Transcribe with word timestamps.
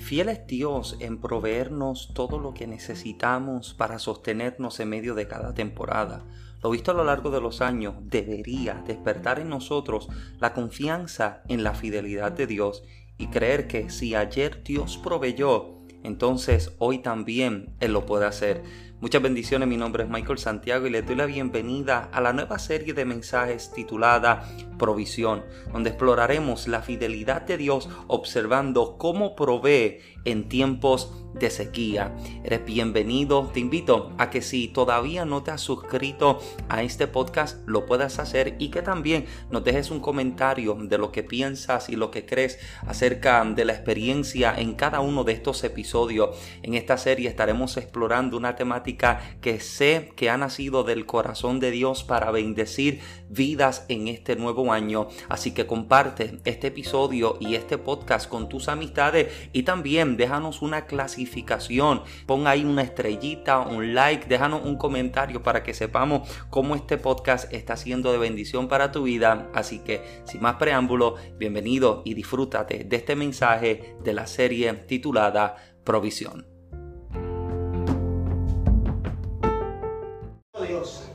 Fiel 0.00 0.30
es 0.30 0.46
Dios 0.46 0.96
en 0.98 1.20
proveernos 1.20 2.10
todo 2.14 2.38
lo 2.38 2.54
que 2.54 2.66
necesitamos 2.66 3.74
para 3.74 3.98
sostenernos 3.98 4.80
en 4.80 4.88
medio 4.88 5.14
de 5.14 5.28
cada 5.28 5.54
temporada. 5.54 6.24
Lo 6.62 6.70
visto 6.70 6.90
a 6.90 6.94
lo 6.94 7.04
largo 7.04 7.30
de 7.30 7.40
los 7.40 7.60
años 7.60 7.94
debería 8.00 8.82
despertar 8.86 9.38
en 9.38 9.50
nosotros 9.50 10.08
la 10.40 10.52
confianza 10.52 11.42
en 11.48 11.62
la 11.62 11.74
fidelidad 11.74 12.32
de 12.32 12.46
Dios 12.46 12.82
y 13.18 13.28
creer 13.28 13.68
que 13.68 13.90
si 13.90 14.14
ayer 14.14 14.64
Dios 14.64 14.98
proveyó, 14.98 15.78
entonces 16.02 16.74
hoy 16.78 16.98
también 17.00 17.76
Él 17.78 17.92
lo 17.92 18.06
puede 18.06 18.26
hacer. 18.26 18.62
Muchas 19.00 19.22
bendiciones, 19.22 19.66
mi 19.66 19.78
nombre 19.78 20.04
es 20.04 20.10
Michael 20.10 20.36
Santiago 20.36 20.86
y 20.86 20.90
les 20.90 21.06
doy 21.06 21.16
la 21.16 21.24
bienvenida 21.24 22.10
a 22.12 22.20
la 22.20 22.34
nueva 22.34 22.58
serie 22.58 22.92
de 22.92 23.06
mensajes 23.06 23.72
titulada 23.72 24.46
Provisión, 24.78 25.42
donde 25.72 25.88
exploraremos 25.88 26.68
la 26.68 26.82
fidelidad 26.82 27.40
de 27.40 27.56
Dios 27.56 27.88
observando 28.08 28.98
cómo 28.98 29.34
provee 29.36 30.00
en 30.26 30.50
tiempos 30.50 31.14
de 31.32 31.48
sequía. 31.48 32.14
Eres 32.44 32.64
bienvenido, 32.66 33.50
te 33.54 33.60
invito 33.60 34.12
a 34.18 34.28
que 34.28 34.42
si 34.42 34.68
todavía 34.68 35.24
no 35.24 35.42
te 35.42 35.50
has 35.50 35.62
suscrito 35.62 36.40
a 36.68 36.82
este 36.82 37.06
podcast, 37.06 37.66
lo 37.66 37.86
puedas 37.86 38.18
hacer 38.18 38.56
y 38.58 38.70
que 38.70 38.82
también 38.82 39.24
nos 39.50 39.64
dejes 39.64 39.90
un 39.90 40.00
comentario 40.00 40.74
de 40.74 40.98
lo 40.98 41.10
que 41.10 41.22
piensas 41.22 41.88
y 41.88 41.96
lo 41.96 42.10
que 42.10 42.26
crees 42.26 42.58
acerca 42.86 43.44
de 43.44 43.64
la 43.64 43.72
experiencia 43.72 44.54
en 44.58 44.74
cada 44.74 45.00
uno 45.00 45.24
de 45.24 45.32
estos 45.32 45.64
episodios. 45.64 46.36
En 46.62 46.74
esta 46.74 46.98
serie 46.98 47.28
estaremos 47.28 47.78
explorando 47.78 48.36
una 48.36 48.56
temática 48.56 48.89
que 48.96 49.60
sé 49.60 50.12
que 50.16 50.30
ha 50.30 50.36
nacido 50.36 50.84
del 50.84 51.06
corazón 51.06 51.60
de 51.60 51.70
Dios 51.70 52.04
para 52.04 52.30
bendecir 52.30 53.00
vidas 53.28 53.84
en 53.88 54.08
este 54.08 54.36
nuevo 54.36 54.72
año. 54.72 55.08
Así 55.28 55.52
que 55.52 55.66
comparte 55.66 56.40
este 56.44 56.68
episodio 56.68 57.36
y 57.40 57.54
este 57.54 57.78
podcast 57.78 58.28
con 58.28 58.48
tus 58.48 58.68
amistades 58.68 59.32
y 59.52 59.62
también 59.62 60.16
déjanos 60.16 60.62
una 60.62 60.86
clasificación. 60.86 62.02
Pon 62.26 62.46
ahí 62.46 62.64
una 62.64 62.82
estrellita, 62.82 63.60
un 63.60 63.94
like, 63.94 64.26
déjanos 64.28 64.64
un 64.64 64.76
comentario 64.76 65.42
para 65.42 65.62
que 65.62 65.74
sepamos 65.74 66.28
cómo 66.50 66.74
este 66.74 66.98
podcast 66.98 67.52
está 67.52 67.76
siendo 67.76 68.12
de 68.12 68.18
bendición 68.18 68.68
para 68.68 68.92
tu 68.92 69.04
vida. 69.04 69.50
Así 69.54 69.80
que 69.80 70.02
sin 70.24 70.40
más 70.40 70.56
preámbulo, 70.56 71.16
bienvenido 71.38 72.02
y 72.04 72.14
disfrútate 72.14 72.84
de 72.84 72.96
este 72.96 73.16
mensaje 73.16 73.94
de 74.02 74.14
la 74.14 74.26
serie 74.26 74.72
titulada 74.74 75.56
Provisión. 75.84 76.49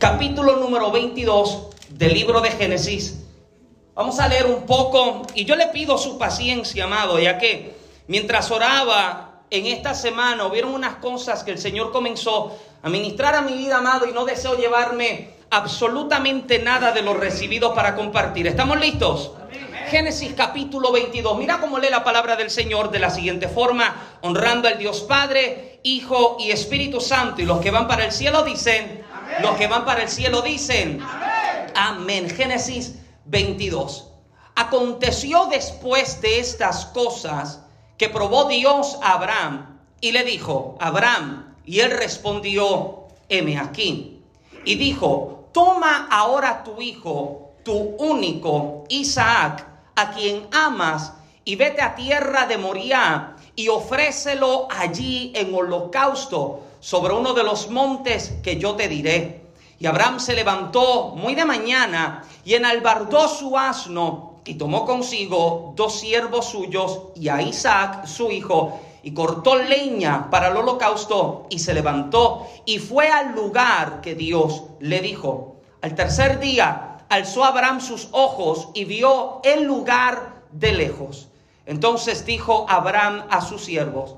Capítulo 0.06 0.58
número 0.58 0.92
22 0.92 1.70
del 1.90 2.14
libro 2.14 2.40
de 2.40 2.52
Génesis. 2.52 3.24
Vamos 3.96 4.20
a 4.20 4.28
leer 4.28 4.46
un 4.46 4.68
poco 4.68 5.24
y 5.34 5.46
yo 5.46 5.56
le 5.56 5.66
pido 5.70 5.98
su 5.98 6.20
paciencia, 6.20 6.84
amado, 6.84 7.18
ya 7.18 7.40
que 7.40 7.76
mientras 8.06 8.52
oraba 8.52 9.42
en 9.50 9.66
esta 9.66 9.96
semana 9.96 10.46
hubieron 10.46 10.76
unas 10.76 10.98
cosas 10.98 11.44
que 11.44 11.50
el 11.50 11.58
Señor 11.58 11.92
comenzó 11.92 12.56
a 12.84 12.90
ministrar 12.90 13.34
a 13.34 13.42
mi 13.42 13.54
vida, 13.54 13.78
amado, 13.78 14.08
y 14.08 14.12
no 14.12 14.26
deseo 14.26 14.56
llevarme 14.56 15.32
absolutamente 15.50 16.60
nada 16.60 16.92
de 16.92 17.02
lo 17.02 17.16
recibido 17.16 17.74
para 17.74 17.96
compartir. 17.96 18.46
¿Estamos 18.46 18.80
listos? 18.80 19.32
Génesis 19.90 20.34
capítulo 20.38 20.92
22. 20.92 21.36
Mira 21.40 21.60
cómo 21.60 21.80
lee 21.80 21.90
la 21.90 22.04
palabra 22.04 22.36
del 22.36 22.52
Señor 22.52 22.92
de 22.92 23.00
la 23.00 23.10
siguiente 23.10 23.48
forma, 23.48 23.96
honrando 24.22 24.68
al 24.68 24.78
Dios 24.78 25.02
Padre, 25.02 25.80
Hijo 25.82 26.38
y 26.40 26.52
Espíritu 26.52 27.02
Santo. 27.02 27.42
Y 27.42 27.46
los 27.46 27.60
que 27.60 27.72
van 27.72 27.88
para 27.88 28.06
el 28.06 28.12
cielo 28.12 28.44
dicen, 28.44 29.04
los 29.42 29.58
que 29.58 29.68
van 29.68 29.86
para 29.86 30.04
el 30.04 30.10
cielo 30.10 30.42
dicen, 30.42 31.02
amén. 31.76 32.30
Génesis 32.30 32.96
22. 33.26 34.12
Aconteció 34.56 35.48
después 35.48 36.22
de 36.22 36.40
estas 36.40 36.86
cosas 36.88 37.62
que 37.98 38.10
probó 38.10 38.46
Dios 38.46 38.98
a 39.02 39.14
Abraham 39.14 39.80
y 40.02 40.12
le 40.12 40.24
dijo, 40.24 40.78
Abraham, 40.80 41.56
y 41.66 41.80
él 41.80 41.92
respondió, 41.92 43.08
heme 43.30 43.58
aquí. 43.58 44.22
Y 44.64 44.76
dijo, 44.76 45.50
toma 45.52 46.08
ahora 46.12 46.64
tu 46.64 46.82
hijo, 46.82 47.52
tu 47.64 47.96
único, 47.98 48.86
Isaac, 48.90 49.66
a 49.96 50.12
quien 50.12 50.48
amas, 50.52 51.14
y 51.44 51.56
vete 51.56 51.82
a 51.82 51.96
tierra 51.96 52.46
de 52.48 52.58
Moriah 52.58 53.36
y 53.56 53.70
ofrécelo 53.70 54.68
allí 54.70 55.32
en 55.36 55.54
holocausto 55.54 56.64
sobre 56.86 57.16
uno 57.16 57.34
de 57.34 57.44
los 57.44 57.72
montes 57.72 58.32
que 58.44 58.58
yo 58.58 58.76
te 58.76 58.88
diré. 58.88 59.42
Y 59.80 59.88
Abraham 59.88 60.20
se 60.20 60.36
levantó 60.36 61.16
muy 61.16 61.34
de 61.34 61.44
mañana 61.44 62.24
y 62.46 62.54
enalbardó 62.54 63.28
su 63.28 63.58
asno 63.58 64.42
y 64.46 64.54
tomó 64.54 64.86
consigo 64.86 65.74
dos 65.76 66.00
siervos 66.00 66.46
suyos 66.46 67.00
y 67.16 67.30
a 67.30 67.42
Isaac 67.42 68.06
su 68.06 68.30
hijo 68.32 68.80
y 69.02 69.16
cortó 69.16 69.56
leña 69.56 70.30
para 70.30 70.50
el 70.50 70.58
holocausto 70.58 71.48
y 71.50 71.58
se 71.58 71.74
levantó 71.74 72.46
y 72.68 72.78
fue 72.78 73.10
al 73.10 73.34
lugar 73.34 74.02
que 74.02 74.14
Dios 74.14 74.66
le 74.80 75.02
dijo. 75.02 75.56
Al 75.82 75.96
tercer 75.96 76.40
día 76.40 77.00
alzó 77.10 77.46
Abraham 77.46 77.82
sus 77.82 78.10
ojos 78.12 78.70
y 78.76 78.86
vio 78.86 79.42
el 79.44 79.64
lugar 79.64 80.44
de 80.52 80.72
lejos. 80.74 81.30
Entonces 81.66 82.28
dijo 82.28 82.68
Abraham 82.70 83.26
a 83.32 83.42
sus 83.42 83.66
siervos, 83.66 84.18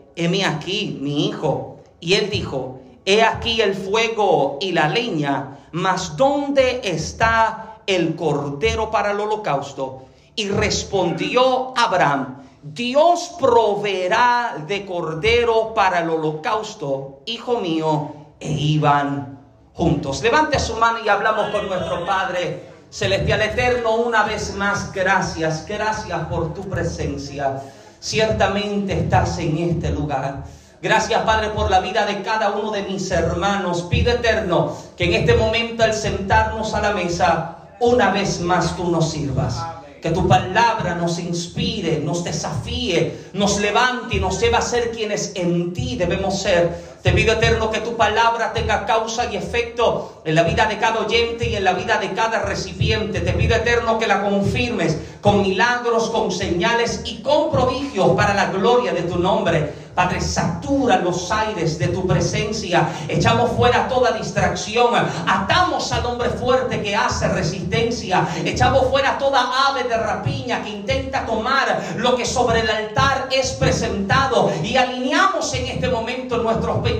heme 0.15 0.45
aquí, 0.45 0.97
mi 1.01 1.27
hijo. 1.27 1.79
Y 1.99 2.13
él 2.13 2.29
dijo, 2.29 2.79
he 3.05 3.23
aquí 3.23 3.61
el 3.61 3.75
fuego 3.75 4.57
y 4.61 4.71
la 4.71 4.87
leña, 4.87 5.59
mas 5.71 6.17
¿dónde 6.17 6.81
está 6.83 7.77
el 7.85 8.15
cordero 8.15 8.89
para 8.91 9.11
el 9.11 9.19
holocausto? 9.19 10.05
Y 10.35 10.49
respondió 10.49 11.73
Abraham, 11.77 12.43
Dios 12.63 13.35
proveerá 13.39 14.63
de 14.67 14.85
cordero 14.85 15.73
para 15.73 15.99
el 15.99 16.09
holocausto, 16.09 17.21
hijo 17.25 17.59
mío, 17.59 18.13
e 18.39 18.51
iban 18.51 19.39
juntos. 19.73 20.21
Levante 20.21 20.59
su 20.59 20.75
mano 20.75 20.99
y 21.03 21.09
hablamos 21.09 21.49
con 21.51 21.67
nuestro 21.67 22.05
Padre 22.05 22.69
Celestial 22.89 23.41
Eterno 23.41 23.95
una 23.95 24.23
vez 24.23 24.55
más. 24.55 24.91
Gracias, 24.91 25.65
gracias 25.67 26.27
por 26.27 26.53
tu 26.53 26.67
presencia 26.69 27.61
ciertamente 28.01 28.93
estás 28.93 29.37
en 29.37 29.57
este 29.57 29.91
lugar. 29.91 30.43
Gracias 30.81 31.21
Padre 31.21 31.49
por 31.49 31.69
la 31.69 31.79
vida 31.79 32.05
de 32.07 32.23
cada 32.23 32.51
uno 32.51 32.71
de 32.71 32.81
mis 32.81 33.09
hermanos. 33.11 33.83
Pido 33.83 34.11
eterno 34.11 34.75
que 34.97 35.05
en 35.05 35.13
este 35.13 35.35
momento 35.35 35.83
al 35.83 35.93
sentarnos 35.93 36.73
a 36.73 36.81
la 36.81 36.91
mesa, 36.91 37.57
una 37.79 38.09
vez 38.11 38.41
más 38.41 38.75
tú 38.75 38.89
nos 38.89 39.11
sirvas. 39.11 39.63
Que 40.01 40.09
tu 40.09 40.27
palabra 40.27 40.95
nos 40.95 41.19
inspire, 41.19 41.99
nos 41.99 42.23
desafíe, 42.23 43.29
nos 43.33 43.61
levante 43.61 44.17
y 44.17 44.19
nos 44.19 44.41
lleve 44.41 44.57
a 44.57 44.61
ser 44.61 44.89
quienes 44.89 45.33
en 45.35 45.71
ti 45.73 45.95
debemos 45.95 46.41
ser 46.41 46.90
te 47.01 47.11
pido 47.13 47.33
eterno 47.33 47.71
que 47.71 47.79
tu 47.79 47.97
palabra 47.97 48.53
tenga 48.53 48.85
causa 48.85 49.25
y 49.31 49.35
efecto 49.35 50.21
en 50.23 50.35
la 50.35 50.43
vida 50.43 50.67
de 50.67 50.77
cada 50.77 50.99
oyente 50.99 51.49
y 51.49 51.55
en 51.55 51.63
la 51.63 51.73
vida 51.73 51.97
de 51.97 52.13
cada 52.13 52.39
recipiente. 52.39 53.21
Te 53.21 53.33
pido 53.33 53.55
eterno 53.55 53.97
que 53.97 54.05
la 54.05 54.21
confirmes 54.21 54.97
con 55.19 55.41
milagros, 55.41 56.09
con 56.11 56.31
señales 56.31 57.01
y 57.05 57.21
con 57.21 57.49
prodigios 57.49 58.11
para 58.15 58.35
la 58.35 58.47
gloria 58.51 58.93
de 58.93 59.01
tu 59.03 59.17
nombre. 59.17 59.81
Padre, 59.95 60.21
satura 60.21 60.97
los 60.99 61.29
aires 61.31 61.77
de 61.77 61.89
tu 61.89 62.07
presencia. 62.07 62.87
Echamos 63.09 63.51
fuera 63.51 63.89
toda 63.89 64.11
distracción. 64.11 64.95
Atamos 65.27 65.91
al 65.91 66.05
hombre 66.05 66.29
fuerte 66.29 66.81
que 66.81 66.95
hace 66.95 67.27
resistencia. 67.27 68.25
Echamos 68.45 68.89
fuera 68.89 69.17
toda 69.17 69.67
ave 69.67 69.83
de 69.83 69.97
rapiña 69.97 70.63
que 70.63 70.69
intenta 70.69 71.25
tomar 71.25 71.81
lo 71.97 72.15
que 72.15 72.25
sobre 72.25 72.61
el 72.61 72.69
altar 72.69 73.27
es 73.31 73.51
presentado. 73.51 74.51
Y 74.63 74.77
alineamos 74.77 75.53
en 75.55 75.67
este 75.67 75.89
momento 75.89 76.37
nuestros 76.37 76.77
pensamientos, 76.77 76.90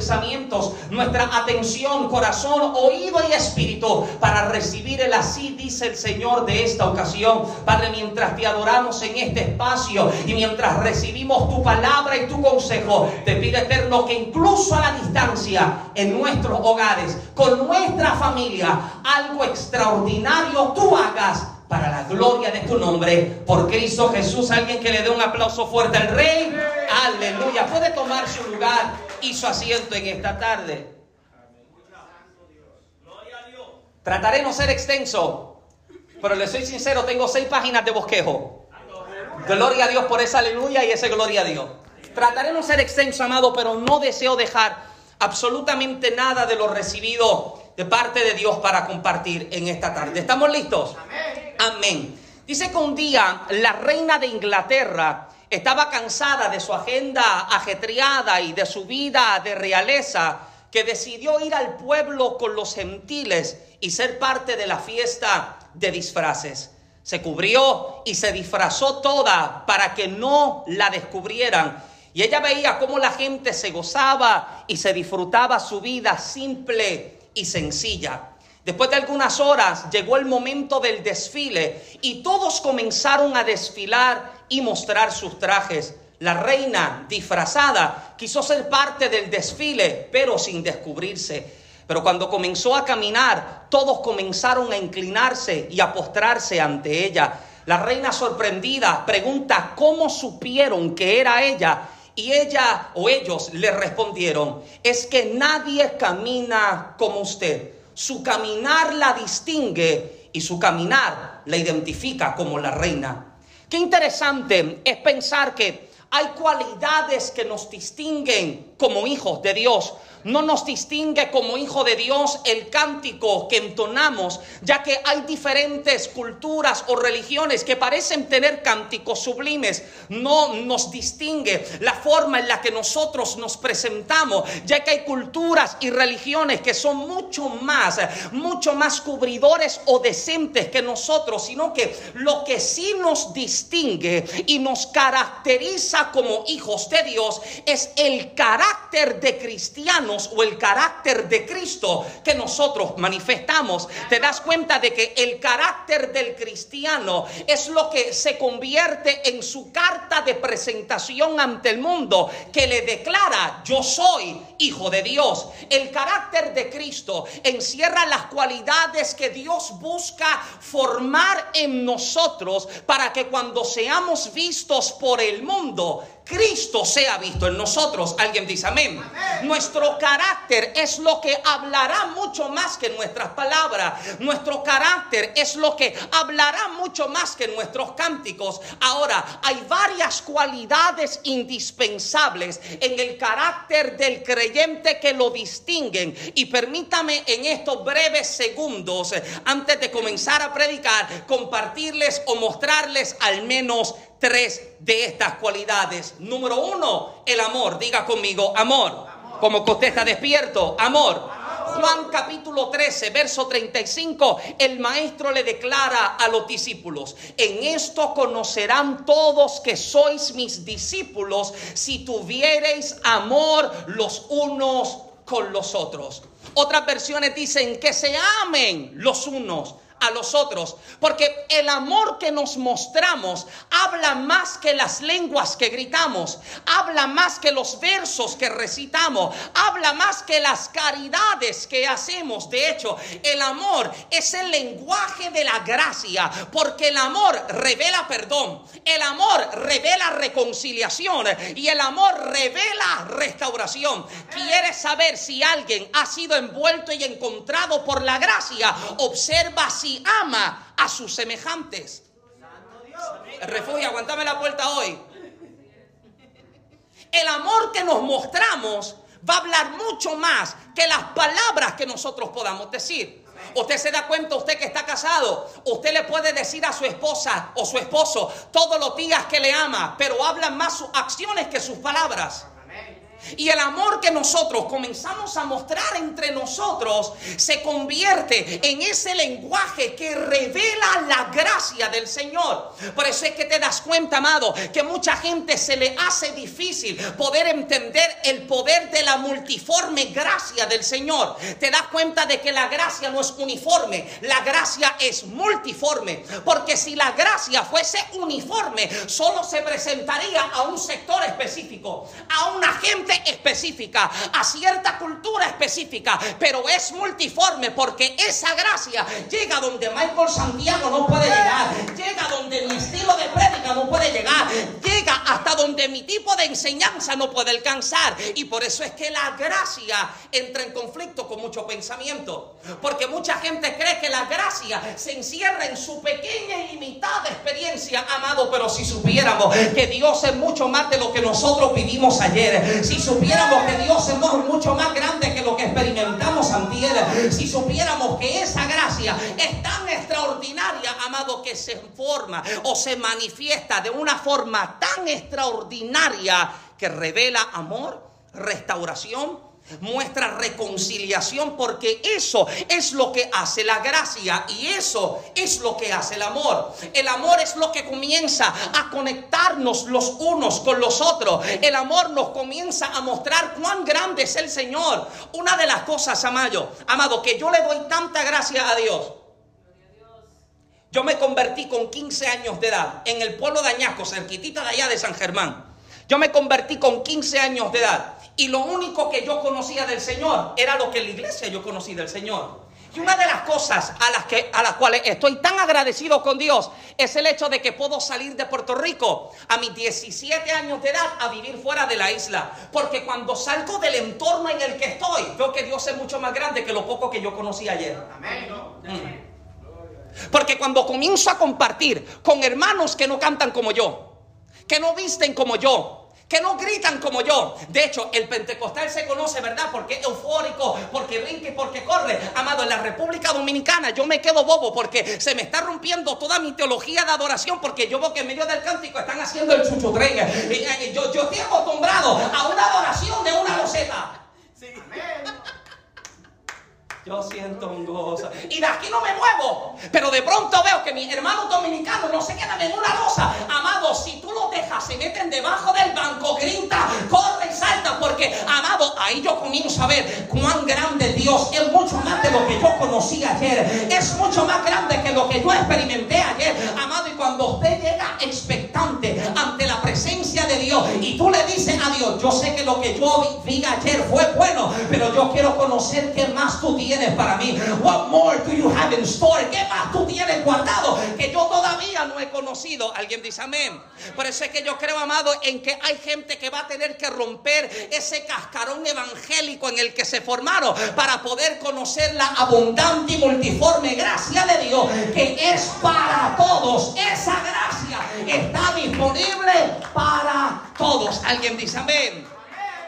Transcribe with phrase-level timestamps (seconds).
[0.90, 6.90] nuestra atención, corazón, oído y espíritu para recibir el así, dice el Señor de esta
[6.90, 7.44] ocasión.
[7.66, 13.12] Padre, mientras te adoramos en este espacio y mientras recibimos tu palabra y tu consejo,
[13.26, 19.44] te pido eterno que incluso a la distancia, en nuestros hogares, con nuestra familia, algo
[19.44, 24.52] extraordinario tú hagas para la gloria de tu nombre, por Cristo Jesús.
[24.52, 26.54] Alguien que le dé un aplauso fuerte al Rey.
[27.06, 27.66] Aleluya.
[27.68, 30.96] Puede tomar su lugar y su asiento en esta tarde.
[34.04, 35.62] Trataré de no ser extenso,
[36.22, 38.68] pero le soy sincero, tengo seis páginas de bosquejo.
[39.48, 41.70] Gloria a Dios por esa aleluya y ese gloria a Dios.
[42.16, 44.76] Trataré de no ser extenso, amado, pero no deseo dejar
[45.20, 50.20] absolutamente nada de lo recibido de parte de Dios para compartir en esta tarde.
[50.20, 50.96] ¿Estamos listos?
[51.60, 52.20] Amén.
[52.46, 58.53] Dice que un día la reina de Inglaterra estaba cansada de su agenda ajetreada y
[58.53, 60.39] de su vida de realeza,
[60.71, 65.92] que decidió ir al pueblo con los gentiles y ser parte de la fiesta de
[65.92, 66.71] disfraces.
[67.03, 71.83] Se cubrió y se disfrazó toda para que no la descubrieran.
[72.13, 77.44] Y ella veía cómo la gente se gozaba y se disfrutaba su vida simple y
[77.44, 78.31] sencilla.
[78.63, 84.62] Después de algunas horas llegó el momento del desfile y todos comenzaron a desfilar y
[84.62, 85.96] mostrar sus trajes.
[86.19, 91.60] La reina disfrazada quiso ser parte del desfile, pero sin descubrirse.
[91.88, 97.40] Pero cuando comenzó a caminar, todos comenzaron a inclinarse y a postrarse ante ella.
[97.66, 101.90] La reina sorprendida pregunta cómo supieron que era ella.
[102.13, 109.14] Y ella o ellos le respondieron, es que nadie camina como usted su caminar la
[109.14, 113.36] distingue y su caminar la identifica como la reina.
[113.70, 119.94] Qué interesante es pensar que hay cualidades que nos distinguen como hijos de Dios
[120.24, 126.07] no nos distingue como hijo de Dios el cántico que entonamos, ya que hay diferentes
[126.10, 129.83] culturas o religiones que parecen tener cánticos sublimes.
[130.10, 135.77] No nos distingue la forma en la que nosotros nos presentamos, ya que hay culturas
[135.80, 138.00] y religiones que son mucho más,
[138.31, 144.60] mucho más cubridores o decentes que nosotros, sino que lo que sí nos distingue y
[144.60, 151.46] nos caracteriza como hijos de Dios es el carácter de cristiano o el carácter de
[151.46, 153.88] Cristo que nosotros manifestamos.
[154.10, 159.42] Te das cuenta de que el carácter del cristiano es lo que se convierte en
[159.42, 165.48] su carta de presentación ante el mundo, que le declara, yo soy hijo de Dios.
[165.70, 173.28] El carácter de Cristo encierra las cualidades que Dios busca formar en nosotros para que
[173.28, 178.16] cuando seamos vistos por el mundo, Cristo sea visto en nosotros.
[178.18, 179.02] Alguien dice amén.
[179.44, 184.20] Nuestro carácter es lo que hablará mucho más que nuestras palabras.
[184.20, 188.62] Nuestro carácter es lo que hablará mucho más que nuestros cánticos.
[188.80, 196.16] Ahora, hay varias cualidades indispensables en el carácter del creyente que lo distinguen.
[196.36, 199.14] Y permítame en estos breves segundos,
[199.46, 206.14] antes de comenzar a predicar, compartirles o mostrarles al menos tres de estas cualidades.
[206.20, 207.78] Número uno, el amor.
[207.80, 209.08] Diga conmigo, amor.
[209.42, 211.42] Como que despierto, amor.
[211.72, 219.06] Juan capítulo 13, verso 35, el maestro le declara a los discípulos, en esto conocerán
[219.06, 226.24] todos que sois mis discípulos si tuviereis amor los unos con los otros.
[226.56, 228.14] Otras versiones dicen que se
[228.44, 230.75] amen los unos a los otros.
[231.00, 237.39] Porque el amor que nos mostramos habla más que las lenguas que gritamos, habla más
[237.39, 242.50] que los versos que recitamos, habla más que las caridades que hacemos.
[242.50, 248.63] De hecho, el amor es el lenguaje de la gracia, porque el amor revela perdón,
[248.84, 254.05] el amor revela reconciliación y el amor revela restauración.
[254.34, 258.75] ¿Quieres saber si alguien ha sido envuelto y encontrado por la gracia?
[258.98, 259.90] Observa si
[260.21, 262.03] ama a sus semejantes.
[263.43, 264.98] refugio, aguantame la puerta hoy.
[267.12, 268.95] El amor que nos mostramos
[269.27, 273.21] va a hablar mucho más que las palabras que nosotros podamos decir.
[273.55, 277.51] Usted se da cuenta, usted que está casado, usted le puede decir a su esposa
[277.55, 281.60] o su esposo todos los días que le ama, pero hablan más sus acciones que
[281.60, 282.45] sus palabras.
[283.38, 289.96] Y el amor que nosotros comenzamos a mostrar entre nosotros se convierte en ese lenguaje
[289.96, 292.74] que revela la gracia del Señor.
[292.96, 296.98] Por eso es que te das cuenta, amado, que mucha gente se le hace difícil
[297.18, 301.38] poder entender el poder de la multiforme gracia del Señor.
[301.60, 306.24] Te das cuenta de que la gracia no es uniforme, la gracia es multiforme.
[306.44, 312.74] Porque si la gracia fuese uniforme, solo se presentaría a un sector específico, a una
[312.74, 320.30] gente específica, a cierta cultura específica, pero es multiforme porque esa gracia llega donde Michael
[320.30, 323.61] Santiago no puede llegar, llega donde mi estilo de prédica
[326.05, 328.15] tipo de enseñanza no puede alcanzar.
[328.36, 333.36] Y por eso es que la gracia entra en conflicto con mucho pensamiento, porque mucha
[333.36, 338.70] gente cree que la gracia se encierra en su pequeña y limitada experiencia, amado, pero
[338.70, 343.63] si supiéramos que Dios es mucho más de lo que nosotros vivimos ayer, si supiéramos
[343.65, 348.65] que Dios es mucho más grande que lo que experimentamos antier, si supiéramos que esa
[348.65, 355.07] gracia es tan extraordinaria, amado, que se forma o se manifiesta de una forma tan
[355.07, 358.01] extraordinaria que revela amor,
[358.33, 365.77] restauración, muestra reconciliación porque eso es lo que hace la gracia y eso es lo
[365.77, 366.74] que hace el amor.
[366.93, 371.45] El amor es lo que comienza a conectarnos los unos con los otros.
[371.62, 375.07] El amor nos comienza a mostrar cuán grande es el Señor.
[375.33, 379.21] Una de las cosas, amado, amado, que yo le doy tanta gracia a Dios.
[380.91, 384.71] Yo me convertí con 15 años de edad en el pueblo de Añasco, cerquitita de
[384.71, 385.63] allá de San Germán.
[386.10, 388.15] Yo me convertí con 15 años de edad.
[388.36, 391.63] Y lo único que yo conocía del Señor era lo que en la iglesia yo
[391.63, 392.60] conocí del Señor.
[392.93, 396.38] Y una de las cosas a las, que, a las cuales estoy tan agradecido con
[396.38, 400.83] Dios es el hecho de que puedo salir de Puerto Rico a mis 17 años
[400.83, 402.51] de edad a vivir fuera de la isla.
[402.74, 406.33] Porque cuando salgo del entorno en el que estoy, veo que Dios es mucho más
[406.33, 407.95] grande que lo poco que yo conocí ayer.
[408.83, 409.31] Mm.
[410.32, 414.13] Porque cuando comienzo a compartir con hermanos que no cantan como yo,
[414.68, 416.01] que no visten como yo,
[416.32, 417.58] que no gritan como yo.
[417.68, 419.65] De hecho, el pentecostal se conoce, ¿verdad?
[419.70, 422.18] Porque es eufórico, porque brinca y porque corre.
[422.36, 426.39] Amado, en la República Dominicana yo me quedo bobo porque se me está rompiendo toda
[426.39, 429.68] mi teología de adoración porque yo veo que en medio del cántico están haciendo el
[429.68, 430.15] chuchotren.
[430.94, 434.22] Yo, yo estoy acostumbrado a una adoración de una loseta.
[434.58, 434.68] Sí.
[437.03, 438.29] Yo siento un gozo.
[438.48, 439.75] Y de aquí no me muevo.
[439.91, 443.34] Pero de pronto veo que mis hermanos dominicanos no se quedan en una losa.
[443.50, 447.98] Amado, si tú los dejas, se meten debajo del banco, grita, corre y salta.
[448.00, 452.48] Porque, amado, ahí yo comienzo a ver cuán grande Dios es mucho más de lo
[452.48, 453.88] que yo conocí ayer.
[453.91, 456.55] Es mucho más grande que lo que yo experimenté ayer.
[456.79, 458.00] Amado, y cuando usted llega
[461.01, 464.25] y tú le dices a Dios, yo sé que lo que yo vi ayer fue
[464.33, 467.57] bueno, pero yo quiero conocer qué más tú tienes para mí?
[467.81, 469.48] What more do you have in store?
[469.50, 472.93] ¿Qué más tú tienes guardado que yo todavía no he conocido?
[472.95, 473.81] Alguien dice amén.
[474.15, 476.98] Por eso es que yo creo, amado, en que hay gente que va a tener
[476.98, 483.13] que romper ese cascarón evangélico en el que se formaron para poder conocer la abundante
[483.13, 486.93] y multiforme gracia de Dios que es para todos.
[486.95, 489.51] Esa gracia está disponible
[489.93, 491.22] para todos.
[491.26, 492.28] Alguien dice amén.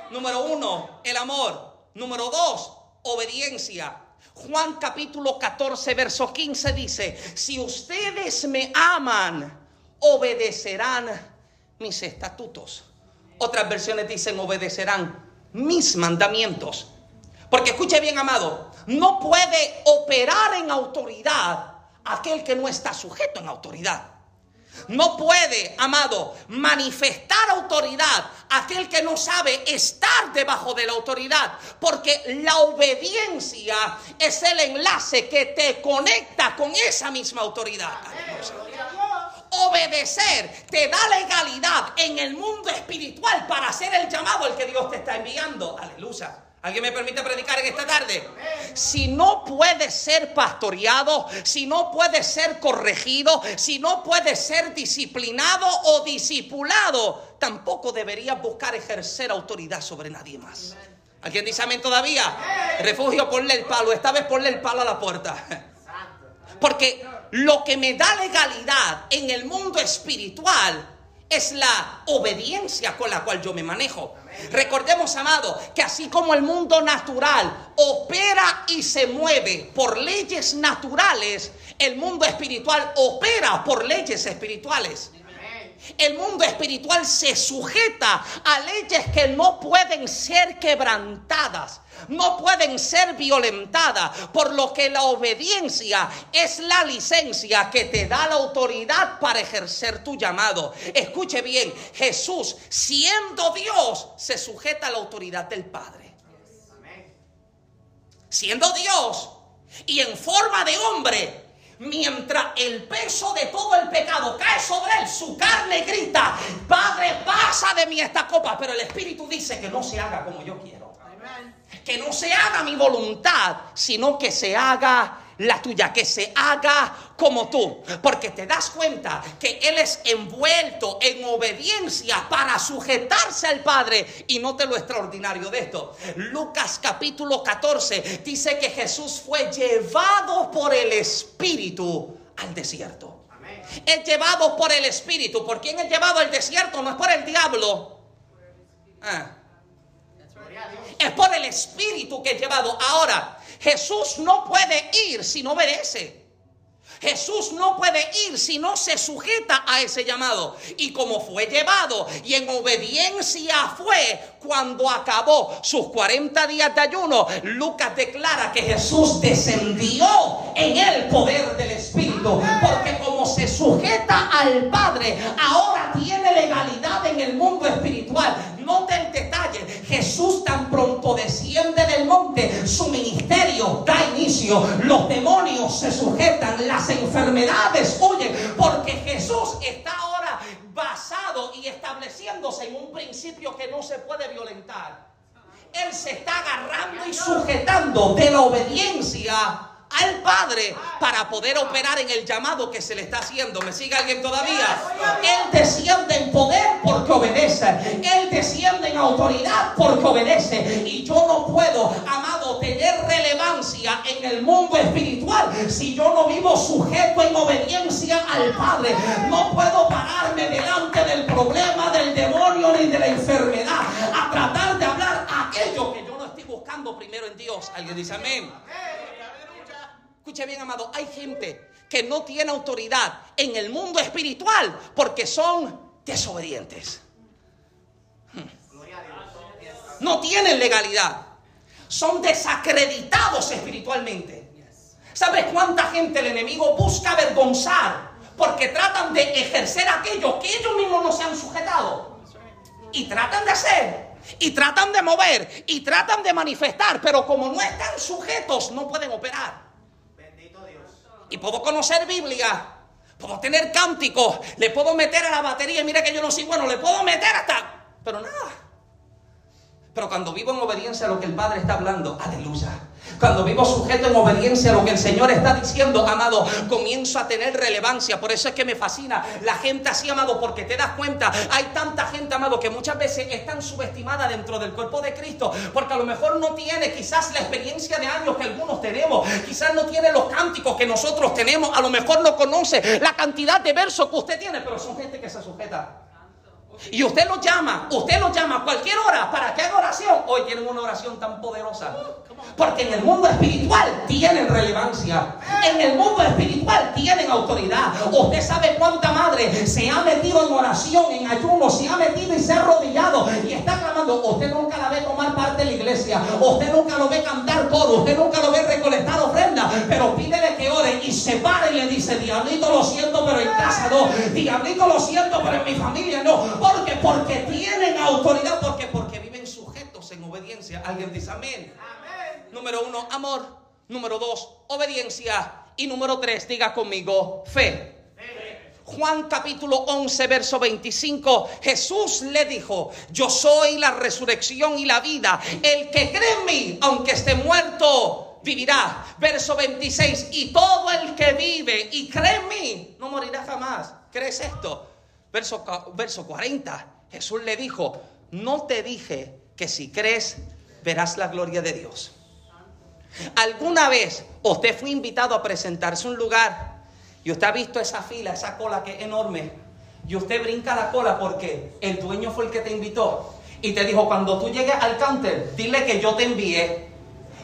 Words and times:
Número 0.09 0.45
uno, 0.45 0.99
el 1.03 1.15
amor. 1.15 1.77
Número 1.93 2.29
dos, 2.31 2.73
obediencia. 3.03 3.95
Juan 4.33 4.77
capítulo 4.77 5.37
14, 5.37 5.93
verso 5.93 6.33
15 6.33 6.73
dice, 6.73 7.17
si 7.35 7.59
ustedes 7.59 8.45
me 8.45 8.71
aman, 8.75 9.67
obedecerán 9.99 11.05
mis 11.77 12.01
estatutos. 12.01 12.83
Otras 13.37 13.69
versiones 13.69 14.07
dicen, 14.07 14.39
obedecerán 14.39 15.29
mis 15.53 15.95
mandamientos. 15.95 16.87
Porque 17.51 17.71
escuche 17.71 17.99
bien, 17.99 18.17
amado, 18.17 18.71
no 18.87 19.19
puede 19.19 19.83
operar 19.85 20.55
en 20.55 20.71
autoridad 20.71 21.75
aquel 22.05 22.43
que 22.43 22.55
no 22.55 22.67
está 22.67 22.91
sujeto 22.91 23.39
en 23.39 23.47
autoridad. 23.47 24.12
No 24.87 25.17
puede, 25.17 25.75
amado, 25.77 26.35
manifestar 26.49 27.49
autoridad 27.51 28.25
aquel 28.49 28.89
que 28.89 29.01
no 29.01 29.17
sabe 29.17 29.63
estar 29.73 30.33
debajo 30.33 30.73
de 30.73 30.85
la 30.85 30.93
autoridad. 30.93 31.53
Porque 31.79 32.39
la 32.43 32.57
obediencia 32.57 33.75
es 34.19 34.43
el 34.43 34.59
enlace 34.59 35.27
que 35.27 35.47
te 35.47 35.81
conecta 35.81 36.55
con 36.55 36.71
esa 36.75 37.11
misma 37.11 37.41
autoridad. 37.41 37.97
Obedecer 39.49 40.65
te 40.69 40.87
da 40.87 41.07
legalidad 41.09 41.93
en 41.97 42.17
el 42.19 42.35
mundo 42.35 42.69
espiritual 42.69 43.45
para 43.47 43.67
hacer 43.67 43.93
el 43.93 44.09
llamado 44.09 44.45
al 44.45 44.55
que 44.55 44.65
Dios 44.65 44.89
te 44.89 44.97
está 44.97 45.17
enviando. 45.17 45.77
Aleluya. 45.79 46.43
¿Alguien 46.63 46.81
me 46.81 46.93
permite 46.93 47.21
predicar 47.21 47.59
en 47.59 47.65
esta 47.65 47.85
tarde? 47.85 48.23
Si 48.73 49.09
no 49.09 49.43
puede 49.43 49.91
ser 49.91 50.33
pastoreado, 50.33 51.27
si 51.43 51.65
no 51.65 51.91
puede 51.91 52.23
ser 52.23 52.61
corregido, 52.61 53.41
si 53.57 53.79
no 53.79 54.01
puede 54.01 54.33
ser 54.37 54.73
disciplinado 54.73 55.67
o 55.67 56.05
discipulado, 56.05 57.35
tampoco 57.37 57.91
debería 57.91 58.35
buscar 58.35 58.73
ejercer 58.75 59.29
autoridad 59.29 59.81
sobre 59.81 60.09
nadie 60.09 60.37
más. 60.37 60.77
¿Alguien 61.21 61.43
dice 61.43 61.63
amén 61.63 61.81
todavía? 61.81 62.23
Refugio, 62.79 63.29
ponle 63.29 63.55
el 63.55 63.65
palo. 63.65 63.91
Esta 63.91 64.13
vez 64.13 64.23
ponle 64.23 64.47
el 64.47 64.61
palo 64.61 64.83
a 64.83 64.85
la 64.85 64.97
puerta. 64.97 65.35
Porque 66.61 67.05
lo 67.31 67.65
que 67.65 67.75
me 67.75 67.95
da 67.95 68.15
legalidad 68.15 69.07
en 69.09 69.29
el 69.31 69.43
mundo 69.43 69.79
espiritual 69.79 70.91
es 71.27 71.51
la 71.51 72.03
obediencia 72.05 72.95
con 72.95 73.09
la 73.09 73.25
cual 73.25 73.41
yo 73.41 73.53
me 73.53 73.63
manejo. 73.63 74.15
Recordemos, 74.51 75.15
amado, 75.15 75.59
que 75.75 75.81
así 75.81 76.07
como 76.07 76.33
el 76.33 76.41
mundo 76.41 76.81
natural 76.81 77.71
opera 77.75 78.65
y 78.67 78.83
se 78.83 79.07
mueve 79.07 79.71
por 79.73 79.97
leyes 79.97 80.53
naturales, 80.55 81.51
el 81.79 81.97
mundo 81.97 82.25
espiritual 82.25 82.93
opera 82.95 83.63
por 83.63 83.85
leyes 83.85 84.25
espirituales. 84.25 85.11
El 85.97 86.17
mundo 86.17 86.43
espiritual 86.43 87.05
se 87.05 87.35
sujeta 87.35 88.23
a 88.43 88.59
leyes 88.61 89.05
que 89.13 89.27
no 89.29 89.59
pueden 89.59 90.07
ser 90.07 90.59
quebrantadas 90.59 91.81
no 92.07 92.37
pueden 92.37 92.77
ser 92.79 93.13
violentadas, 93.15 94.27
por 94.33 94.53
lo 94.53 94.73
que 94.73 94.89
la 94.89 95.03
obediencia 95.03 96.09
es 96.31 96.59
la 96.59 96.83
licencia 96.85 97.69
que 97.69 97.85
te 97.85 98.07
da 98.07 98.27
la 98.27 98.35
autoridad 98.35 99.19
para 99.19 99.39
ejercer 99.39 100.03
tu 100.03 100.17
llamado. 100.17 100.73
Escuche 100.93 101.41
bien, 101.41 101.73
Jesús, 101.93 102.55
siendo 102.69 103.51
Dios, 103.51 104.09
se 104.17 104.37
sujeta 104.37 104.87
a 104.87 104.91
la 104.91 104.97
autoridad 104.97 105.45
del 105.45 105.65
Padre. 105.65 106.13
Siendo 108.29 108.71
Dios 108.71 109.29
y 109.85 109.99
en 109.99 110.17
forma 110.17 110.65
de 110.65 110.77
hombre, 110.77 111.42
mientras 111.79 112.47
el 112.55 112.83
peso 112.83 113.33
de 113.33 113.47
todo 113.47 113.75
el 113.75 113.89
pecado 113.89 114.37
cae 114.37 114.59
sobre 114.59 114.91
él, 115.01 115.07
su 115.07 115.37
carne 115.37 115.81
grita, 115.81 116.37
Padre, 116.67 117.17
pasa 117.25 117.73
de 117.73 117.85
mí 117.87 117.99
esta 117.99 118.27
copa, 118.27 118.57
pero 118.57 118.73
el 118.73 118.81
Espíritu 118.81 119.27
dice 119.27 119.59
que 119.59 119.69
no 119.69 119.81
se 119.83 119.99
haga 119.99 120.23
como 120.23 120.43
yo 120.43 120.59
quiero. 120.61 120.93
Que 121.83 121.97
no 121.97 122.13
se 122.13 122.31
haga 122.31 122.63
mi 122.63 122.75
voluntad, 122.75 123.57
sino 123.73 124.17
que 124.17 124.31
se 124.31 124.55
haga 124.55 125.22
la 125.39 125.61
tuya, 125.61 125.91
que 125.91 126.05
se 126.05 126.31
haga 126.35 127.13
como 127.17 127.49
tú. 127.49 127.81
Porque 128.01 128.29
te 128.29 128.45
das 128.45 128.69
cuenta 128.69 129.23
que 129.39 129.59
Él 129.61 129.77
es 129.77 129.99
envuelto 130.05 130.99
en 131.01 131.23
obediencia 131.25 132.27
para 132.29 132.59
sujetarse 132.59 133.47
al 133.47 133.61
Padre. 133.61 134.25
Y 134.27 134.39
note 134.39 134.65
lo 134.65 134.75
extraordinario 134.75 135.49
de 135.49 135.59
esto. 135.59 135.95
Lucas 136.15 136.79
capítulo 136.81 137.43
14 137.43 138.21
dice 138.23 138.57
que 138.59 138.69
Jesús 138.69 139.21
fue 139.25 139.51
llevado 139.51 140.51
por 140.51 140.73
el 140.73 140.91
Espíritu 140.93 142.17
al 142.37 142.53
desierto. 142.53 143.23
Es 143.85 144.03
llevado 144.03 144.55
por 144.55 144.71
el 144.71 144.85
Espíritu. 144.85 145.45
¿Por 145.45 145.61
quién 145.61 145.79
es 145.79 145.89
llevado 145.89 146.19
al 146.19 146.29
desierto? 146.29 146.81
No 146.81 146.91
es 146.91 146.95
por 146.95 147.11
el 147.11 147.25
diablo. 147.25 147.99
Ah. 149.01 149.37
Es 150.99 151.11
por 151.11 151.33
el 151.33 151.45
Espíritu 151.45 152.21
que 152.21 152.31
es 152.31 152.39
llevado. 152.39 152.77
Ahora, 152.89 153.37
Jesús 153.63 154.17
no 154.17 154.43
puede 154.43 154.91
ir 155.09 155.23
si 155.23 155.41
no 155.41 155.53
obedece. 155.53 156.21
Jesús 156.99 157.51
no 157.53 157.75
puede 157.77 157.99
ir 158.27 158.37
si 158.37 158.57
no 158.57 158.77
se 158.77 158.97
sujeta 158.97 159.63
a 159.67 159.81
ese 159.81 160.03
llamado. 160.03 160.55
Y 160.77 160.91
como 160.91 161.19
fue 161.19 161.47
llevado 161.47 162.07
y 162.23 162.33
en 162.33 162.47
obediencia 162.49 163.73
fue 163.77 164.37
cuando 164.39 164.89
acabó 164.89 165.57
sus 165.61 165.87
40 165.87 166.47
días 166.47 166.75
de 166.75 166.81
ayuno, 166.81 167.27
Lucas 167.43 167.95
declara 167.95 168.51
que 168.51 168.61
Jesús 168.61 169.19
descendió 169.21 170.05
en 170.55 170.77
el 170.77 171.07
poder 171.09 171.57
del 171.57 171.71
Espíritu. 171.71 172.41
Porque 172.61 172.97
como 172.99 173.25
se 173.25 173.47
sujeta 173.47 174.29
al 174.31 174.69
Padre, 174.69 175.17
ahora 175.41 175.93
tiene 176.01 176.33
legalidad 176.33 177.05
en 177.05 177.19
el 177.19 177.33
mundo 177.33 177.65
espiritual. 177.65 178.35
Note 178.59 178.95
el. 178.95 179.13
Jesús 179.93 180.43
tan 180.43 180.71
pronto 180.71 181.13
desciende 181.13 181.85
del 181.85 182.05
monte, 182.05 182.65
su 182.65 182.87
ministerio 182.87 183.83
da 183.85 183.95
inicio. 184.15 184.67
Los 184.85 185.07
demonios 185.07 185.79
se 185.79 185.91
sujetan, 185.91 186.67
las 186.67 186.89
enfermedades 186.89 187.99
huyen, 188.01 188.55
porque 188.57 188.93
Jesús 188.93 189.57
está 189.61 189.91
ahora 189.91 190.39
basado 190.73 191.51
y 191.53 191.67
estableciéndose 191.67 192.69
en 192.69 192.75
un 192.75 192.91
principio 192.91 193.55
que 193.55 193.67
no 193.67 193.83
se 193.83 193.99
puede 193.99 194.29
violentar. 194.29 195.13
Él 195.71 195.93
se 195.93 196.11
está 196.13 196.39
agarrando 196.39 197.05
y 197.05 197.13
sujetando 197.13 198.15
de 198.15 198.31
la 198.31 198.41
obediencia 198.41 199.72
al 200.01 200.21
Padre 200.21 200.75
para 200.99 201.29
poder 201.29 201.57
operar 201.57 201.99
en 201.99 202.09
el 202.09 202.25
llamado 202.25 202.71
que 202.71 202.81
se 202.81 202.95
le 202.95 203.01
está 203.01 203.19
haciendo. 203.19 203.61
¿Me 203.61 203.73
sigue 203.73 203.95
alguien 203.95 204.21
todavía? 204.21 204.81
Él 205.21 205.51
desciende 205.51 206.15
en 206.15 206.31
poder 206.31 206.65
porque 206.83 207.11
obedece. 207.11 207.67
Él 208.01 208.29
desciende 208.31 208.89
en 208.89 208.97
autoridad 208.97 209.73
porque 209.75 210.05
obedece. 210.05 210.83
Y 210.85 211.03
yo 211.03 211.15
no 211.27 211.47
puedo, 211.47 211.93
amado, 212.07 212.59
tener 212.59 213.03
relevancia 213.05 214.01
en 214.05 214.25
el 214.25 214.41
mundo 214.41 214.77
espiritual 214.77 215.49
si 215.69 215.95
yo 215.95 216.13
no 216.13 216.27
vivo 216.27 216.55
sujeto 216.55 217.21
en 217.21 217.35
obediencia 217.35 218.23
al 218.31 218.51
Padre. 218.55 218.95
No 219.29 219.51
puedo 219.53 219.87
pararme 219.89 220.49
delante 220.49 221.03
del 221.03 221.25
problema, 221.25 221.91
del 221.91 222.15
demonio 222.15 222.73
ni 222.77 222.87
de 222.87 222.99
la 222.99 223.07
enfermedad 223.07 223.81
a 224.13 224.31
tratar 224.31 224.77
de 224.77 224.85
hablar 224.85 225.27
aquello 225.29 225.93
que 225.93 226.05
yo 226.05 226.17
no 226.17 226.25
estoy 226.25 226.43
buscando 226.43 226.97
primero 226.97 227.27
en 227.27 227.37
Dios. 227.37 227.71
Alguien 227.75 227.95
dice 227.95 228.13
amén. 228.13 228.51
Escuche 230.33 230.47
bien, 230.47 230.61
amado, 230.61 230.89
hay 230.95 231.05
gente 231.05 231.69
que 231.87 232.01
no 232.01 232.23
tiene 232.23 232.49
autoridad 232.49 233.19
en 233.37 233.55
el 233.55 233.69
mundo 233.69 233.99
espiritual 233.99 234.79
porque 234.95 235.27
son 235.27 235.79
desobedientes. 236.03 237.01
Hmm. 238.33 238.41
No 239.99 240.19
tienen 240.21 240.57
legalidad. 240.57 241.21
Son 241.87 242.19
desacreditados 242.19 243.51
espiritualmente. 243.51 244.49
¿Sabes 245.13 245.45
cuánta 245.53 245.83
gente 245.91 246.17
el 246.17 246.25
enemigo 246.25 246.75
busca 246.77 247.11
avergonzar? 247.11 248.13
Porque 248.35 248.69
tratan 248.69 249.13
de 249.13 249.39
ejercer 249.39 249.87
aquello 249.87 250.39
que 250.39 250.49
ellos 250.49 250.75
mismos 250.77 251.03
no 251.03 251.11
se 251.11 251.21
han 251.21 251.37
sujetado. 251.37 252.17
Y 252.91 253.07
tratan 253.07 253.45
de 253.45 253.51
hacer. 253.51 254.09
Y 254.39 254.49
tratan 254.49 254.91
de 254.91 255.03
mover. 255.03 255.63
Y 255.67 255.81
tratan 255.81 256.23
de 256.23 256.33
manifestar. 256.33 256.99
Pero 257.01 257.23
como 257.27 257.49
no 257.49 257.61
están 257.61 257.99
sujetos, 257.99 258.71
no 258.71 258.87
pueden 258.87 259.11
operar 259.11 259.62
y 261.33 261.39
puedo 261.39 261.63
conocer 261.63 262.05
Biblia, 262.05 262.63
puedo 263.17 263.39
tener 263.39 263.71
cánticos, 263.71 264.37
le 264.57 264.69
puedo 264.69 264.93
meter 264.93 265.25
a 265.25 265.31
la 265.31 265.41
batería, 265.41 265.83
mira 265.83 266.03
que 266.03 266.13
yo 266.13 266.21
no 266.21 266.29
soy 266.29 266.43
bueno, 266.43 266.67
le 266.67 266.77
puedo 266.77 267.01
meter 267.03 267.35
hasta, 267.35 267.87
pero 268.03 268.21
nada. 268.21 268.51
Pero 269.95 270.09
cuando 270.09 270.31
vivo 270.31 270.51
en 270.51 270.59
obediencia 270.59 271.07
a 271.07 271.09
lo 271.09 271.19
que 271.19 271.25
el 271.25 271.33
Padre 271.33 271.61
está 271.61 271.73
hablando, 271.73 272.19
aleluya. 272.21 272.69
Cuando 273.23 273.45
vivo 273.45 273.63
sujeto 273.63 274.07
en 274.07 274.15
obediencia 274.17 274.71
a 274.71 274.73
lo 274.73 274.83
que 274.83 274.91
el 274.91 274.97
Señor 274.97 275.31
está 275.31 275.53
diciendo, 275.53 276.05
amado, 276.05 276.45
comienzo 276.67 277.17
a 277.19 277.25
tener 277.25 277.55
relevancia. 277.55 278.19
Por 278.19 278.33
eso 278.33 278.49
es 278.49 278.53
que 278.53 278.65
me 278.65 278.75
fascina 278.75 279.25
la 279.43 279.55
gente 279.55 279.87
así, 279.87 280.09
amado, 280.09 280.41
porque 280.41 280.65
te 280.65 280.75
das 280.75 280.89
cuenta, 280.97 281.31
hay 281.49 281.63
tanta 281.73 282.07
gente, 282.07 282.35
amado, 282.35 282.59
que 282.59 282.69
muchas 282.69 282.97
veces 282.97 283.27
es 283.31 283.45
tan 283.45 283.61
subestimada 283.61 284.27
dentro 284.27 284.59
del 284.59 284.73
cuerpo 284.73 284.99
de 284.99 285.13
Cristo, 285.13 285.53
porque 285.73 285.93
a 285.93 285.97
lo 285.99 286.03
mejor 286.03 286.37
no 286.37 286.53
tiene 286.53 286.91
quizás 286.91 287.31
la 287.31 287.39
experiencia 287.39 287.97
de 287.97 288.07
años 288.07 288.35
que 288.35 288.43
algunos 288.43 288.81
tenemos, 288.81 289.25
quizás 289.47 289.73
no 289.73 289.83
tiene 289.85 290.11
los 290.11 290.25
cánticos 290.25 290.75
que 290.75 290.85
nosotros 290.85 291.33
tenemos, 291.33 291.77
a 291.77 291.79
lo 291.79 291.89
mejor 291.89 292.19
no 292.19 292.35
conoce 292.35 292.99
la 292.99 293.15
cantidad 293.15 293.61
de 293.61 293.71
versos 293.71 294.09
que 294.09 294.17
usted 294.17 294.37
tiene, 294.37 294.59
pero 294.59 294.77
son 294.77 294.97
gente 294.97 295.21
que 295.21 295.29
se 295.29 295.41
sujeta. 295.41 296.03
Y 296.91 297.03
usted 297.03 297.27
lo 297.27 297.39
llama, 297.39 297.87
usted 297.91 298.19
lo 298.19 298.31
llama 298.31 298.57
a 298.57 298.63
cualquier 298.63 298.97
hora 298.97 299.31
para 299.31 299.53
que 299.53 299.61
haga 299.61 299.77
oración. 299.77 300.23
Hoy 300.27 300.41
tienen 300.45 300.67
una 300.67 300.81
oración 300.81 301.19
tan 301.19 301.39
poderosa. 301.39 301.95
Porque 302.55 302.83
en 302.83 302.93
el 302.93 303.03
mundo 303.03 303.27
espiritual 303.27 304.03
tienen 304.07 304.47
relevancia. 304.47 305.35
En 305.69 305.81
el 305.81 305.97
mundo 305.97 306.21
espiritual 306.21 306.93
tienen 306.93 307.29
autoridad. 307.31 307.93
Usted 308.11 308.41
sabe 308.41 308.75
cuánta 308.77 309.11
madre 309.11 309.65
se 309.65 309.89
ha 309.89 310.01
metido 310.01 310.45
en 310.47 310.53
oración, 310.53 311.05
en 311.11 311.31
ayuno, 311.31 311.69
se 311.69 311.87
ha 311.87 311.97
metido 311.97 312.35
y 312.35 312.39
se 312.39 312.53
ha 312.53 312.59
arrodillado 312.59 313.27
y 313.47 313.53
está 313.53 313.79
clamando. 313.79 314.23
Usted 314.23 314.53
nunca 314.53 314.77
la 314.77 314.89
ve 314.89 315.01
tomar 315.01 315.33
parte 315.35 315.63
de 315.63 315.65
la 315.65 315.71
iglesia. 315.71 316.21
Usted 316.39 316.71
nunca 316.71 316.97
lo 316.97 317.09
ve 317.09 317.23
cantar 317.23 317.69
todo. 317.69 317.99
Usted 317.99 318.17
nunca 318.17 318.39
lo 318.41 318.51
ve 318.51 318.61
recolectar 318.61 319.19
ofrenda. 319.21 319.71
Pero 319.89 320.15
pídele 320.15 320.55
que 320.57 320.69
ore 320.69 321.01
y 321.03 321.11
se 321.11 321.37
pare 321.37 321.73
y 321.73 321.79
le 321.79 321.87
dice, 321.87 322.19
diablito 322.19 322.69
lo 322.69 322.83
siento, 322.83 323.25
pero 323.25 323.39
en 323.39 323.49
casa 323.49 323.89
no. 323.89 324.09
Diablito 324.33 324.87
lo 324.87 324.99
siento, 324.99 325.41
pero 325.43 325.57
en 325.57 325.65
mi 325.65 325.75
familia 325.75 326.23
no. 326.23 326.59
Porque, 326.59 326.95
porque 327.01 327.35
tienen 327.49 327.97
autoridad. 327.97 328.59
Porque, 328.61 328.87
porque 328.87 329.19
viven 329.19 329.47
sujetos 329.47 330.11
en 330.11 330.23
obediencia. 330.23 330.83
Alguien 330.85 331.11
dice 331.11 331.31
amén. 331.31 331.73
Número 332.53 332.85
uno, 332.85 333.07
amor. 333.09 333.45
Número 333.87 334.19
dos, 334.19 334.47
obediencia. 334.67 335.65
Y 335.75 335.87
número 335.87 336.19
tres, 336.19 336.47
diga 336.47 336.71
conmigo, 336.71 337.43
fe. 337.47 337.91
Juan 338.85 339.27
capítulo 339.27 339.77
11, 339.77 340.27
verso 340.27 340.59
25, 340.59 341.49
Jesús 341.61 342.21
le 342.21 342.45
dijo, 342.45 342.91
yo 343.11 343.29
soy 343.29 343.77
la 343.77 343.91
resurrección 343.91 344.77
y 344.77 344.85
la 344.85 344.99
vida. 344.99 345.41
El 345.63 345.89
que 345.89 346.11
cree 346.11 346.33
en 346.39 346.45
mí, 346.45 346.77
aunque 346.81 347.13
esté 347.13 347.33
muerto, 347.33 348.39
vivirá. 348.43 349.15
Verso 349.17 349.55
26, 349.55 350.27
y 350.31 350.53
todo 350.53 350.91
el 350.91 351.15
que 351.15 351.33
vive 351.33 351.89
y 351.91 352.07
cree 352.07 352.35
en 352.35 352.47
mí, 352.49 352.95
no 352.99 353.09
morirá 353.09 353.43
jamás. 353.45 353.93
¿Crees 354.11 354.41
esto? 354.41 354.89
Verso, 355.31 355.63
verso 355.95 356.27
40, 356.27 356.87
Jesús 357.11 357.41
le 357.41 357.57
dijo, 357.57 357.99
no 358.31 358.63
te 358.63 358.83
dije 358.83 359.33
que 359.55 359.67
si 359.67 359.91
crees, 359.91 360.37
verás 360.83 361.17
la 361.17 361.29
gloria 361.29 361.63
de 361.63 361.73
Dios. 361.73 362.11
¿Alguna 363.35 363.89
vez 363.89 364.25
usted 364.41 364.77
fue 364.77 364.89
invitado 364.89 365.35
a 365.35 365.43
presentarse 365.43 366.07
un 366.07 366.15
lugar 366.15 366.73
y 367.23 367.31
usted 367.31 367.47
ha 367.47 367.51
visto 367.51 367.79
esa 367.79 368.01
fila, 368.01 368.33
esa 368.33 368.57
cola 368.57 368.83
que 368.83 368.95
es 368.95 369.01
enorme? 369.01 369.51
Y 370.07 370.15
usted 370.15 370.41
brinca 370.41 370.75
la 370.75 370.91
cola 370.91 371.19
porque 371.19 371.73
el 371.81 371.99
dueño 371.99 372.31
fue 372.31 372.45
el 372.45 372.51
que 372.51 372.59
te 372.59 372.71
invitó 372.71 373.33
y 373.61 373.71
te 373.71 373.85
dijo, 373.85 374.05
cuando 374.07 374.39
tú 374.39 374.49
llegues 374.49 374.75
al 374.75 374.97
counter, 374.97 375.55
dile 375.55 375.85
que 375.85 376.01
yo 376.01 376.15
te 376.15 376.25
envié. 376.25 376.87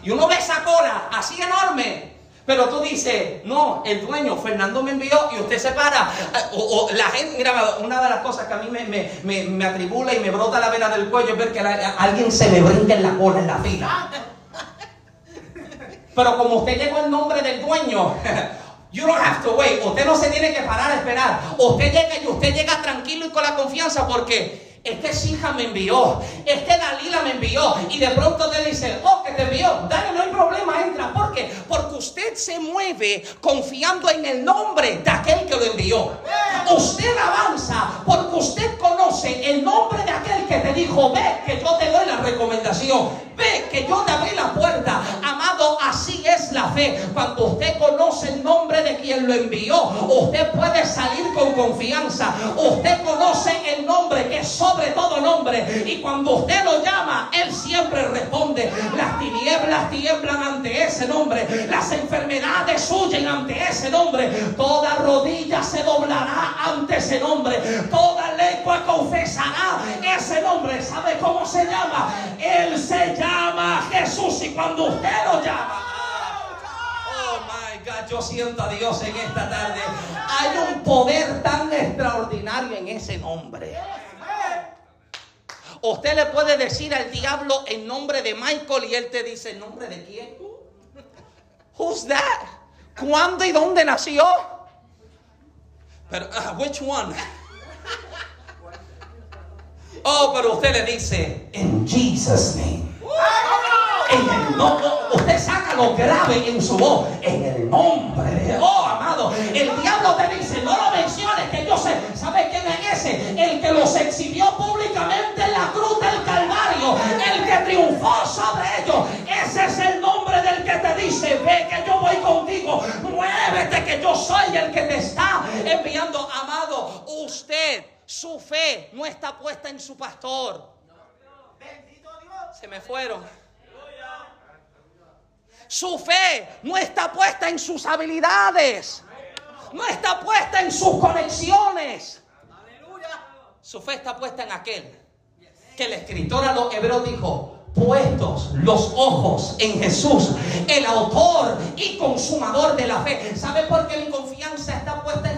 Y 0.04 0.12
uno 0.12 0.28
ve 0.28 0.36
esa 0.36 0.64
cola 0.64 1.10
así 1.14 1.42
enorme. 1.42 2.10
Pero 2.46 2.68
tú 2.68 2.82
dices, 2.82 3.46
no, 3.46 3.84
el 3.86 4.06
dueño, 4.06 4.36
Fernando 4.36 4.82
me 4.82 4.92
envió 4.92 5.18
y 5.32 5.40
usted 5.40 5.60
se 5.60 5.72
para. 5.72 6.12
O, 6.54 6.90
la 6.94 7.06
gente, 7.06 7.42
una 7.82 8.02
de 8.02 8.10
las 8.10 8.20
cosas 8.20 8.48
que 8.48 8.54
a 8.54 8.58
mí 8.58 8.70
me, 8.72 9.66
atribula 9.66 10.14
y 10.14 10.20
me 10.20 10.32
brota 10.32 10.60
la 10.60 10.70
vena 10.70 10.90
del 10.90 11.10
cuello 11.10 11.34
es 11.34 11.38
ver 11.38 11.54
que 11.54 11.60
alguien 11.60 12.32
se 12.32 12.50
me 12.50 12.60
brinca 12.62 12.96
en 12.96 13.04
la 13.04 13.18
cola, 13.18 13.40
en 13.40 13.48
la 13.48 13.58
fila. 13.60 14.10
Pero 16.20 16.38
como 16.38 16.56
usted 16.58 16.78
llegó 16.78 17.00
en 17.00 17.12
nombre 17.12 17.42
del 17.42 17.62
dueño, 17.62 18.14
You 18.92 19.08
don't 19.08 19.22
have 19.22 19.42
to 19.44 19.52
wait. 19.56 19.82
Usted 19.86 20.06
no 20.06 20.18
se 20.18 20.30
tiene 20.32 20.52
que 20.54 20.64
parar 20.64 20.92
a 20.92 20.96
esperar. 20.96 21.40
Usted 21.58 21.94
llega 21.94 22.22
y 22.22 22.28
usted 22.28 22.54
llega 22.54 22.82
tranquilo 22.82 23.28
y 23.28 23.30
con 23.30 23.42
la 23.42 23.56
confianza 23.56 24.06
porque 24.06 24.80
es 24.84 25.00
que 25.00 25.30
hija 25.30 25.52
me 25.52 25.66
envió, 25.66 26.22
es 26.46 26.62
que 26.62 26.78
Dalila 26.78 27.22
me 27.22 27.32
envió. 27.32 27.76
Y 27.90 28.00
de 28.00 28.10
pronto 28.10 28.50
te 28.50 28.64
dice, 28.66 29.00
oh, 29.04 29.24
que 29.24 29.32
te 29.32 29.44
envió. 29.44 29.88
Dale, 29.90 30.12
no 30.14 30.24
hay 30.24 30.30
problema, 30.30 30.82
entra. 30.82 31.14
¿Por 31.14 31.34
qué? 31.34 31.52
Porque 31.68 31.96
usted 31.96 32.36
se 32.36 32.60
mueve 32.60 33.24
confiando 33.42 34.10
en 34.10 34.26
el 34.26 34.44
nombre 34.44 34.98
de 35.04 35.12
aquel 35.12 35.46
que 35.46 35.56
lo 35.56 35.64
envió. 35.64 36.12
Usted 36.70 37.16
avanza 37.18 38.04
porque 38.06 38.36
usted 38.36 38.78
conoce 38.78 39.50
el 39.52 39.64
nombre 39.64 40.04
de 40.04 40.12
aquel 40.12 40.46
que 40.48 40.58
te 40.58 40.74
dijo, 40.74 41.12
ve 41.14 41.42
que 41.46 41.60
yo 41.60 41.76
te 41.78 41.90
doy 41.92 42.06
la 42.06 42.18
recomendación. 42.18 43.30
Ve 43.36 43.68
que 43.72 43.88
yo 43.88 44.02
te 44.02 44.12
abrí 44.12 44.36
la 44.36 44.54
puerta. 44.54 45.02
Amado, 45.24 45.79
la 46.52 46.70
fe. 46.70 47.00
Cuando 47.14 47.48
usted 47.48 47.78
conoce 47.78 48.34
el 48.34 48.44
nombre 48.44 48.82
de 48.84 48.98
quien 48.98 49.28
lo 49.28 49.34
envió, 49.34 49.82
usted 50.08 50.52
puede 50.52 50.86
salir 50.86 51.26
con 51.34 51.54
confianza. 51.54 52.34
Usted 52.56 53.04
conoce 53.04 53.52
el 53.76 53.86
nombre 53.86 54.28
que 54.28 54.40
es 54.40 54.48
sobre 54.48 54.88
todo 54.92 55.22
nombre. 55.22 55.84
Y 55.86 56.02
cuando 56.02 56.38
usted 56.38 56.64
lo 56.64 56.84
llama, 56.84 57.30
Él 57.34 57.54
siempre 57.54 58.08
responde. 58.08 58.72
Las 58.98 59.20
tinieblas 59.20 59.90
tiemblan 59.90 60.44
ante 60.44 60.84
ese 60.84 61.08
nombre. 61.08 61.68
Las 61.70 61.92
enfermedades 61.92 62.90
huyen 62.92 63.28
ante 63.28 63.62
ese 63.62 63.90
nombre. 63.90 64.28
Toda 64.58 64.96
rodilla 64.96 65.64
se 65.64 65.84
doblará 65.84 66.56
ante 66.66 66.98
ese 66.98 67.20
nombre. 67.20 67.58
Toda 67.90 68.34
lengua 68.34 68.84
confesará 68.86 69.80
ese 70.18 70.42
nombre. 70.42 70.82
¿Sabe 70.82 71.18
cómo 71.20 71.46
se 71.46 71.66
llama? 71.66 72.14
Él 72.40 72.78
se 72.78 73.16
llama 73.16 73.88
Jesús. 73.92 74.42
Y 74.44 74.50
cuando 74.50 74.86
usted 74.86 75.10
lo 75.26 75.44
llama, 75.44 75.88
Yo 78.10 78.22
siento 78.22 78.62
a 78.62 78.70
Dios 78.70 79.02
en 79.04 79.15
esta 79.15 79.50
tarde. 79.50 79.82
Hay 80.28 80.58
un 80.58 80.84
poder 80.84 81.42
tan 81.44 81.72
extraordinario 81.72 82.78
en 82.78 82.88
ese 82.88 83.18
nombre. 83.18 83.78
Usted 85.82 86.15
le 86.15 86.26
puede 86.28 86.58
decir 86.58 86.94
al 86.94 87.10
diablo 87.12 87.63
en 87.68 87.88
nombre 87.88 88.22
de 88.22 88.36
Michael 88.36 88.84
y 88.86 88.96
él 88.96 89.10
te 89.10 89.24
dice, 89.24 89.52
¿en 89.52 89.60
nombre 89.60 89.88
de 89.88 90.04
quién? 90.04 90.38
Who's 91.78 92.06
that? 92.08 92.48
¿Cuándo 93.00 93.46
y 93.46 93.52
dónde 93.52 93.86
nació? 93.86 94.26
Pero, 96.10 96.26
uh, 96.26 96.62
which 96.62 96.82
one? 96.82 97.15
Oh, 100.04 100.32
pero 100.34 100.54
usted 100.54 100.74
le 100.74 100.92
dice, 100.92 101.50
en 101.54 101.88
Jesus 101.88 102.56
name. 102.56 102.89
En 104.12 104.30
el 104.30 104.58
nombre, 104.58 104.88
usted 105.13 105.39
saca 105.39 105.76
lo 105.76 105.95
grave 105.95 106.50
en 106.50 106.62
su 106.62 106.78
voz. 106.78 107.08
En 107.22 107.43
el 107.43 107.69
nombre 107.69 108.32
de 108.32 108.58
Oh, 108.62 108.86
amado. 108.86 109.32
El 109.54 109.82
diablo 109.82 110.15
te 110.15 110.36
dice, 110.36 110.62
no 110.63 110.76
lo 110.76 110.91
menciones, 110.91 111.50
que 111.50 111.65
yo 111.65 111.78
sé. 111.78 111.95
¿Sabe 112.15 112.50
quién 112.50 112.65
es 112.67 113.00
ese? 113.00 113.41
El 113.41 113.62
que 113.62 113.72
los 113.72 113.95
exhibió 113.95 114.56
públicamente 114.58 115.43
en 115.43 115.52
la 115.52 115.72
cruz 115.72 116.00
del 116.00 116.24
Calvario. 116.24 116.98
El 117.34 117.43
que 117.45 117.58
triunfó 117.65 118.26
sobre 118.26 118.65
ellos. 118.82 119.06
Ese 119.28 119.65
es 119.65 119.80
el 119.80 120.02
nombre 120.02 120.41
del 120.41 120.63
que 120.63 120.72
te 120.72 120.95
dice, 120.95 121.39
ve 121.45 121.67
que 121.69 121.84
yo 121.86 122.00
voy 122.00 122.15
contigo. 122.17 122.84
Muévete 123.04 123.86
que 123.86 124.02
yo 124.02 124.15
soy 124.15 124.56
el 124.56 124.72
que 124.72 124.82
te 124.82 124.98
está 124.98 125.43
enviando. 125.63 126.28
Amado, 126.41 127.06
usted, 127.24 127.86
su 128.06 128.39
fe 128.39 128.89
no 128.93 129.06
está 129.06 129.38
puesta 129.38 129.69
en 129.69 129.80
su 129.80 129.95
pastor. 129.95 130.67
Se 132.60 132.67
me 132.67 132.82
fueron. 132.82 133.38
Su 135.70 136.00
fe 136.00 136.50
no 136.64 136.76
está 136.78 137.12
puesta 137.14 137.48
en 137.48 137.60
sus 137.60 137.86
habilidades. 137.86 139.04
No 139.72 139.86
está 139.86 140.20
puesta 140.20 140.62
en 140.62 140.72
sus 140.72 141.00
conexiones. 141.00 142.24
Su 143.62 143.80
fe 143.80 143.94
está 143.94 144.18
puesta 144.18 144.42
en 144.42 144.52
aquel 144.52 145.00
que 145.78 145.86
el 145.86 145.94
escritor 145.94 146.44
a 146.44 146.54
los 146.54 146.74
hebreos 146.74 147.08
dijo, 147.08 147.60
puestos 147.76 148.54
los 148.64 148.94
ojos 148.96 149.58
en 149.60 149.80
Jesús, 149.80 150.32
el 150.68 150.84
autor 150.88 151.60
y 151.76 151.98
consumador 152.00 152.76
de 152.76 152.88
la 152.88 153.04
fe. 153.04 153.36
¿Sabe 153.38 153.68
por 153.68 153.88
qué 153.88 153.98
mi 153.98 154.10
confianza 154.10 154.76
está 154.76 155.04
puesta 155.04 155.29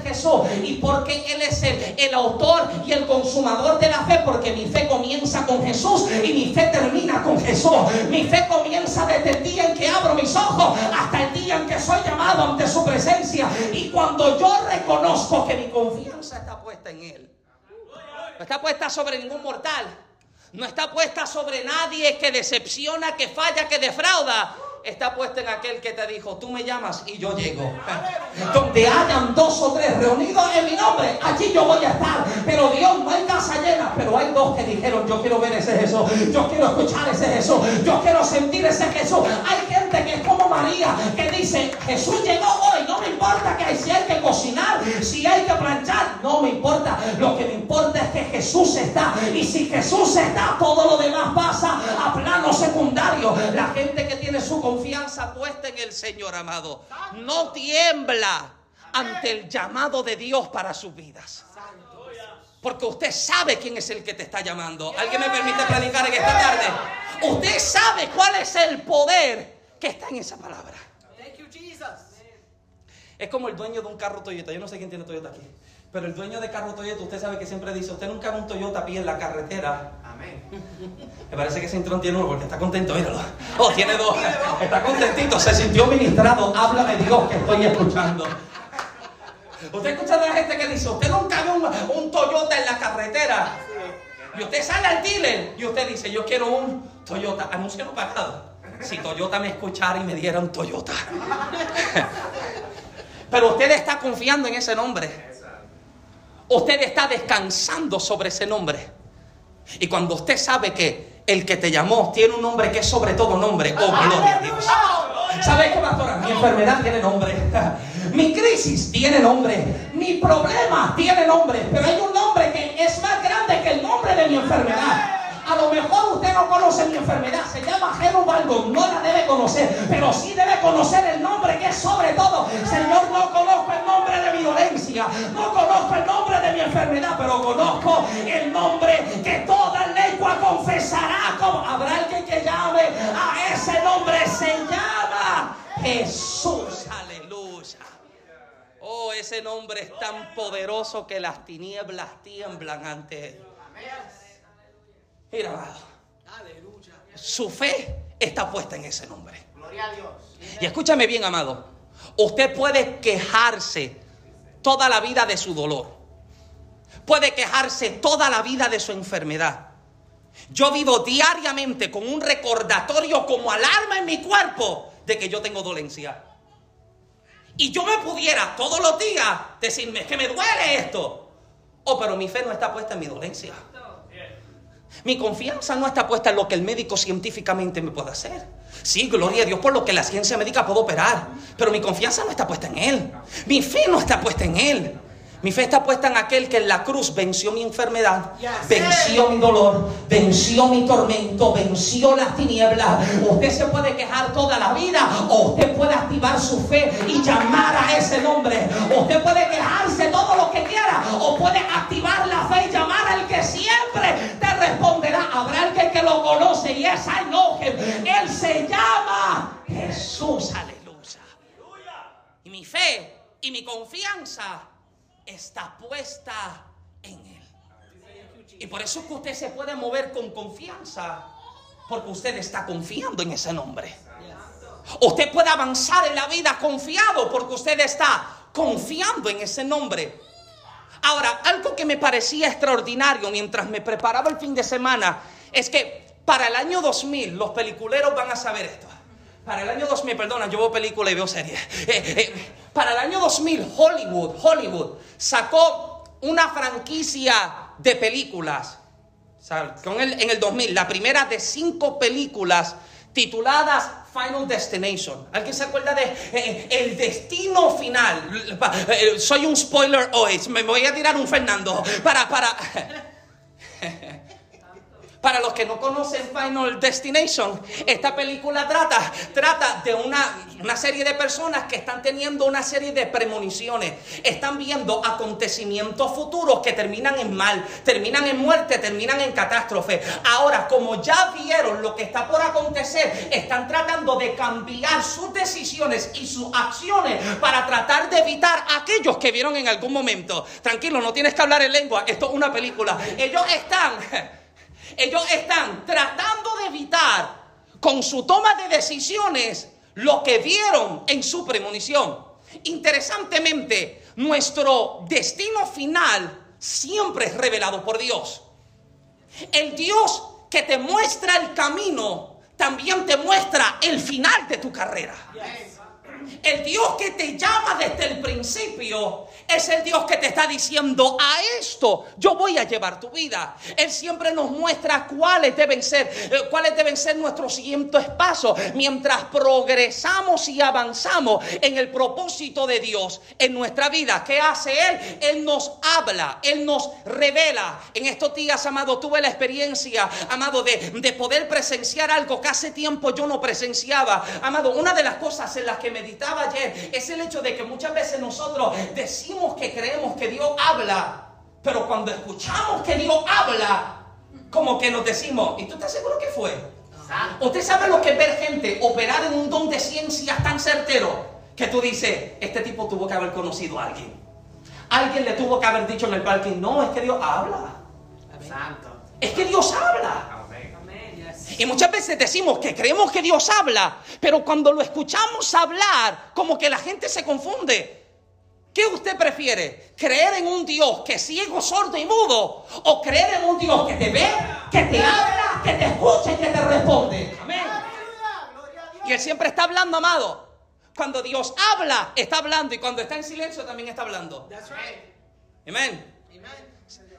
Y 0.64 0.74
porque 0.76 1.26
Él 1.34 1.42
es 1.42 1.64
el, 1.64 1.96
el 1.98 2.14
autor 2.14 2.70
y 2.86 2.92
el 2.92 3.06
consumador 3.06 3.80
de 3.80 3.90
la 3.90 4.06
fe, 4.06 4.22
porque 4.26 4.54
mi 4.54 4.66
fe 4.66 4.88
comienza 4.88 5.46
con 5.46 5.64
Jesús 5.64 6.06
y 6.24 6.34
mi 6.34 6.54
fe 6.54 6.70
termina 6.72 7.24
con 7.24 7.40
Jesús. 7.40 7.72
Mi 8.10 8.24
fe 8.26 8.46
comienza 8.48 9.06
desde 9.06 9.38
el 9.38 9.44
día 9.44 9.66
en 9.66 9.78
que 9.78 9.88
abro 9.88 10.14
mis 10.16 10.36
ojos 10.36 10.80
hasta 10.98 11.24
el 11.24 11.34
día 11.34 11.58
en 11.58 11.68
que 11.68 11.80
soy 11.80 12.00
llamado 12.06 12.52
ante 12.52 12.68
su 12.68 12.86
presencia. 12.86 13.48
Y 13.74 13.90
cuando 13.90 14.40
yo 14.40 14.54
reconozco 14.70 15.48
que 15.48 15.56
mi 15.56 15.68
confianza 15.70 16.38
está 16.38 16.62
puesta 16.62 16.90
en 16.90 17.04
Él, 17.04 17.32
no 18.38 18.44
está 18.44 18.62
puesta 18.62 18.90
sobre 18.90 19.20
ningún 19.20 19.44
mortal 19.44 19.86
no 20.54 20.66
está 20.66 20.92
puesta 20.92 21.26
sobre 21.26 21.64
nadie 21.64 22.18
que 22.18 22.32
decepciona, 22.32 23.16
que 23.16 23.30
falla, 23.30 23.70
que 23.70 23.80
defrauda. 23.80 24.56
Está 24.84 25.14
puesta 25.16 25.42
en 25.42 25.48
aquel 25.48 25.80
que 25.80 25.92
te 25.92 26.08
dijo, 26.08 26.38
tú 26.38 26.50
me 26.50 26.64
llamas 26.64 27.04
y 27.06 27.18
yo 27.18 27.36
llego. 27.36 27.72
Donde 28.54 28.88
hayan 28.88 29.36
dos 29.36 29.62
o 29.62 29.74
tres 29.74 29.96
reunidos 29.98 30.44
en 30.56 30.66
mi 30.66 30.76
nombre, 30.76 31.20
allí 31.22 31.52
yo 31.54 31.66
voy 31.66 31.86
a 31.86 31.90
estar. 31.90 32.26
Pero 32.46 32.70
Dios, 32.70 33.00
no 33.00 33.10
hay 33.10 33.24
casa 33.24 33.62
llena, 33.62 33.94
pero 33.96 34.18
hay 34.18 34.32
dos 34.34 34.56
que 34.56 34.64
dijeron, 34.64 35.08
yo 35.08 35.22
quiero 35.22 35.40
ver 35.40 35.54
ese 35.54 35.78
Jesús, 35.78 36.10
yo 36.32 36.50
quiero 36.50 36.68
escuchar 36.68 37.10
ese 37.10 37.28
Jesús, 37.28 37.60
yo 37.84 38.02
quiero 38.02 38.24
sentir 38.24 38.66
ese 38.66 38.86
Jesús. 38.86 39.20
Hay 39.48 39.68
que 39.92 40.16
es 40.16 40.28
como 40.28 40.48
María, 40.48 40.96
que 41.16 41.30
dice, 41.32 41.72
Jesús 41.86 42.24
llegó 42.24 42.48
hoy, 42.48 42.84
no 42.88 43.00
me 43.00 43.08
importa 43.08 43.58
que 43.58 43.76
si 43.76 43.92
hay 43.92 44.04
que 44.04 44.22
cocinar, 44.22 44.82
si 45.02 45.26
hay 45.26 45.44
que 45.44 45.54
planchar, 45.54 46.20
no 46.24 46.42
me 46.42 46.50
importa. 46.50 46.98
Lo 47.18 47.38
que 47.38 47.46
me 47.46 47.54
importa 47.54 48.00
es 48.00 48.10
que 48.12 48.24
Jesús 48.26 48.76
está. 48.76 49.14
Y 49.34 49.44
si 49.44 49.68
Jesús 49.68 50.16
está, 50.16 50.56
todo 50.58 50.92
lo 50.92 50.98
demás 50.98 51.34
pasa 51.36 51.82
a 52.04 52.14
plano 52.14 52.54
secundario. 52.54 53.36
La 53.54 53.68
gente 53.68 54.08
que 54.08 54.16
tiene 54.16 54.40
su 54.40 54.62
confianza 54.62 55.34
puesta 55.34 55.68
en 55.68 55.78
el 55.78 55.92
Señor 55.92 56.36
amado 56.36 56.84
no 57.14 57.52
tiembla 57.52 58.54
ante 58.94 59.32
el 59.32 59.50
llamado 59.50 60.04
de 60.04 60.16
Dios 60.16 60.48
para 60.50 60.74
sus 60.74 60.96
vidas. 60.96 61.46
Porque 62.62 62.86
usted 62.86 63.12
sabe 63.12 63.58
quién 63.58 63.78
es 63.78 63.90
el 63.90 64.04
que 64.04 64.14
te 64.14 64.24
está 64.24 64.42
llamando. 64.42 64.94
¿Alguien 64.98 65.20
me 65.20 65.30
permite 65.30 65.64
planificar 65.64 66.08
en 66.08 66.14
esta 66.14 66.40
tarde? 66.40 66.66
Usted 67.24 67.60
sabe 67.60 68.10
cuál 68.16 68.36
es 68.36 68.56
el 68.56 68.82
poder 68.84 69.61
que 69.82 69.88
está 69.88 70.08
en 70.10 70.18
esa 70.18 70.38
palabra. 70.38 70.78
Es 73.18 73.30
como 73.30 73.50
el 73.50 73.56
dueño 73.56 73.82
de 73.82 73.88
un 73.88 73.98
carro 73.98 74.22
Toyota. 74.22 74.52
Yo 74.52 74.60
no 74.60 74.68
sé 74.68 74.78
quién 74.78 74.90
tiene 74.90 75.04
Toyota 75.04 75.30
aquí. 75.30 75.42
Pero 75.92 76.06
el 76.06 76.16
dueño 76.16 76.40
de 76.40 76.50
carro 76.50 76.74
Toyota, 76.74 77.04
usted 77.04 77.20
sabe 77.20 77.38
que 77.38 77.46
siempre 77.46 77.74
dice, 77.74 77.92
usted 77.92 78.08
nunca 78.08 78.32
ve 78.32 78.40
un 78.40 78.48
Toyota 78.48 78.80
a 78.80 78.86
pie 78.86 79.00
en 79.00 79.06
la 79.06 79.18
carretera. 79.18 79.92
Amén. 80.04 80.42
Me 81.30 81.38
parece 81.38 81.60
que 81.60 81.66
ese 81.66 81.78
intrón 81.78 82.00
tiene 82.00 82.18
uno 82.18 82.30
porque 82.30 82.46
está 82.46 82.58
contento, 82.58 82.96
míralo. 82.96 83.20
Oh, 83.58 83.72
tiene 83.76 83.98
dos. 83.98 84.16
Está 84.62 84.82
contentito, 84.82 85.40
se 85.40 85.54
sintió 85.54 85.86
ministrado. 85.88 86.56
Háblame 86.56 86.98
Dios 86.98 87.30
que 87.30 87.38
estoy 87.38 87.66
escuchando. 87.66 88.26
Usted 89.74 89.90
escucha 89.92 90.18
de 90.18 90.28
la 90.28 90.34
gente 90.34 90.58
que 90.58 90.68
dice, 90.68 90.90
usted 90.90 91.10
nunca 91.10 91.44
ve 91.44 91.52
un, 91.96 92.12
Toyota 92.12 92.58
en 92.58 92.66
la 92.66 92.78
carretera. 92.80 93.58
Y 94.38 94.44
usted 94.44 94.64
sale 94.64 94.88
al 94.88 95.04
dealer 95.04 95.56
y 95.58 95.66
usted 95.66 95.88
dice, 95.88 96.12
yo 96.12 96.26
quiero 96.26 96.48
un 96.48 96.90
Toyota. 97.06 97.50
Anuncio 97.52 97.86
no 97.86 97.94
pagado. 97.94 98.51
Si 98.82 98.98
Toyota 98.98 99.40
me 99.40 99.50
escuchara 99.50 100.00
y 100.00 100.04
me 100.04 100.16
diera 100.16 100.40
un 100.40 100.52
Toyota. 100.52 100.94
Pero 103.30 103.50
usted 103.52 103.72
está 103.72 104.00
confiando 104.00 104.48
en 104.48 104.56
ese 104.56 104.76
nombre. 104.76 105.32
Usted 106.50 106.82
está 106.82 107.08
descansando 107.08 108.00
sobre 108.00 108.30
ese 108.30 108.46
nombre. 108.46 108.92
Y 109.80 109.88
cuando 109.88 110.16
usted 110.16 110.38
sabe 110.38 110.74
que 110.74 111.22
el 111.26 111.46
que 111.46 111.56
te 111.58 111.72
llamó 111.72 112.12
tiene 112.14 112.34
un 112.34 112.42
nombre 112.42 112.72
que 112.72 112.80
es 112.80 112.86
sobre 112.86 113.14
todo 113.14 113.38
nombre, 113.38 113.74
oh 113.74 113.88
gloria 113.88 114.38
a 114.38 114.40
Dios. 114.40 114.66
¿Sabe 115.42 115.72
qué, 115.72 115.80
pastora? 115.80 116.18
Mi 116.18 116.32
enfermedad 116.32 116.82
tiene 116.82 117.00
nombre. 117.00 117.34
Mi 118.14 118.34
crisis 118.34 118.92
tiene 118.92 119.20
nombre. 119.20 119.92
Mi 119.94 120.16
problema 120.16 120.94
tiene 120.98 121.26
nombre. 121.26 121.66
Pero 121.72 121.88
hay 121.88 122.02
un 122.02 122.14
nombre 122.14 122.52
que 122.52 122.84
es 122.84 123.02
más 123.02 123.24
grande 123.24 123.62
que 123.64 123.72
el 123.72 123.82
nombre 123.82 124.14
de 124.16 124.28
mi 124.28 124.36
enfermedad. 124.36 125.21
A 125.52 125.56
lo 125.56 125.70
mejor 125.70 126.14
usted 126.14 126.34
no 126.34 126.48
conoce 126.48 126.86
mi 126.86 126.96
enfermedad, 126.96 127.44
se 127.52 127.62
llama 127.62 127.94
Gerubalgo, 128.00 128.68
no 128.68 128.88
la 128.88 129.02
debe 129.02 129.28
conocer, 129.28 129.86
pero 129.90 130.14
sí 130.14 130.34
debe 130.34 130.58
conocer 130.62 131.04
el 131.08 131.22
nombre 131.22 131.60
que 131.60 131.68
es 131.68 131.76
sobre 131.76 132.14
todo. 132.14 132.48
Señor, 132.64 133.10
no 133.12 133.34
conozco 133.34 133.74
el 133.74 133.86
nombre 133.86 134.22
de 134.22 134.32
mi 134.32 134.44
dolencia, 134.44 135.08
no 135.34 135.52
conozco 135.52 135.94
el 135.94 136.06
nombre 136.06 136.40
de 136.40 136.54
mi 136.54 136.60
enfermedad, 136.62 137.16
pero 137.18 137.42
conozco 137.42 138.08
el 138.26 138.54
nombre 138.54 139.04
que 139.22 139.44
toda 139.46 139.88
lengua 139.88 140.40
confesará. 140.40 141.36
Como 141.38 141.60
habrá 141.60 141.98
alguien 141.98 142.24
que 142.24 142.42
llame 142.46 142.84
a 143.14 143.54
ese 143.54 143.82
nombre, 143.82 144.26
se 144.26 144.58
llama 144.58 145.58
Jesús. 145.82 146.86
Aleluya. 147.04 147.80
Oh, 148.80 149.12
ese 149.12 149.42
nombre 149.42 149.82
es 149.82 150.00
tan 150.00 150.34
poderoso 150.34 151.06
que 151.06 151.20
las 151.20 151.44
tinieblas 151.44 152.24
tiemblan 152.24 152.88
ante 152.88 153.28
él. 153.28 153.46
Mira, 155.32 155.54
amado. 155.54 155.80
Su 157.16 157.50
fe 157.50 157.96
está 158.20 158.50
puesta 158.52 158.76
en 158.76 158.86
ese 158.86 159.08
nombre. 159.08 159.42
Gloria 159.56 159.86
a 159.86 159.96
Dios. 159.96 160.08
Y 160.60 160.66
escúchame 160.66 161.08
bien, 161.08 161.24
amado. 161.24 161.66
Usted 162.18 162.54
puede 162.56 163.00
quejarse 163.00 163.96
toda 164.62 164.90
la 164.90 165.00
vida 165.00 165.26
de 165.26 165.38
su 165.38 165.54
dolor. 165.54 166.02
puede 167.06 167.34
quejarse 167.34 167.90
toda 167.90 168.30
la 168.30 168.42
vida 168.42 168.70
de 168.70 168.80
su 168.80 168.92
enfermedad. 168.92 169.70
Yo 170.50 170.72
vivo 170.72 171.00
diariamente 171.00 171.92
con 171.92 172.08
un 172.08 172.22
recordatorio 172.22 173.26
como 173.26 173.52
alarma 173.52 173.98
en 173.98 174.06
mi 174.06 174.22
cuerpo 174.22 174.94
de 175.06 175.18
que 175.18 175.28
yo 175.28 175.42
tengo 175.42 175.62
dolencia. 175.62 176.24
Y 177.58 177.72
yo 177.72 177.84
me 177.84 177.98
pudiera 178.00 178.56
todos 178.56 178.80
los 178.80 178.98
días 178.98 179.40
decirme 179.60 180.06
que 180.06 180.16
me 180.16 180.28
duele 180.28 180.78
esto. 180.78 181.30
Oh, 181.84 182.00
pero 182.00 182.16
mi 182.16 182.30
fe 182.30 182.44
no 182.46 182.52
está 182.52 182.72
puesta 182.72 182.94
en 182.94 183.00
mi 183.00 183.08
dolencia. 183.08 183.54
Mi 185.04 185.18
confianza 185.18 185.76
no 185.76 185.88
está 185.88 186.08
puesta 186.08 186.30
en 186.30 186.36
lo 186.36 186.48
que 186.48 186.56
el 186.56 186.62
médico 186.62 186.98
científicamente 186.98 187.82
me 187.82 187.92
puede 187.92 188.12
hacer. 188.12 188.46
Sí, 188.84 189.10
gloria 189.10 189.44
a 189.44 189.46
Dios 189.46 189.60
por 189.60 189.74
lo 189.74 189.84
que 189.86 189.94
la 189.94 190.04
ciencia 190.04 190.38
médica 190.38 190.66
puede 190.66 190.80
operar. 190.80 191.28
Pero 191.58 191.72
mi 191.72 191.82
confianza 191.82 192.24
no 192.24 192.32
está 192.32 192.48
puesta 192.48 192.68
en 192.68 192.78
Él. 192.78 193.12
Mi 193.46 193.62
fe 193.62 193.86
no 193.90 194.00
está 194.00 194.20
puesta 194.22 194.44
en 194.44 194.58
Él. 194.58 195.00
Mi 195.44 195.52
fe 195.52 195.64
está 195.64 195.84
puesta 195.84 196.08
en 196.08 196.18
aquel 196.18 196.48
que 196.48 196.58
en 196.58 196.68
la 196.68 196.84
cruz 196.84 197.16
venció 197.16 197.52
mi 197.52 197.64
enfermedad, 197.64 198.34
venció 198.70 199.32
mi 199.32 199.40
dolor, 199.40 199.90
venció 200.08 200.68
mi 200.68 200.86
tormento, 200.86 201.54
venció 201.54 202.16
las 202.16 202.36
tinieblas. 202.36 203.08
Usted 203.28 203.50
se 203.50 203.66
puede 203.66 203.96
quejar 203.96 204.34
toda 204.34 204.60
la 204.60 204.74
vida 204.74 205.10
o 205.30 205.54
usted 205.54 205.76
puede 205.76 205.96
activar 205.96 206.40
su 206.40 206.64
fe 206.68 206.92
y 207.08 207.24
llamar 207.24 207.76
a 207.76 207.98
ese 207.98 208.22
nombre. 208.22 208.70
Usted 208.96 209.24
puede 209.24 209.50
quejarse 209.50 210.10
todo 210.10 210.36
lo 210.36 210.52
que 210.52 210.64
quiera 210.64 211.06
o 211.20 211.36
puede 211.38 211.58
activar 211.58 212.28
la 212.28 212.46
fe 212.46 212.68
y 212.70 212.72
llamar 212.72 213.08
al 213.08 213.28
que 213.28 213.42
siempre 213.42 214.38
responderá. 214.62 215.30
Habrá 215.34 215.70
el 215.70 215.92
que, 215.92 216.02
lo 216.02 216.24
conoce 216.24 216.72
y 216.72 216.86
es 216.86 217.08
enoje. 217.08 217.70
Él 217.70 218.30
se 218.30 218.68
llama 218.68 219.64
Jesús. 219.68 220.54
Aleluya. 220.54 221.20
Y 222.44 222.50
mi 222.50 222.64
fe 222.64 223.14
y 223.42 223.52
mi 223.52 223.64
confianza 223.64 224.62
está 225.26 225.78
puesta 225.78 226.66
en 227.04 227.26
Él. 227.26 227.42
Y 228.60 228.68
por 228.68 228.82
eso 228.82 229.00
es 229.00 229.06
que 229.08 229.14
usted 229.14 229.34
se 229.34 229.50
puede 229.50 229.76
mover 229.76 230.12
con 230.12 230.30
confianza, 230.32 231.26
porque 231.90 232.12
usted 232.12 232.38
está 232.38 232.66
confiando 232.66 233.24
en 233.24 233.32
ese 233.32 233.52
nombre. 233.52 233.94
Usted 235.02 235.32
puede 235.32 235.50
avanzar 235.50 236.06
en 236.08 236.16
la 236.16 236.28
vida 236.28 236.58
confiado, 236.60 237.32
porque 237.32 237.56
usted 237.56 237.80
está 237.80 238.48
confiando 238.54 239.30
en 239.30 239.42
ese 239.42 239.64
nombre. 239.64 240.20
Ahora, 241.04 241.42
algo 241.46 241.76
que 241.76 241.86
me 241.86 241.98
parecía 241.98 242.48
extraordinario 242.48 243.32
mientras 243.32 243.70
me 243.70 243.82
preparaba 243.82 244.30
el 244.30 244.38
fin 244.38 244.54
de 244.54 244.64
semana 244.64 245.20
es 245.52 245.70
que 245.70 246.06
para 246.26 246.48
el 246.48 246.56
año 246.56 246.82
2000 246.82 247.36
los 247.36 247.52
peliculeros 247.52 248.16
van 248.16 248.32
a 248.32 248.36
saber 248.36 248.66
esto. 248.66 248.88
Para 249.46 249.64
el 249.64 249.70
año 249.70 249.88
2000, 249.88 250.16
perdona, 250.16 250.48
yo 250.48 250.60
veo 250.60 250.72
películas 250.72 251.12
y 251.12 251.16
veo 251.16 251.28
series. 251.28 251.60
Eh, 251.88 252.04
eh, 252.18 252.54
para 252.74 252.92
el 252.92 252.98
año 253.00 253.20
2000, 253.20 253.74
Hollywood, 253.76 254.36
Hollywood 254.42 254.98
sacó 255.18 256.04
una 256.22 256.50
franquicia 256.50 257.74
de 257.80 257.96
películas. 257.96 258.78
Con 259.84 260.00
el, 260.00 260.22
en 260.22 260.30
el 260.30 260.40
2000, 260.40 260.76
la 260.76 260.88
primera 260.88 261.26
de 261.26 261.40
cinco 261.40 261.98
películas 261.98 262.76
tituladas 263.14 263.90
Final 264.14 264.48
Destination. 264.48 265.28
¿Alguien 265.32 265.54
se 265.54 265.64
acuerda 265.64 265.94
de 265.94 266.04
eh, 266.34 266.68
El 266.70 266.98
Destino 266.98 267.78
Final? 267.78 268.22
soy 269.18 269.46
un 269.46 269.56
spoiler 269.56 270.10
hoy, 270.14 270.40
me 270.50 270.64
voy 270.64 270.86
a 270.86 270.94
tirar 270.94 271.16
un 271.16 271.28
Fernando. 271.28 271.84
Para, 272.04 272.28
para. 272.28 273.10
Para 275.22 275.40
los 275.40 275.54
que 275.54 275.68
no 275.68 275.80
conocen 275.80 276.28
Final 276.36 276.80
Destination, 276.80 277.62
esta 277.86 278.16
película 278.16 278.68
trata, 278.68 279.00
trata 279.36 279.84
de 279.86 279.94
una, 279.94 280.48
una 280.60 280.76
serie 280.76 281.04
de 281.04 281.14
personas 281.14 281.66
que 281.66 281.76
están 281.76 282.02
teniendo 282.02 282.46
una 282.46 282.64
serie 282.64 282.92
de 282.92 283.06
premoniciones. 283.06 283.94
Están 284.24 284.58
viendo 284.58 285.06
acontecimientos 285.06 286.16
futuros 286.16 286.62
que 286.62 286.74
terminan 286.74 287.20
en 287.20 287.36
mal, 287.36 287.64
terminan 287.84 288.28
en 288.28 288.40
muerte, 288.40 288.80
terminan 288.80 289.22
en 289.22 289.32
catástrofe. 289.34 290.02
Ahora, 290.32 290.68
como 290.68 291.04
ya 291.04 291.32
vieron 291.38 291.84
lo 291.84 291.96
que 291.96 292.02
está 292.02 292.28
por 292.28 292.42
acontecer, 292.42 293.30
están 293.32 293.68
tratando 293.68 294.16
de 294.16 294.34
cambiar 294.34 295.04
sus 295.04 295.32
decisiones 295.36 296.10
y 296.16 296.26
sus 296.26 296.48
acciones 296.52 297.24
para 297.40 297.68
tratar 297.68 298.10
de 298.10 298.18
evitar 298.18 298.66
aquellos 298.76 299.18
que 299.18 299.32
vieron 299.32 299.56
en 299.56 299.68
algún 299.68 299.94
momento. 299.94 300.48
Tranquilo, 300.64 301.00
no 301.00 301.14
tienes 301.14 301.36
que 301.36 301.44
hablar 301.44 301.62
en 301.62 301.74
lengua, 301.74 302.06
esto 302.08 302.26
es 302.30 302.34
una 302.34 302.52
película. 302.52 302.98
Ellos 303.20 303.44
están 303.54 304.40
ellos 304.98 305.24
están 305.32 305.86
tratando 305.86 306.56
de 306.58 306.66
evitar 306.68 307.42
con 307.80 308.04
su 308.04 308.26
toma 308.26 308.56
de 308.56 308.70
decisiones 308.70 309.70
lo 309.96 310.24
que 310.24 310.40
vieron 310.40 311.04
en 311.08 311.24
su 311.24 311.46
premonición. 311.46 312.26
Interesantemente, 312.64 314.04
nuestro 314.18 315.06
destino 315.08 315.66
final 315.66 316.54
siempre 316.60 317.26
es 317.26 317.34
revelado 317.36 317.84
por 317.84 317.98
Dios. 317.98 318.44
El 319.52 319.76
Dios 319.76 320.24
que 320.50 320.64
te 320.64 320.78
muestra 320.78 321.38
el 321.38 321.54
camino 321.54 322.42
también 322.58 323.06
te 323.06 323.18
muestra 323.18 323.80
el 323.82 324.00
final 324.00 324.48
de 324.48 324.58
tu 324.58 324.72
carrera. 324.72 325.16
El 326.44 326.64
Dios 326.64 326.96
que 326.98 327.12
te 327.12 327.38
llama 327.38 327.78
desde 327.80 328.14
el 328.14 328.22
principio 328.22 329.28
es 329.48 329.70
el 329.70 329.84
Dios 329.84 330.06
que 330.06 330.18
te 330.18 330.28
está 330.28 330.48
diciendo 330.48 331.18
a 331.20 331.42
esto 331.60 332.06
yo 332.18 332.36
voy 332.36 332.58
a 332.58 332.64
llevar 332.64 333.00
tu 333.00 333.10
vida. 333.10 333.56
Él 333.76 333.92
siempre 333.92 334.34
nos 334.34 334.50
muestra 334.50 335.08
cuáles 335.08 335.56
deben 335.56 335.84
ser, 335.84 336.08
eh, 336.08 336.48
cuáles 336.50 336.76
deben 336.76 336.98
ser 336.98 337.18
nuestros 337.18 337.56
siguientes 337.56 338.06
pasos 338.18 338.58
mientras 338.74 339.26
progresamos 339.26 340.48
y 340.48 340.62
avanzamos 340.62 341.44
en 341.62 341.78
el 341.78 341.90
propósito 341.92 342.66
de 342.66 342.80
Dios 342.80 343.22
en 343.38 343.54
nuestra 343.54 343.90
vida. 343.90 344.24
¿Qué 344.26 344.40
hace 344.40 344.72
Él? 344.72 345.18
Él 345.22 345.46
nos 345.46 345.74
habla, 345.98 346.40
Él 346.42 346.66
nos 346.66 346.90
revela. 347.06 347.80
En 347.94 348.06
estos 348.06 348.34
días, 348.34 348.66
amado, 348.66 349.00
tuve 349.00 349.22
la 349.22 349.28
experiencia, 349.28 350.10
amado, 350.30 350.64
de, 350.64 350.92
de 350.92 351.14
poder 351.14 351.48
presenciar 351.48 352.10
algo 352.10 352.42
que 352.42 352.48
hace 352.48 352.72
tiempo 352.72 353.14
yo 353.14 353.28
no 353.28 353.40
presenciaba. 353.42 354.24
Amado, 354.42 354.72
una 354.72 354.94
de 354.94 355.04
las 355.04 355.16
cosas 355.16 355.56
en 355.58 355.66
las 355.66 355.78
que 355.78 355.92
meditaba 355.92 356.31
ayer 356.40 356.90
es 356.92 357.10
el 357.10 357.22
hecho 357.22 357.42
de 357.42 357.56
que 357.56 357.64
muchas 357.64 357.94
veces 357.94 358.20
nosotros 358.20 358.76
decimos 358.96 359.56
que 359.56 359.74
creemos 359.74 360.16
que 360.16 360.28
Dios 360.28 360.52
habla, 360.60 361.28
pero 361.64 361.88
cuando 361.88 362.12
escuchamos 362.12 362.82
que 362.84 362.96
Dios 362.96 363.24
habla, 363.28 363.98
como 364.50 364.80
que 364.80 364.92
nos 364.92 365.06
decimos, 365.06 365.62
¿y 365.62 365.66
tú 365.66 365.76
estás 365.76 365.92
seguro 365.92 366.18
que 366.20 366.28
fue? 366.28 366.54
Usted 367.42 367.62
sabe 367.62 367.88
lo 367.88 368.02
que 368.02 368.12
es 368.12 368.18
ver 368.18 368.38
gente 368.38 368.80
operar 368.82 369.26
en 369.26 369.34
un 369.34 369.50
don 369.50 369.70
de 369.70 369.80
ciencias 369.80 370.42
tan 370.44 370.60
certero 370.60 371.26
que 371.56 371.68
tú 371.68 371.82
dices, 371.82 372.34
este 372.40 372.62
tipo 372.62 372.88
tuvo 372.88 373.08
que 373.08 373.14
haber 373.14 373.34
conocido 373.34 373.80
a 373.80 373.88
alguien. 373.88 374.14
Alguien 374.90 375.26
le 375.26 375.34
tuvo 375.34 375.60
que 375.60 375.66
haber 375.66 375.88
dicho 375.88 376.08
en 376.08 376.16
el 376.16 376.24
parking, 376.24 376.60
no, 376.60 376.84
es 376.84 376.90
que 376.90 377.02
Dios 377.02 377.18
habla. 377.22 377.76
Es 379.20 379.32
que 379.32 379.46
Dios 379.46 379.74
habla. 379.74 380.41
Y 381.58 381.66
muchas 381.66 381.92
veces 381.92 382.18
decimos 382.18 382.60
que 382.60 382.74
creemos 382.76 383.12
que 383.12 383.22
Dios 383.22 383.50
habla, 383.50 383.98
pero 384.20 384.44
cuando 384.44 384.72
lo 384.72 384.82
escuchamos 384.82 385.54
hablar, 385.54 386.32
como 386.34 386.58
que 386.58 386.70
la 386.70 386.78
gente 386.78 387.10
se 387.10 387.24
confunde. 387.24 388.02
¿Qué 388.74 388.86
usted 388.86 389.18
prefiere? 389.18 389.94
¿Creer 389.98 390.36
en 390.36 390.48
un 390.48 390.66
Dios 390.66 391.02
que 391.06 391.14
es 391.14 391.22
ciego, 391.22 391.62
sordo 391.62 391.98
y 391.98 392.06
mudo? 392.06 392.66
¿O 392.86 393.02
creer 393.02 393.42
en 393.42 393.44
un 393.44 393.60
Dios 393.60 393.88
que 393.88 393.96
te 393.96 394.10
ve, 394.10 394.30
que 394.72 394.84
te 394.84 395.04
habla, 395.04 395.62
que 395.64 395.74
te 395.74 395.86
escucha 395.86 396.32
y 396.32 396.36
que 396.36 396.48
te 396.48 396.62
responde? 396.62 397.38
Amén. 397.42 397.64
Y 399.06 399.12
Él 399.12 399.20
siempre 399.20 399.50
está 399.50 399.64
hablando, 399.64 399.98
amado. 399.98 400.50
Cuando 400.96 401.22
Dios 401.22 401.54
habla, 401.74 402.14
está 402.16 402.38
hablando. 402.38 402.74
Y 402.74 402.78
cuando 402.78 403.02
está 403.02 403.16
en 403.16 403.24
silencio, 403.24 403.66
también 403.66 403.90
está 403.90 404.04
hablando. 404.04 404.48
Amén. 405.68 406.22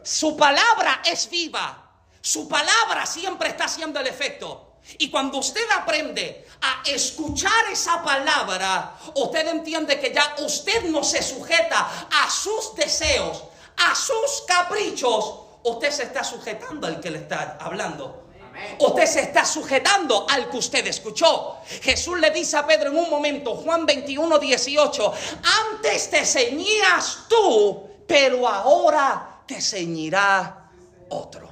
Su 0.02 0.36
palabra 0.36 1.02
es 1.04 1.28
viva. 1.28 1.81
Su 2.22 2.48
palabra 2.48 3.04
siempre 3.04 3.48
está 3.48 3.64
haciendo 3.64 3.98
el 3.98 4.06
efecto. 4.06 4.76
Y 4.98 5.10
cuando 5.10 5.38
usted 5.38 5.68
aprende 5.76 6.46
a 6.60 6.82
escuchar 6.88 7.66
esa 7.70 8.02
palabra, 8.02 8.96
usted 9.16 9.48
entiende 9.48 9.98
que 9.98 10.12
ya 10.12 10.36
usted 10.38 10.84
no 10.84 11.02
se 11.02 11.22
sujeta 11.22 12.08
a 12.10 12.30
sus 12.30 12.74
deseos, 12.76 13.42
a 13.76 13.94
sus 13.94 14.44
caprichos. 14.46 15.34
Usted 15.64 15.90
se 15.90 16.04
está 16.04 16.22
sujetando 16.22 16.86
al 16.86 17.00
que 17.00 17.10
le 17.10 17.18
está 17.18 17.58
hablando. 17.60 18.22
Usted 18.78 19.06
se 19.06 19.20
está 19.22 19.44
sujetando 19.44 20.26
al 20.28 20.48
que 20.48 20.58
usted 20.58 20.86
escuchó. 20.86 21.56
Jesús 21.82 22.20
le 22.20 22.30
dice 22.30 22.56
a 22.56 22.66
Pedro 22.66 22.90
en 22.90 22.98
un 22.98 23.10
momento, 23.10 23.54
Juan 23.56 23.84
21, 23.86 24.38
18, 24.38 25.12
antes 25.72 26.10
te 26.10 26.24
ceñías 26.24 27.24
tú, 27.28 27.88
pero 28.06 28.46
ahora 28.46 29.42
te 29.46 29.60
ceñirá 29.60 30.70
otro. 31.08 31.51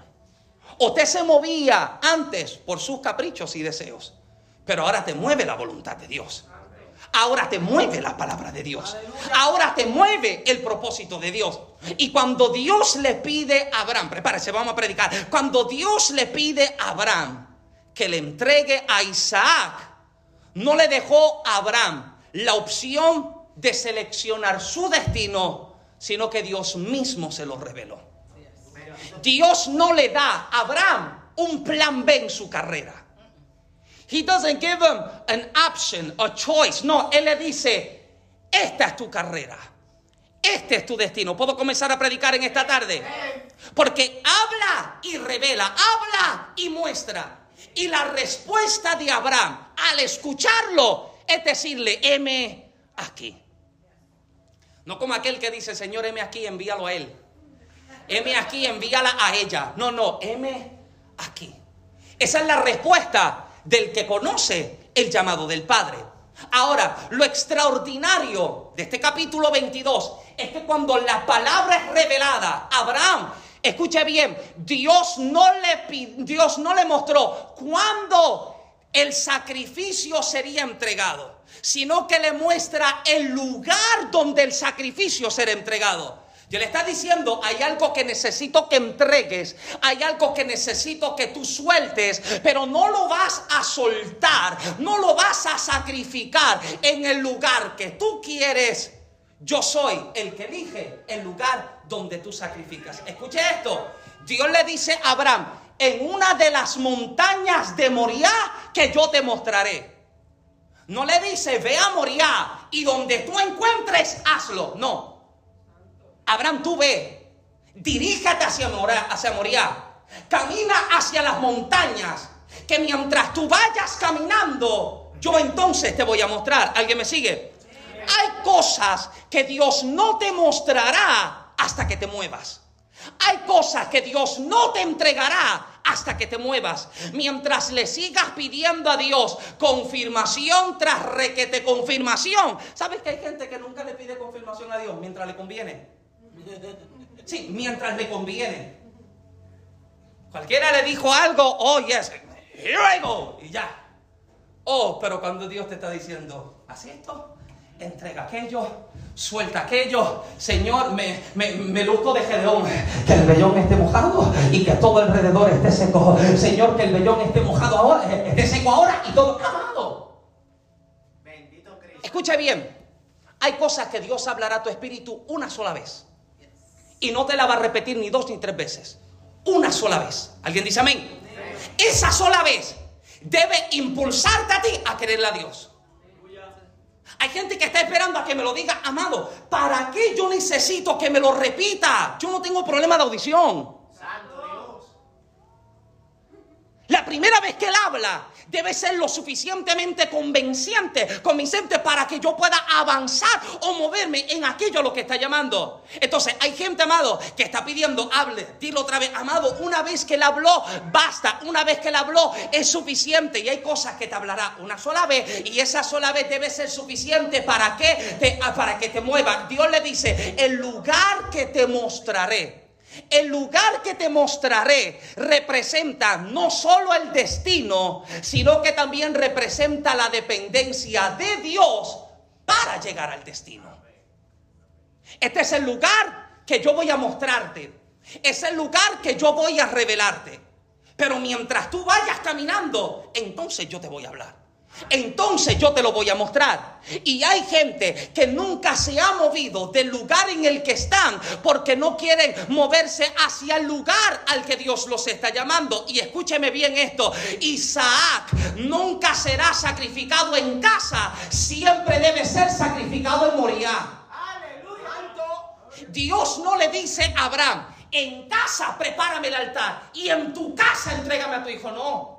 Usted 0.80 1.04
se 1.04 1.22
movía 1.22 2.00
antes 2.02 2.52
por 2.52 2.80
sus 2.80 3.00
caprichos 3.00 3.54
y 3.54 3.62
deseos, 3.62 4.14
pero 4.64 4.86
ahora 4.86 5.04
te 5.04 5.12
mueve 5.12 5.44
la 5.44 5.54
voluntad 5.54 5.94
de 5.98 6.08
Dios. 6.08 6.46
Ahora 7.12 7.50
te 7.50 7.58
mueve 7.58 8.00
la 8.00 8.16
palabra 8.16 8.50
de 8.50 8.62
Dios. 8.62 8.96
Ahora 9.34 9.74
te 9.74 9.84
mueve 9.84 10.42
el 10.46 10.62
propósito 10.62 11.18
de 11.18 11.32
Dios. 11.32 11.60
Y 11.98 12.10
cuando 12.10 12.48
Dios 12.48 12.96
le 12.96 13.16
pide 13.16 13.68
a 13.70 13.82
Abraham, 13.82 14.08
prepárese, 14.08 14.52
vamos 14.52 14.72
a 14.72 14.76
predicar. 14.76 15.28
Cuando 15.28 15.64
Dios 15.64 16.12
le 16.12 16.26
pide 16.26 16.76
a 16.78 16.90
Abraham 16.90 17.46
que 17.92 18.08
le 18.08 18.16
entregue 18.16 18.82
a 18.88 19.02
Isaac, 19.02 19.74
no 20.54 20.76
le 20.76 20.88
dejó 20.88 21.42
a 21.44 21.56
Abraham 21.56 22.16
la 22.32 22.54
opción 22.54 23.34
de 23.54 23.74
seleccionar 23.74 24.62
su 24.62 24.88
destino, 24.88 25.74
sino 25.98 26.30
que 26.30 26.42
Dios 26.42 26.76
mismo 26.76 27.30
se 27.30 27.44
lo 27.44 27.58
reveló. 27.58 28.09
Dios 29.22 29.68
no 29.68 29.92
le 29.92 30.08
da 30.08 30.48
a 30.50 30.60
Abraham 30.60 31.32
un 31.36 31.64
plan 31.64 32.04
B 32.04 32.16
en 32.16 32.30
su 32.30 32.48
carrera. 32.48 32.94
He 34.08 34.22
doesn't 34.22 34.60
give 34.60 34.82
him 34.82 35.04
an 35.28 35.50
option, 35.66 36.12
a 36.18 36.30
choice. 36.34 36.82
No, 36.84 37.10
él 37.12 37.24
le 37.24 37.36
dice, 37.36 38.00
esta 38.50 38.86
es 38.86 38.96
tu 38.96 39.08
carrera. 39.08 39.56
Este 40.42 40.76
es 40.76 40.86
tu 40.86 40.96
destino. 40.96 41.36
¿Puedo 41.36 41.56
comenzar 41.56 41.92
a 41.92 41.98
predicar 41.98 42.34
en 42.34 42.42
esta 42.42 42.66
tarde? 42.66 43.02
Porque 43.74 44.22
habla 44.24 45.00
y 45.02 45.16
revela, 45.18 45.66
habla 45.66 46.52
y 46.56 46.70
muestra. 46.70 47.38
Y 47.74 47.88
la 47.88 48.04
respuesta 48.06 48.96
de 48.96 49.10
Abraham 49.10 49.68
al 49.92 50.00
escucharlo 50.00 51.18
es 51.26 51.44
decirle, 51.44 52.00
heme 52.02 52.72
aquí. 52.96 53.40
No 54.86 54.98
como 54.98 55.14
aquel 55.14 55.38
que 55.38 55.50
dice, 55.50 55.76
Señor, 55.76 56.04
heme 56.06 56.20
aquí, 56.20 56.46
envíalo 56.46 56.86
a 56.86 56.94
él. 56.94 57.14
Heme 58.10 58.34
aquí, 58.34 58.66
envíala 58.66 59.16
a 59.20 59.36
ella. 59.36 59.72
No, 59.76 59.92
no, 59.92 60.18
heme 60.20 60.72
aquí. 61.18 61.54
Esa 62.18 62.40
es 62.40 62.46
la 62.46 62.60
respuesta 62.60 63.46
del 63.64 63.92
que 63.92 64.04
conoce 64.04 64.90
el 64.92 65.08
llamado 65.08 65.46
del 65.46 65.62
Padre. 65.62 65.98
Ahora, 66.50 67.08
lo 67.10 67.24
extraordinario 67.24 68.72
de 68.74 68.82
este 68.82 68.98
capítulo 68.98 69.52
22 69.52 70.12
es 70.36 70.50
que 70.50 70.64
cuando 70.64 70.98
la 70.98 71.24
palabra 71.24 71.76
es 71.76 71.92
revelada, 71.92 72.68
Abraham, 72.72 73.32
escuche 73.62 74.02
bien, 74.02 74.36
Dios 74.56 75.18
no 75.18 75.46
le, 75.60 76.16
Dios 76.24 76.58
no 76.58 76.74
le 76.74 76.86
mostró 76.86 77.54
cuándo 77.56 78.56
el 78.92 79.12
sacrificio 79.12 80.20
sería 80.20 80.62
entregado, 80.62 81.42
sino 81.60 82.08
que 82.08 82.18
le 82.18 82.32
muestra 82.32 83.02
el 83.06 83.28
lugar 83.28 84.10
donde 84.10 84.42
el 84.42 84.52
sacrificio 84.52 85.30
será 85.30 85.52
entregado. 85.52 86.18
Y 86.50 86.58
le 86.58 86.64
está 86.64 86.82
diciendo, 86.82 87.40
hay 87.44 87.62
algo 87.62 87.92
que 87.92 88.04
necesito 88.04 88.68
que 88.68 88.74
entregues, 88.74 89.54
hay 89.82 90.02
algo 90.02 90.34
que 90.34 90.44
necesito 90.44 91.14
que 91.14 91.28
tú 91.28 91.44
sueltes, 91.44 92.40
pero 92.42 92.66
no 92.66 92.88
lo 92.88 93.06
vas 93.06 93.44
a 93.50 93.62
soltar, 93.62 94.58
no 94.80 94.98
lo 94.98 95.14
vas 95.14 95.46
a 95.46 95.56
sacrificar 95.56 96.60
en 96.82 97.06
el 97.06 97.18
lugar 97.18 97.76
que 97.76 97.90
tú 97.90 98.20
quieres. 98.20 98.92
Yo 99.38 99.62
soy 99.62 100.10
el 100.12 100.34
que 100.34 100.46
elige 100.46 101.04
el 101.06 101.22
lugar 101.22 101.82
donde 101.88 102.18
tú 102.18 102.32
sacrificas. 102.32 103.00
Escuche 103.06 103.38
esto, 103.38 103.92
Dios 104.26 104.50
le 104.50 104.64
dice 104.64 104.98
a 105.04 105.12
Abraham, 105.12 105.46
en 105.78 106.04
una 106.10 106.34
de 106.34 106.50
las 106.50 106.76
montañas 106.78 107.76
de 107.76 107.90
Moriah 107.90 108.70
que 108.74 108.92
yo 108.92 109.08
te 109.08 109.22
mostraré. 109.22 109.98
No 110.88 111.04
le 111.04 111.20
dice, 111.20 111.60
ve 111.60 111.78
a 111.78 111.90
Moriah 111.90 112.66
y 112.72 112.82
donde 112.82 113.20
tú 113.20 113.38
encuentres, 113.38 114.18
hazlo. 114.24 114.74
No, 114.76 115.19
Abraham, 116.30 116.62
tú 116.62 116.76
ve, 116.76 117.26
diríjate 117.74 118.44
hacia 118.44 118.68
Moria, 118.68 119.06
hacia 119.10 119.32
Moria, 119.32 119.84
camina 120.28 120.74
hacia 120.92 121.22
las 121.22 121.40
montañas, 121.40 122.28
que 122.68 122.78
mientras 122.78 123.34
tú 123.34 123.48
vayas 123.48 123.96
caminando, 123.98 125.12
yo 125.20 125.38
entonces 125.38 125.96
te 125.96 126.04
voy 126.04 126.20
a 126.20 126.28
mostrar. 126.28 126.72
¿Alguien 126.76 126.98
me 126.98 127.04
sigue? 127.04 127.52
Hay 128.00 128.42
cosas 128.44 129.10
que 129.28 129.42
Dios 129.42 129.82
no 129.84 130.18
te 130.18 130.30
mostrará 130.30 131.52
hasta 131.58 131.88
que 131.88 131.96
te 131.96 132.06
muevas. 132.06 132.60
Hay 133.26 133.38
cosas 133.38 133.88
que 133.88 134.02
Dios 134.02 134.38
no 134.38 134.70
te 134.70 134.82
entregará 134.82 135.80
hasta 135.84 136.16
que 136.16 136.28
te 136.28 136.38
muevas. 136.38 136.88
Mientras 137.12 137.72
le 137.72 137.86
sigas 137.86 138.30
pidiendo 138.36 138.88
a 138.88 138.96
Dios 138.96 139.36
confirmación 139.58 140.78
tras 140.78 141.02
requete 141.06 141.64
confirmación. 141.64 142.58
¿Sabes 142.74 143.02
que 143.02 143.10
hay 143.10 143.18
gente 143.18 143.48
que 143.48 143.58
nunca 143.58 143.82
le 143.84 143.94
pide 143.94 144.16
confirmación 144.18 144.70
a 144.72 144.78
Dios 144.78 144.94
mientras 145.00 145.26
le 145.26 145.34
conviene? 145.34 145.99
Sí, 147.24 147.48
mientras 147.52 147.96
le 147.96 148.08
conviene. 148.08 148.80
Cualquiera 150.30 150.72
le 150.72 150.82
dijo 150.82 151.12
algo, 151.12 151.42
oh 151.44 151.80
yes, 151.80 152.10
here 152.54 152.78
I 152.96 153.00
go, 153.00 153.38
y 153.42 153.50
ya. 153.50 153.68
Oh, 154.64 154.98
pero 155.00 155.20
cuando 155.20 155.48
Dios 155.48 155.68
te 155.68 155.74
está 155.74 155.90
diciendo, 155.90 156.64
haz 156.68 156.84
esto, 156.86 157.36
entrega 157.78 158.24
aquello, 158.24 158.66
suelta 159.14 159.60
aquello, 159.60 160.24
Señor, 160.38 160.92
me, 160.92 161.20
me, 161.34 161.52
me 161.52 161.84
luto 161.84 162.12
de 162.12 162.20
Gedeón, 162.20 162.64
que 163.06 163.12
el 163.12 163.26
vellón 163.26 163.58
esté 163.58 163.74
mojado 163.74 164.32
y 164.52 164.64
que 164.64 164.72
todo 164.72 164.98
alrededor 164.98 165.50
esté 165.50 165.72
seco. 165.72 166.16
Señor, 166.36 166.76
que 166.76 166.84
el 166.84 166.92
vellón 166.92 167.20
esté 167.22 167.40
mojado 167.40 167.78
ahora, 167.78 168.26
esté 168.26 168.46
seco 168.46 168.70
ahora 168.70 169.02
y 169.08 169.12
todo 169.12 169.38
amado. 169.38 170.26
Bendito 171.24 171.78
Cristo. 171.78 172.00
Escucha 172.04 172.36
bien, 172.36 172.76
hay 173.40 173.52
cosas 173.52 173.88
que 173.88 174.00
Dios 174.00 174.28
hablará 174.28 174.56
a 174.56 174.62
tu 174.62 174.70
espíritu 174.70 175.24
una 175.28 175.50
sola 175.50 175.72
vez 175.72 176.09
y 177.00 177.10
no 177.10 177.26
te 177.26 177.36
la 177.36 177.46
va 177.46 177.54
a 177.54 177.58
repetir 177.58 177.96
ni 177.96 178.10
dos 178.10 178.28
ni 178.28 178.38
tres 178.38 178.56
veces. 178.56 178.98
Una 179.46 179.72
sola 179.72 179.98
vez. 179.98 180.32
¿Alguien 180.42 180.64
dice 180.64 180.80
amén? 180.80 181.20
Esa 181.76 182.12
sola 182.12 182.42
vez 182.42 182.76
debe 183.22 183.56
impulsarte 183.72 184.52
a 184.52 184.62
ti 184.62 184.68
a 184.84 184.96
quererle 184.96 185.26
a 185.26 185.32
Dios. 185.32 185.70
Hay 187.18 187.28
gente 187.30 187.58
que 187.58 187.66
está 187.66 187.80
esperando 187.80 188.18
a 188.18 188.24
que 188.24 188.34
me 188.34 188.42
lo 188.42 188.54
diga, 188.54 188.80
amado, 188.84 189.30
¿para 189.50 189.90
qué 189.90 190.14
yo 190.16 190.28
necesito 190.28 190.96
que 190.96 191.10
me 191.10 191.20
lo 191.20 191.32
repita? 191.32 192.16
Yo 192.18 192.30
no 192.30 192.40
tengo 192.40 192.64
problema 192.64 192.96
de 192.96 193.02
audición. 193.02 193.79
Primera 197.10 197.40
vez 197.40 197.56
que 197.56 197.66
él 197.66 197.74
habla 197.86 198.28
debe 198.46 198.72
ser 198.72 198.94
lo 198.94 199.08
suficientemente 199.08 200.08
convenciente, 200.08 201.20
convincente 201.22 201.80
para 201.80 202.06
que 202.06 202.20
yo 202.20 202.36
pueda 202.36 202.56
avanzar 202.72 203.40
o 203.62 203.74
moverme 203.74 204.26
en 204.28 204.44
aquello 204.44 204.78
a 204.78 204.82
lo 204.82 204.92
que 204.92 205.00
está 205.00 205.16
llamando. 205.16 205.82
Entonces, 206.00 206.36
hay 206.38 206.54
gente, 206.54 206.84
amado, 206.84 207.18
que 207.36 207.42
está 207.42 207.64
pidiendo, 207.64 208.08
hable, 208.12 208.46
dilo 208.60 208.82
otra 208.82 209.00
vez, 209.00 209.10
amado, 209.14 209.58
una 209.60 209.82
vez 209.82 210.04
que 210.04 210.14
él 210.14 210.22
habló, 210.22 210.64
basta, 210.92 211.40
una 211.46 211.64
vez 211.64 211.80
que 211.80 211.88
él 211.88 211.96
habló 211.96 212.32
es 212.52 212.68
suficiente 212.68 213.40
y 213.40 213.48
hay 213.48 213.60
cosas 213.60 213.96
que 213.96 214.06
te 214.06 214.14
hablará 214.14 214.56
una 214.60 214.78
sola 214.78 215.06
vez 215.06 215.42
y 215.44 215.58
esa 215.58 215.82
sola 215.82 216.12
vez 216.12 216.28
debe 216.28 216.48
ser 216.48 216.70
suficiente 216.70 217.42
para 217.42 217.76
que 217.76 218.16
te, 218.20 218.38
para 218.54 218.78
que 218.78 218.88
te 218.88 219.00
mueva. 219.00 219.46
Dios 219.48 219.68
le 219.68 219.80
dice, 219.80 220.36
el 220.38 220.54
lugar 220.54 221.28
que 221.32 221.46
te 221.46 221.66
mostraré 221.66 222.59
el 223.08 223.28
lugar 223.28 223.82
que 223.82 223.94
te 223.94 224.08
mostraré 224.08 225.00
representa 225.16 226.16
no 226.16 226.50
solo 226.50 226.92
el 226.94 227.12
destino, 227.12 228.04
sino 228.20 228.60
que 228.62 228.72
también 228.72 229.14
representa 229.14 229.94
la 229.94 230.08
dependencia 230.08 231.10
de 231.10 231.36
Dios 231.36 231.98
para 232.44 232.80
llegar 232.80 233.10
al 233.10 233.24
destino. 233.24 233.78
Este 235.18 235.40
es 235.40 235.52
el 235.52 235.64
lugar 235.64 236.42
que 236.46 236.60
yo 236.60 236.74
voy 236.74 236.90
a 236.90 236.96
mostrarte. 236.96 237.72
Es 238.22 238.42
el 238.42 238.56
lugar 238.56 239.00
que 239.02 239.16
yo 239.16 239.32
voy 239.32 239.60
a 239.60 239.66
revelarte. 239.66 240.40
Pero 240.96 241.18
mientras 241.18 241.70
tú 241.70 241.84
vayas 241.84 242.20
caminando, 242.20 243.10
entonces 243.14 243.68
yo 243.68 243.80
te 243.80 243.88
voy 243.88 244.04
a 244.04 244.08
hablar 244.08 244.39
entonces 244.88 245.58
yo 245.58 245.72
te 245.72 245.82
lo 245.82 245.92
voy 245.92 246.08
a 246.08 246.14
mostrar. 246.14 246.80
Y 247.04 247.22
hay 247.22 247.44
gente 247.44 248.10
que 248.14 248.26
nunca 248.26 248.74
se 248.74 248.98
ha 248.98 249.12
movido 249.12 249.68
del 249.68 249.88
lugar 249.88 250.30
en 250.30 250.44
el 250.44 250.62
que 250.62 250.72
están 250.72 251.20
porque 251.42 251.76
no 251.76 251.96
quieren 251.96 252.34
moverse 252.48 253.12
hacia 253.24 253.56
el 253.56 253.66
lugar 253.66 254.24
al 254.28 254.44
que 254.44 254.56
Dios 254.56 254.86
los 254.86 255.06
está 255.06 255.30
llamando. 255.30 255.84
Y 255.88 255.98
escúcheme 255.98 256.50
bien 256.50 256.76
esto, 256.76 257.12
Isaac 257.40 258.32
nunca 258.56 259.14
será 259.14 259.52
sacrificado 259.52 260.36
en 260.36 260.60
casa, 260.60 261.12
siempre 261.28 261.98
debe 261.98 262.24
ser 262.24 262.50
sacrificado 262.50 263.30
en 263.30 263.36
Moriah. 263.40 263.96
Dios 265.88 266.38
no 266.38 266.56
le 266.56 266.68
dice 266.68 267.12
a 267.16 267.24
Abraham, 267.24 267.66
en 267.90 268.28
casa 268.28 268.76
prepárame 268.78 269.28
el 269.28 269.34
altar 269.34 269.90
y 269.92 270.08
en 270.08 270.32
tu 270.32 270.54
casa 270.54 270.92
entrégame 270.92 271.36
a 271.36 271.42
tu 271.42 271.48
hijo. 271.48 271.70
No, 271.70 272.09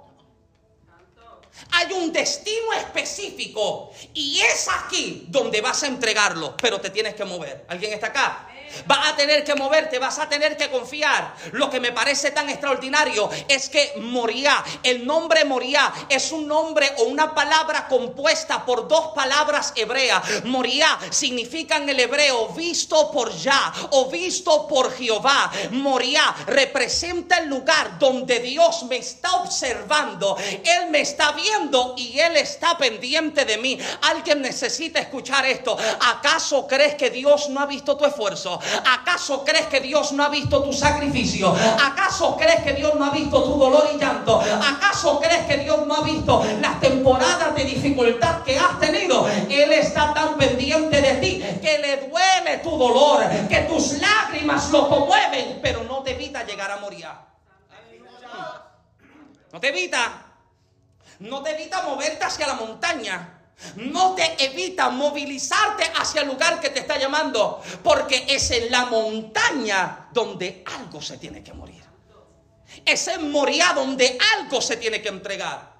hay 1.72 1.94
un 1.94 2.12
destino 2.12 2.74
específico 2.74 3.92
y 4.14 4.40
es 4.40 4.68
aquí 4.68 5.26
donde 5.30 5.62
vas 5.62 5.84
a 5.84 5.88
entregarlo, 5.88 6.56
pero 6.58 6.82
te 6.82 6.90
tienes 6.90 7.16
que 7.16 7.26
mover. 7.26 7.66
¿Alguien 7.68 7.94
está 7.94 8.08
acá? 8.08 8.51
Vas 8.86 9.10
a 9.10 9.16
tener 9.16 9.44
que 9.44 9.56
moverte, 9.56 10.00
vas 10.00 10.20
a 10.20 10.30
tener 10.30 10.58
que 10.58 10.70
confiar. 10.70 11.34
Lo 11.52 11.70
que 11.70 11.80
me 11.80 11.92
parece 11.92 12.32
tan 12.32 12.50
extraordinario 12.50 13.30
es 13.48 13.70
que 13.70 13.94
Moría, 13.98 14.64
el 14.84 15.06
nombre 15.06 15.46
Moría 15.46 15.92
es 16.10 16.32
un 16.32 16.48
nombre 16.48 16.92
o 16.98 17.04
una 17.04 17.34
palabra 17.34 17.88
compuesta 17.88 18.66
por 18.66 18.88
dos 18.88 19.08
palabras 19.16 19.74
hebreas. 19.76 20.44
Moría 20.46 20.98
significa 21.10 21.78
en 21.78 21.90
el 21.90 22.00
hebreo 22.00 22.50
visto 22.50 23.12
por 23.12 23.32
Ya 23.36 23.74
o 23.92 24.10
visto 24.10 24.68
por 24.68 24.94
Jehová. 24.94 25.52
Moría 25.72 26.34
representa 26.48 27.38
el 27.40 27.50
lugar 27.50 28.00
donde 28.00 28.40
Dios 28.40 28.84
me 28.84 28.98
está 28.98 29.36
observando. 29.36 30.38
Él 30.38 30.90
me 30.90 31.02
está 31.02 31.32
viendo 31.32 31.96
y 31.98 32.20
Él 32.20 32.38
está 32.38 32.78
pendiente 32.78 33.46
de 33.46 33.58
mí. 33.58 33.78
Alguien 34.04 34.42
necesita 34.42 35.00
escuchar 35.00 35.46
esto. 35.46 35.78
¿Acaso 36.00 36.68
crees 36.68 36.96
que 36.96 37.10
Dios 37.10 37.50
no 37.50 37.60
ha 37.60 37.66
visto 37.66 37.98
tu 37.98 38.06
esfuerzo? 38.06 38.60
¿Acaso 38.86 39.44
crees 39.44 39.68
que 39.68 39.80
Dios 39.80 40.12
no 40.14 40.24
ha 40.24 40.30
visto 40.30 40.64
tu 40.64 40.74
sacrificio? 40.74 41.54
¿Acaso 41.84 42.38
crees 42.38 42.62
que 42.62 42.74
Dios 42.74 42.96
no 42.96 43.06
ha 43.06 43.10
visto 43.12 43.44
tu 43.44 43.58
dolor 43.58 43.90
y 43.94 43.98
llanto? 43.98 44.40
¿Acaso 44.42 45.20
crees 45.20 45.46
que 45.46 45.58
Dios 45.58 45.86
no 45.88 45.96
ha 45.96 46.02
visto 46.02 46.44
las 46.60 46.80
temporadas 46.80 47.56
de 47.56 47.64
dificultad 47.64 48.44
que 48.44 48.58
has 48.58 48.80
tenido? 48.80 49.28
Él 49.28 49.72
está 49.74 50.14
tan 50.14 50.38
pendiente 50.38 51.02
de 51.02 51.14
ti 51.16 51.44
que 51.62 51.78
le 51.80 52.08
duele 52.08 52.58
tu 52.64 52.78
dolor, 52.78 53.24
que 53.50 53.62
tus 53.62 53.94
lágrimas 54.00 54.70
lo 54.72 54.90
conmueven, 54.90 55.60
pero 55.62 55.84
no 55.84 56.04
te 56.04 56.12
evita 56.12 56.44
llegar 56.44 56.72
a 56.72 56.78
Moria. 56.78 57.20
No 59.52 59.60
te 59.60 59.70
evita. 59.70 60.28
No 61.20 61.44
te 61.44 61.52
evita 61.52 61.84
moverte 61.84 62.24
hacia 62.24 62.48
la 62.48 62.56
montaña. 62.56 63.41
No 63.76 64.16
te 64.16 64.44
evita 64.44 64.90
movilizarte 64.90 65.84
hacia 65.96 66.22
el 66.22 66.28
lugar 66.28 66.60
que 66.60 66.70
te 66.70 66.80
está 66.80 66.98
llamando. 66.98 67.62
Porque 67.84 68.26
es 68.28 68.52
en 68.52 68.72
la 68.72 68.86
montaña 68.86 70.10
donde 70.12 70.64
algo 70.66 71.02
se 71.02 71.18
tiene 71.18 71.44
que 71.44 71.54
morir. 71.54 71.84
Es 72.86 73.08
en 73.08 73.32
Moria 73.32 73.74
donde 73.74 74.18
algo 74.38 74.62
se 74.62 74.78
tiene 74.78 75.02
que 75.02 75.10
entregar. 75.10 75.72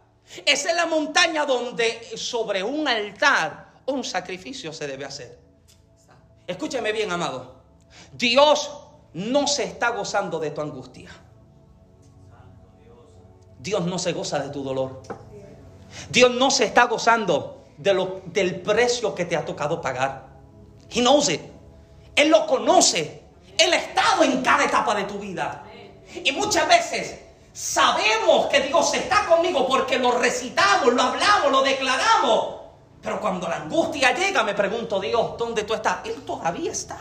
Es 0.46 0.66
en 0.66 0.76
la 0.76 0.86
montaña 0.86 1.46
donde 1.46 2.18
sobre 2.18 2.64
un 2.64 2.88
altar 2.88 3.72
un 3.86 4.04
sacrificio 4.04 4.72
se 4.74 4.88
debe 4.88 5.06
hacer. 5.06 5.40
Escúcheme 6.48 6.92
bien, 6.92 7.12
amado. 7.12 7.62
Dios 8.14 8.72
no 9.14 9.48
se 9.48 9.64
está 9.64 9.90
gozando 9.90 10.40
de 10.40 10.52
tu 10.52 10.62
angustia. 10.62 11.10
Dios 13.60 13.86
no 13.86 14.00
se 14.00 14.14
goza 14.14 14.40
de 14.40 14.50
tu 14.50 14.64
dolor. 14.64 15.02
Dios 16.10 16.32
no 16.32 16.50
se 16.52 16.66
está 16.66 16.86
gozando 16.86 17.61
de 17.82 17.94
lo, 17.94 18.22
del 18.26 18.62
precio 18.62 19.16
que 19.16 19.26
te 19.26 19.36
ha 19.36 19.44
tocado 19.44 19.82
pagar. 19.82 20.28
He 20.90 21.02
knows 21.02 21.30
it. 21.30 21.42
Él 22.16 22.30
lo 22.30 22.46
conoce. 22.46 23.24
Él 23.58 23.74
ha 23.74 23.78
estado 23.78 24.24
en 24.24 24.42
cada 24.42 24.66
etapa 24.66 24.94
de 24.96 25.04
tu 25.06 25.18
vida. 25.18 25.64
Y 26.24 26.32
muchas 26.32 26.68
veces 26.68 27.20
sabemos 27.54 28.48
que 28.48 28.62
Dios 28.62 28.94
está 28.94 29.26
conmigo 29.26 29.68
porque 29.68 29.98
lo 29.98 30.12
recitamos, 30.12 30.94
lo 30.94 31.02
hablamos, 31.02 31.52
lo 31.52 31.62
declaramos. 31.64 32.62
Pero 33.02 33.20
cuando 33.20 33.48
la 33.48 33.58
angustia 33.58 34.14
llega, 34.14 34.44
me 34.44 34.54
pregunto, 34.54 35.00
Dios, 35.00 35.38
¿dónde 35.38 35.64
tú 35.64 35.74
estás? 35.74 36.06
Él 36.06 36.24
todavía 36.24 36.72
está. 36.72 37.00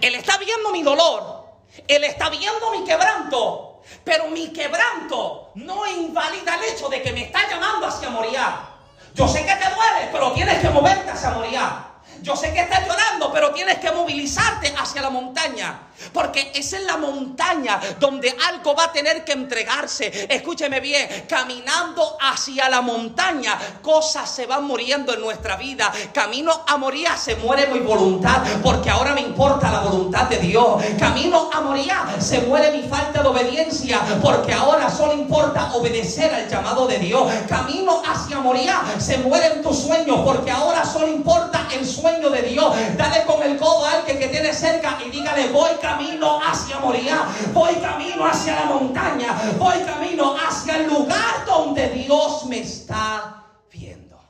Él 0.00 0.14
está 0.14 0.38
viendo 0.38 0.70
mi 0.70 0.82
dolor. 0.82 1.44
Él 1.86 2.04
está 2.04 2.30
viendo 2.30 2.70
mi 2.70 2.84
quebranto. 2.84 3.82
Pero 4.02 4.28
mi 4.28 4.48
quebranto 4.48 5.50
no 5.56 5.86
invalida 5.86 6.56
el 6.56 6.72
hecho 6.72 6.88
de 6.88 7.02
que 7.02 7.12
me 7.12 7.24
está 7.24 7.48
llamando 7.50 7.86
hacia 7.86 8.08
Moria. 8.08 8.73
Yo 9.14 9.28
sé 9.28 9.44
que 9.44 9.54
te 9.54 9.70
duele, 9.70 10.08
pero 10.10 10.32
tienes 10.32 10.58
que 10.58 10.68
moverte 10.70 11.08
hacia 11.08 11.30
Moria. 11.30 11.93
Yo 12.24 12.34
sé 12.34 12.54
que 12.54 12.60
estás 12.60 12.86
llorando, 12.88 13.30
pero 13.30 13.50
tienes 13.52 13.78
que 13.80 13.92
movilizarte 13.92 14.74
hacia 14.78 15.02
la 15.02 15.10
montaña. 15.10 15.88
Porque 16.12 16.52
es 16.54 16.72
en 16.72 16.86
la 16.86 16.96
montaña 16.96 17.78
donde 18.00 18.34
algo 18.48 18.74
va 18.74 18.84
a 18.84 18.92
tener 18.92 19.24
que 19.24 19.32
entregarse. 19.32 20.26
Escúcheme 20.30 20.80
bien, 20.80 21.26
caminando 21.28 22.16
hacia 22.20 22.68
la 22.70 22.80
montaña, 22.80 23.58
cosas 23.82 24.28
se 24.28 24.46
van 24.46 24.64
muriendo 24.64 25.12
en 25.12 25.20
nuestra 25.20 25.56
vida. 25.56 25.92
Camino 26.14 26.64
a 26.66 26.78
morir 26.78 27.08
se 27.16 27.36
muere 27.36 27.66
mi 27.66 27.80
voluntad, 27.80 28.42
porque 28.62 28.88
ahora 28.88 29.12
me 29.12 29.20
importa 29.20 29.70
la 29.70 29.80
voluntad 29.80 30.24
de 30.24 30.38
Dios. 30.38 30.82
Camino 30.98 31.50
a 31.52 31.60
morir 31.60 31.92
se 32.18 32.40
muere 32.40 32.72
mi 32.72 32.88
falta 32.88 33.22
de 33.22 33.28
obediencia, 33.28 34.00
porque 34.22 34.54
ahora 34.54 34.90
solo 34.90 35.12
importa 35.12 35.74
obedecer 35.74 36.34
al 36.34 36.48
llamado 36.48 36.86
de 36.86 36.98
Dios. 36.98 37.30
Camino 37.48 38.02
hacia 38.04 38.40
morir 38.40 38.72
se 38.98 39.18
mueren 39.18 39.62
tus 39.62 39.78
sueños, 39.78 40.20
porque 40.24 40.50
ahora 40.50 40.84
solo 40.86 41.06
importa 41.06 41.68
el 41.72 41.86
sueño 41.86 42.13
de 42.20 42.42
Dios. 42.42 42.74
Dale 42.96 43.24
con 43.24 43.42
el 43.42 43.56
codo 43.58 43.86
al 43.86 44.04
que, 44.04 44.18
que 44.18 44.28
tiene 44.28 44.52
cerca 44.52 44.98
y 45.04 45.10
dígale, 45.10 45.48
voy 45.48 45.70
camino 45.80 46.40
hacia 46.42 46.78
Moria, 46.78 47.24
voy 47.52 47.74
camino 47.76 48.26
hacia 48.26 48.54
la 48.54 48.64
montaña, 48.66 49.36
voy 49.58 49.80
camino 49.82 50.36
hacia 50.36 50.76
el 50.76 50.86
lugar 50.86 51.44
donde 51.46 51.88
Dios 51.90 52.46
me 52.46 52.60
está 52.60 53.44
viendo. 53.70 54.20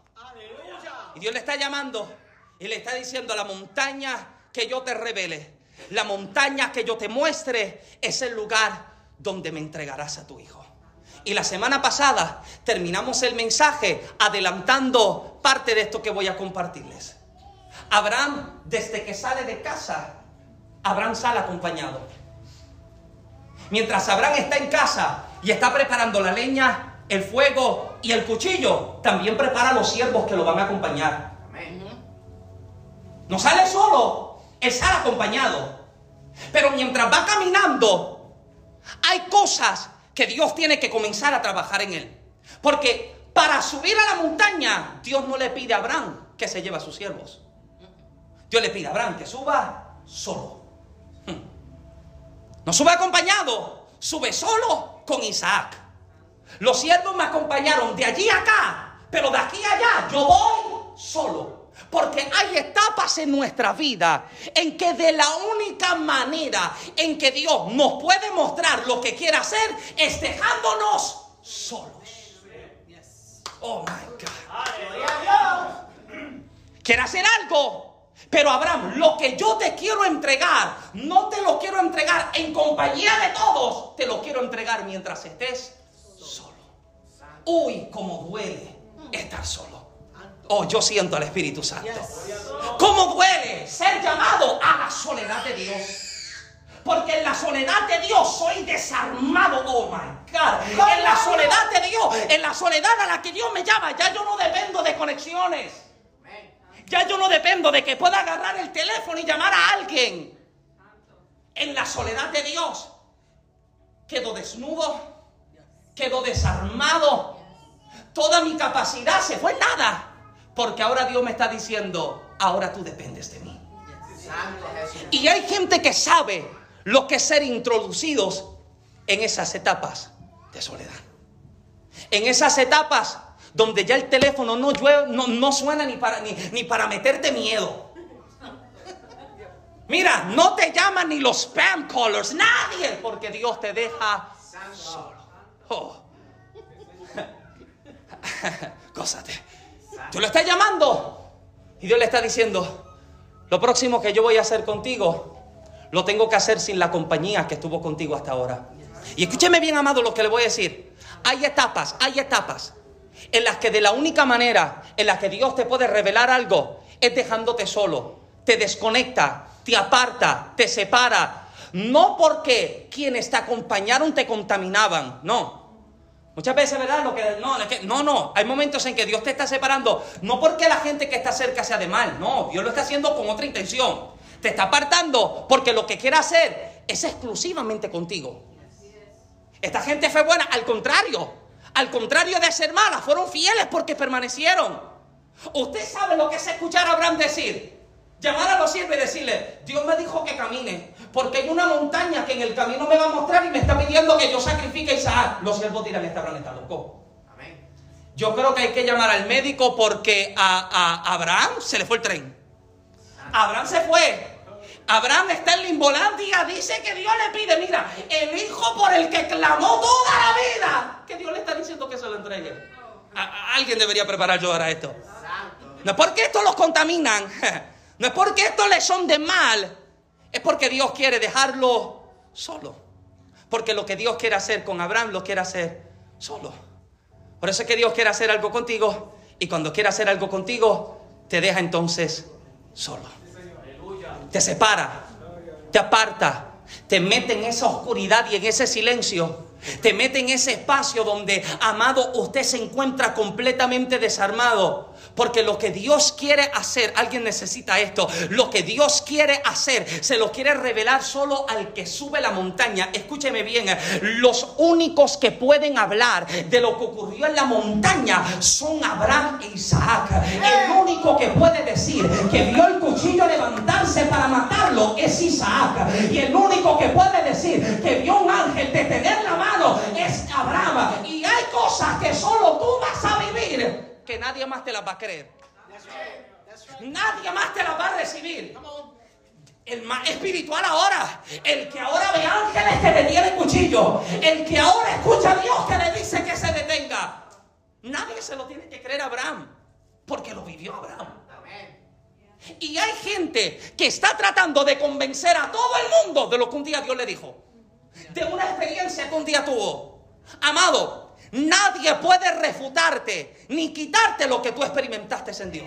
Y 1.14 1.20
Dios 1.20 1.32
le 1.32 1.38
está 1.38 1.56
llamando 1.56 2.12
y 2.58 2.68
le 2.68 2.76
está 2.76 2.94
diciendo 2.94 3.32
a 3.32 3.36
la 3.36 3.44
montaña 3.44 4.28
que 4.52 4.66
yo 4.66 4.82
te 4.82 4.94
revele, 4.94 5.54
la 5.90 6.04
montaña 6.04 6.72
que 6.72 6.84
yo 6.84 6.96
te 6.96 7.08
muestre 7.08 7.82
es 8.00 8.22
el 8.22 8.34
lugar 8.34 8.94
donde 9.18 9.52
me 9.52 9.60
entregarás 9.60 10.18
a 10.18 10.26
tu 10.26 10.40
hijo. 10.40 10.64
Y 11.24 11.32
la 11.32 11.44
semana 11.44 11.80
pasada 11.80 12.42
terminamos 12.64 13.22
el 13.22 13.34
mensaje 13.34 14.02
adelantando 14.18 15.38
parte 15.42 15.74
de 15.74 15.82
esto 15.82 16.02
que 16.02 16.10
voy 16.10 16.26
a 16.28 16.36
compartirles. 16.36 17.16
Abraham, 17.90 18.60
desde 18.64 19.04
que 19.04 19.14
sale 19.14 19.44
de 19.44 19.62
casa, 19.62 20.14
Abraham 20.82 21.14
sale 21.14 21.40
acompañado. 21.40 22.00
Mientras 23.70 24.08
Abraham 24.08 24.34
está 24.38 24.56
en 24.56 24.68
casa 24.68 25.24
y 25.42 25.50
está 25.50 25.72
preparando 25.72 26.20
la 26.20 26.32
leña, 26.32 27.02
el 27.08 27.22
fuego 27.22 27.98
y 28.02 28.12
el 28.12 28.24
cuchillo, 28.24 29.00
también 29.02 29.36
prepara 29.36 29.70
a 29.70 29.74
los 29.74 29.90
siervos 29.90 30.26
que 30.26 30.36
lo 30.36 30.44
van 30.44 30.58
a 30.58 30.64
acompañar. 30.64 31.34
No 33.28 33.38
sale 33.38 33.66
solo, 33.66 34.42
él 34.60 34.70
sale 34.70 34.98
acompañado. 34.98 35.84
Pero 36.52 36.70
mientras 36.72 37.12
va 37.12 37.24
caminando, 37.24 38.34
hay 39.08 39.20
cosas 39.30 39.90
que 40.14 40.26
Dios 40.26 40.54
tiene 40.54 40.78
que 40.78 40.90
comenzar 40.90 41.32
a 41.32 41.42
trabajar 41.42 41.82
en 41.82 41.94
él. 41.94 42.20
Porque 42.60 43.16
para 43.32 43.62
subir 43.62 43.96
a 43.98 44.14
la 44.14 44.22
montaña, 44.22 45.00
Dios 45.02 45.26
no 45.26 45.36
le 45.36 45.50
pide 45.50 45.74
a 45.74 45.78
Abraham 45.78 46.26
que 46.36 46.48
se 46.48 46.62
lleve 46.62 46.76
a 46.76 46.80
sus 46.80 46.96
siervos. 46.96 47.43
Dios 48.54 48.62
le 48.62 48.70
pide 48.70 48.86
a 48.86 48.90
Abraham 48.90 49.18
que 49.18 49.26
suba 49.26 49.96
solo. 50.06 50.60
No 52.64 52.72
sube 52.72 52.92
acompañado, 52.92 53.88
sube 53.98 54.32
solo 54.32 55.02
con 55.04 55.20
Isaac. 55.24 55.76
Los 56.60 56.78
siervos 56.78 57.16
me 57.16 57.24
acompañaron 57.24 57.96
de 57.96 58.04
allí 58.04 58.30
acá, 58.30 59.00
pero 59.10 59.32
de 59.32 59.38
aquí 59.38 59.58
allá 59.64 60.08
yo 60.08 60.24
voy 60.24 60.96
solo. 60.96 61.70
Porque 61.90 62.30
hay 62.32 62.58
etapas 62.58 63.18
en 63.18 63.32
nuestra 63.32 63.72
vida 63.72 64.26
en 64.54 64.76
que 64.76 64.92
de 64.92 65.10
la 65.10 65.28
única 65.34 65.96
manera 65.96 66.76
en 66.96 67.18
que 67.18 67.32
Dios 67.32 67.72
nos 67.72 68.00
puede 68.00 68.30
mostrar 68.30 68.86
lo 68.86 69.00
que 69.00 69.16
quiere 69.16 69.36
hacer 69.36 69.68
es 69.96 70.20
dejándonos 70.20 71.26
solos. 71.42 71.90
Oh 73.62 73.84
my 73.84 74.24
God. 74.24 74.44
Quiere 76.84 77.02
hacer 77.02 77.24
algo, 77.40 77.93
pero 78.34 78.50
Abraham, 78.50 78.94
lo 78.96 79.16
que 79.16 79.36
yo 79.36 79.56
te 79.58 79.76
quiero 79.76 80.04
entregar, 80.04 80.76
no 80.94 81.28
te 81.28 81.40
lo 81.40 81.56
quiero 81.56 81.78
entregar 81.78 82.32
en 82.34 82.52
compañía 82.52 83.12
de 83.20 83.28
todos, 83.28 83.94
te 83.94 84.06
lo 84.06 84.20
quiero 84.20 84.42
entregar 84.42 84.84
mientras 84.84 85.24
estés 85.24 85.76
solo. 86.18 86.56
Uy, 87.44 87.88
cómo 87.92 88.26
duele 88.28 88.74
estar 89.12 89.46
solo. 89.46 89.86
Oh, 90.48 90.66
yo 90.66 90.82
siento 90.82 91.14
al 91.14 91.22
Espíritu 91.22 91.62
Santo. 91.62 91.92
¿Cómo 92.76 93.14
duele 93.14 93.68
ser 93.68 94.02
llamado 94.02 94.58
a 94.60 94.78
la 94.78 94.90
soledad 94.90 95.44
de 95.44 95.54
Dios? 95.54 95.82
Porque 96.82 97.18
en 97.18 97.22
la 97.22 97.36
soledad 97.36 97.86
de 97.86 98.00
Dios 98.00 98.36
soy 98.36 98.64
desarmado. 98.64 99.62
Oh 99.64 99.86
my 99.86 100.32
God. 100.32 100.88
En 100.88 101.04
la 101.04 101.16
soledad 101.22 101.70
de 101.72 101.88
Dios, 101.88 102.16
en 102.30 102.42
la 102.42 102.52
soledad 102.52 102.98
a 103.00 103.06
la 103.06 103.22
que 103.22 103.30
Dios 103.30 103.52
me 103.54 103.62
llama, 103.62 103.96
ya 103.96 104.12
yo 104.12 104.24
no 104.24 104.36
dependo 104.36 104.82
de 104.82 104.96
conexiones. 104.96 105.84
Ya 106.86 107.06
yo 107.08 107.16
no 107.16 107.28
dependo 107.28 107.70
de 107.72 107.82
que 107.82 107.96
pueda 107.96 108.20
agarrar 108.20 108.58
el 108.58 108.72
teléfono 108.72 109.18
y 109.18 109.24
llamar 109.24 109.52
a 109.52 109.68
alguien. 109.74 110.38
En 111.54 111.74
la 111.74 111.86
soledad 111.86 112.30
de 112.30 112.42
Dios 112.42 112.88
quedo 114.08 114.34
desnudo, 114.34 115.00
quedo 115.94 116.22
desarmado. 116.22 117.38
Toda 118.12 118.42
mi 118.42 118.56
capacidad 118.56 119.20
se 119.20 119.38
fue 119.38 119.52
en 119.52 119.58
nada. 119.58 120.10
Porque 120.54 120.82
ahora 120.82 121.06
Dios 121.06 121.22
me 121.22 121.32
está 121.32 121.48
diciendo, 121.48 122.34
ahora 122.38 122.72
tú 122.72 122.84
dependes 122.84 123.32
de 123.32 123.40
mí. 123.40 123.60
Y 125.10 125.26
hay 125.28 125.46
gente 125.48 125.82
que 125.82 125.92
sabe 125.92 126.48
lo 126.84 127.06
que 127.06 127.16
es 127.16 127.22
ser 127.22 127.42
introducidos 127.42 128.44
en 129.06 129.22
esas 129.22 129.54
etapas 129.54 130.10
de 130.52 130.62
soledad. 130.62 130.92
En 132.10 132.26
esas 132.26 132.56
etapas 132.58 133.18
donde 133.54 133.84
ya 133.84 133.94
el 133.94 134.08
teléfono 134.08 134.56
no, 134.56 134.72
no, 135.28 135.52
suena 135.52 135.86
ni 135.86 135.96
para, 135.96 136.20
ni, 136.20 136.64
para 136.64 136.88
meterte 136.88 137.30
miedo. 137.30 137.92
Mira, 139.86 140.24
no 140.34 140.54
te 140.54 140.72
llaman 140.72 141.08
ni 141.08 141.20
los 141.20 141.42
spam 141.42 141.86
callers, 141.86 142.34
nadie, 142.34 142.98
porque 143.00 143.30
Dios 143.30 143.60
te 143.60 143.72
deja 143.72 144.32
solo. 144.74 145.14
Oh. 145.68 145.96
Cósate. 148.94 149.32
Tú 150.10 150.18
lo 150.20 150.26
estás 150.26 150.44
llamando 150.44 151.30
y 151.80 151.86
Dios 151.86 151.98
le 151.98 152.06
está 152.06 152.20
diciendo, 152.20 152.84
lo 153.50 153.60
próximo 153.60 154.02
que 154.02 154.12
yo 154.12 154.22
voy 154.22 154.36
a 154.36 154.40
hacer 154.40 154.64
contigo, 154.64 155.38
lo 155.92 156.04
tengo 156.04 156.28
que 156.28 156.36
hacer 156.36 156.58
sin 156.58 156.78
la 156.78 156.90
compañía 156.90 157.46
que 157.46 157.54
estuvo 157.54 157.80
contigo 157.80 158.16
hasta 158.16 158.32
ahora. 158.32 158.70
Y 159.16 159.24
escúcheme 159.24 159.60
bien, 159.60 159.76
amado, 159.76 160.02
lo 160.02 160.12
que 160.12 160.24
le 160.24 160.28
voy 160.28 160.42
a 160.42 160.46
decir. 160.46 160.92
Hay 161.22 161.44
etapas, 161.44 161.94
hay 162.00 162.18
etapas 162.18 162.74
en 163.34 163.42
las 163.42 163.56
que 163.56 163.70
de 163.70 163.80
la 163.80 163.90
única 163.90 164.24
manera 164.24 164.82
en 164.96 165.06
la 165.06 165.18
que 165.18 165.28
Dios 165.28 165.56
te 165.56 165.66
puede 165.66 165.88
revelar 165.88 166.30
algo 166.30 166.84
es 167.00 167.14
dejándote 167.16 167.66
solo, 167.66 168.20
te 168.44 168.56
desconecta, 168.56 169.48
te 169.64 169.76
aparta, 169.76 170.52
te 170.56 170.68
separa. 170.68 171.48
No 171.72 172.16
porque 172.16 172.88
quienes 172.92 173.30
te 173.30 173.36
acompañaron 173.36 174.14
te 174.14 174.24
contaminaban, 174.24 175.18
no. 175.24 175.64
Muchas 176.36 176.54
veces, 176.54 176.78
¿verdad? 176.78 177.02
Lo 177.02 177.12
que, 177.12 177.36
no, 177.40 177.56
no, 177.82 178.02
no. 178.04 178.32
Hay 178.36 178.44
momentos 178.44 178.86
en 178.86 178.94
que 178.94 179.04
Dios 179.04 179.24
te 179.24 179.30
está 179.30 179.48
separando, 179.48 180.06
no 180.22 180.38
porque 180.38 180.68
la 180.68 180.76
gente 180.76 181.08
que 181.08 181.16
está 181.16 181.32
cerca 181.32 181.64
sea 181.64 181.78
de 181.78 181.88
mal, 181.88 182.20
no. 182.20 182.50
Dios 182.52 182.62
lo 182.62 182.70
está 182.70 182.82
haciendo 182.82 183.16
con 183.16 183.28
otra 183.28 183.46
intención. 183.46 184.10
Te 184.40 184.50
está 184.50 184.64
apartando 184.64 185.46
porque 185.48 185.72
lo 185.72 185.86
que 185.86 185.98
quiere 185.98 186.16
hacer 186.16 186.82
es 186.86 187.02
exclusivamente 187.02 187.90
contigo. 187.90 188.44
Esta 189.60 189.80
gente 189.80 190.08
fue 190.08 190.22
buena, 190.22 190.44
al 190.44 190.64
contrario, 190.64 191.43
al 191.74 191.90
contrario 191.90 192.38
de 192.40 192.52
ser 192.52 192.72
mala, 192.72 192.98
fueron 193.00 193.30
fieles 193.30 193.66
porque 193.70 193.96
permanecieron. 193.96 194.80
Usted 195.52 195.84
sabe 195.84 196.16
lo 196.16 196.30
que 196.30 196.36
es 196.36 196.46
escuchar 196.46 196.86
a 196.86 196.92
Abraham 196.92 197.18
decir. 197.18 197.74
Llamar 198.20 198.48
a 198.48 198.58
los 198.58 198.72
siervos 198.72 198.96
y 198.96 199.00
decirle, 199.00 199.58
Dios 199.66 199.84
me 199.84 199.96
dijo 199.96 200.24
que 200.24 200.34
camine, 200.36 200.94
porque 201.12 201.38
hay 201.38 201.48
una 201.48 201.66
montaña 201.66 202.24
que 202.24 202.32
en 202.32 202.42
el 202.42 202.54
camino 202.54 202.86
me 202.86 202.96
va 202.96 203.06
a 203.06 203.08
mostrar 203.08 203.44
y 203.44 203.50
me 203.50 203.58
está 203.58 203.78
pidiendo 203.78 204.16
que 204.16 204.30
yo 204.30 204.40
sacrifique 204.40 204.92
a 204.92 204.94
Isaac. 204.94 205.38
Los 205.42 205.58
siervos 205.58 205.84
dirán, 205.84 206.04
este 206.04 206.18
Abraham 206.18 206.36
está 206.36 206.52
loco. 206.52 207.00
Yo 208.16 208.34
creo 208.34 208.54
que 208.54 208.62
hay 208.62 208.72
que 208.72 208.84
llamar 208.84 209.10
al 209.10 209.26
médico 209.26 209.74
porque 209.74 210.32
a, 210.38 211.02
a 211.04 211.14
Abraham 211.14 211.60
se 211.60 211.78
le 211.78 211.84
fue 211.84 211.96
el 211.96 212.02
tren. 212.02 212.36
Abraham 213.32 213.66
se 213.66 213.80
fue. 213.80 214.33
Abraham 214.86 215.30
está 215.30 215.54
en 215.54 215.62
Limbolandia, 215.62 216.44
dice 216.44 216.82
que 216.82 216.94
Dios 216.94 217.12
le 217.26 217.38
pide, 217.38 217.58
mira, 217.58 217.90
el 218.08 218.36
hijo 218.36 218.76
por 218.76 218.92
el 218.92 219.08
que 219.08 219.26
clamó 219.28 219.80
toda 219.80 220.10
la 220.10 220.34
vida, 220.34 221.04
que 221.06 221.16
Dios 221.16 221.32
le 221.32 221.38
está 221.38 221.54
diciendo 221.54 221.88
que 221.88 221.96
se 221.96 222.04
lo 222.04 222.16
entregue. 222.16 222.52
alguien 223.54 223.78
debería 223.78 224.06
preparar 224.06 224.40
yo 224.40 224.50
para 224.50 224.70
esto. 224.70 224.94
No 225.84 225.90
es 225.90 225.96
porque 225.96 226.24
esto 226.24 226.42
los 226.42 226.54
contaminan, 226.54 227.24
no 227.98 228.06
es 228.06 228.12
porque 228.12 228.42
esto 228.42 228.68
les 228.68 228.84
son 228.84 229.06
de 229.06 229.18
mal, 229.18 229.78
es 230.30 230.40
porque 230.40 230.68
Dios 230.68 230.92
quiere 230.92 231.18
dejarlo 231.18 232.04
solo. 232.32 232.76
Porque 233.48 233.72
lo 233.72 233.86
que 233.86 233.96
Dios 233.96 234.16
quiere 234.16 234.36
hacer 234.36 234.64
con 234.64 234.80
Abraham 234.80 235.10
lo 235.10 235.22
quiere 235.22 235.40
hacer 235.40 235.82
solo. 236.18 236.52
Por 237.40 237.48
eso 237.48 237.62
es 237.62 237.68
que 237.68 237.76
Dios 237.76 237.92
quiere 237.92 238.10
hacer 238.10 238.30
algo 238.30 238.50
contigo 238.50 239.16
y 239.38 239.48
cuando 239.48 239.72
quiere 239.72 239.88
hacer 239.88 240.08
algo 240.08 240.28
contigo, 240.28 241.00
te 241.28 241.40
deja 241.40 241.60
entonces 241.60 242.26
solo 242.72 243.23
te 244.34 244.40
separa, 244.40 244.90
te 245.70 245.78
aparta, 245.78 246.54
te 246.88 246.98
mete 246.98 247.34
en 247.34 247.44
esa 247.44 247.66
oscuridad 247.66 248.26
y 248.32 248.34
en 248.34 248.44
ese 248.44 248.66
silencio. 248.66 249.44
Te 249.80 249.92
mete 249.94 250.18
en 250.18 250.28
ese 250.28 250.54
espacio 250.54 251.04
donde, 251.04 251.44
amado, 251.60 252.10
usted 252.16 252.42
se 252.42 252.60
encuentra 252.60 253.14
completamente 253.14 254.00
desarmado. 254.00 254.92
Porque 255.14 255.42
lo 255.42 255.58
que 255.58 255.70
Dios 255.70 256.12
quiere 256.18 256.50
hacer, 256.54 256.92
alguien 256.96 257.24
necesita 257.24 257.78
esto, 257.78 258.08
lo 258.30 258.50
que 258.50 258.62
Dios 258.62 259.02
quiere 259.06 259.40
hacer, 259.44 259.86
se 260.02 260.18
lo 260.18 260.32
quiere 260.32 260.54
revelar 260.54 261.02
solo 261.02 261.46
al 261.48 261.72
que 261.72 261.86
sube 261.86 262.20
la 262.20 262.30
montaña. 262.30 262.90
Escúcheme 262.92 263.42
bien, 263.42 263.66
los 264.00 264.54
únicos 264.58 265.16
que 265.16 265.30
pueden 265.30 265.78
hablar 265.78 266.26
de 266.26 266.60
lo 266.60 266.76
que 266.78 266.84
ocurrió 266.84 267.26
en 267.26 267.36
la 267.36 267.44
montaña 267.44 268.24
son 268.40 268.82
Abraham 268.84 269.40
e 269.42 269.54
Isaac. 269.54 270.10
El 270.42 270.70
único 270.72 271.16
que 271.16 271.28
puede 271.28 271.62
decir 271.64 272.08
que 272.30 272.44
vio 272.46 272.66
el 272.66 272.78
cuchillo 272.80 273.26
levantarse 273.26 274.06
para 274.06 274.28
matarlo 274.28 274.96
es 274.98 275.20
Isaac. 275.22 276.10
Y 276.10 276.18
el 276.18 276.34
único 276.34 276.78
que 276.78 276.88
puede 276.88 277.22
decir 277.22 277.80
que 277.82 278.00
vio 278.00 278.20
un 278.20 278.30
ángel 278.30 278.72
detener 278.72 279.22
la 279.24 279.36
mano 279.36 279.80
es 279.96 280.24
Abraham. 280.34 281.04
Y 281.04 281.24
hay 281.24 281.44
cosas 281.52 282.00
que 282.02 282.14
solo 282.14 282.58
tú 282.58 282.66
vas 282.80 283.12
a 283.12 283.18
vivir 283.18 283.93
que 284.04 284.18
nadie 284.18 284.46
más 284.46 284.64
te 284.64 284.72
las 284.72 284.86
va 284.86 284.92
a 284.92 284.98
creer. 284.98 285.30
Nadie 286.80 287.30
más 287.32 287.54
te 287.54 287.62
las 287.62 287.78
va 287.78 287.88
a 287.88 287.96
recibir. 287.96 288.56
El 289.64 289.82
más 289.82 290.08
espiritual 290.10 290.62
ahora, 290.62 291.22
el 291.42 291.70
que 291.70 291.80
ahora 291.80 292.12
ve 292.12 292.22
ángeles 292.22 292.80
que 292.80 293.02
detiene 293.02 293.34
cuchillo, 293.34 294.02
el 294.20 294.44
que 294.44 294.58
ahora 294.58 294.96
escucha 294.96 295.32
a 295.32 295.36
Dios 295.36 295.66
que 295.66 295.78
le 295.78 295.92
dice 295.98 296.22
que 296.22 296.36
se 296.36 296.52
detenga. 296.52 297.24
Nadie 297.82 298.20
se 298.20 298.36
lo 298.36 298.46
tiene 298.46 298.68
que 298.68 298.82
creer 298.82 299.00
a 299.00 299.06
Abraham, 299.06 299.48
porque 300.06 300.34
lo 300.34 300.44
vivió 300.44 300.74
Abraham. 300.74 301.24
Y 302.60 302.76
hay 302.76 302.92
gente 302.92 303.74
que 303.76 303.86
está 303.86 304.14
tratando 304.16 304.64
de 304.64 304.78
convencer 304.78 305.34
a 305.34 305.50
todo 305.50 305.76
el 305.78 306.06
mundo 306.06 306.26
de 306.28 306.36
lo 306.36 306.50
que 306.50 306.56
un 306.56 306.64
día 306.64 306.82
Dios 306.82 306.96
le 306.96 307.06
dijo, 307.06 307.34
de 308.10 308.24
una 308.24 308.44
experiencia 308.44 309.08
que 309.08 309.14
un 309.14 309.24
día 309.24 309.44
tuvo. 309.44 309.98
Amado, 310.42 311.03
Nadie 311.34 311.92
puede 311.96 312.30
refutarte 312.40 313.46
ni 313.48 313.72
quitarte 313.74 314.28
lo 314.28 314.40
que 314.40 314.52
tú 314.52 314.62
experimentaste 314.62 315.32
en 315.42 315.50
Dios. 315.50 315.66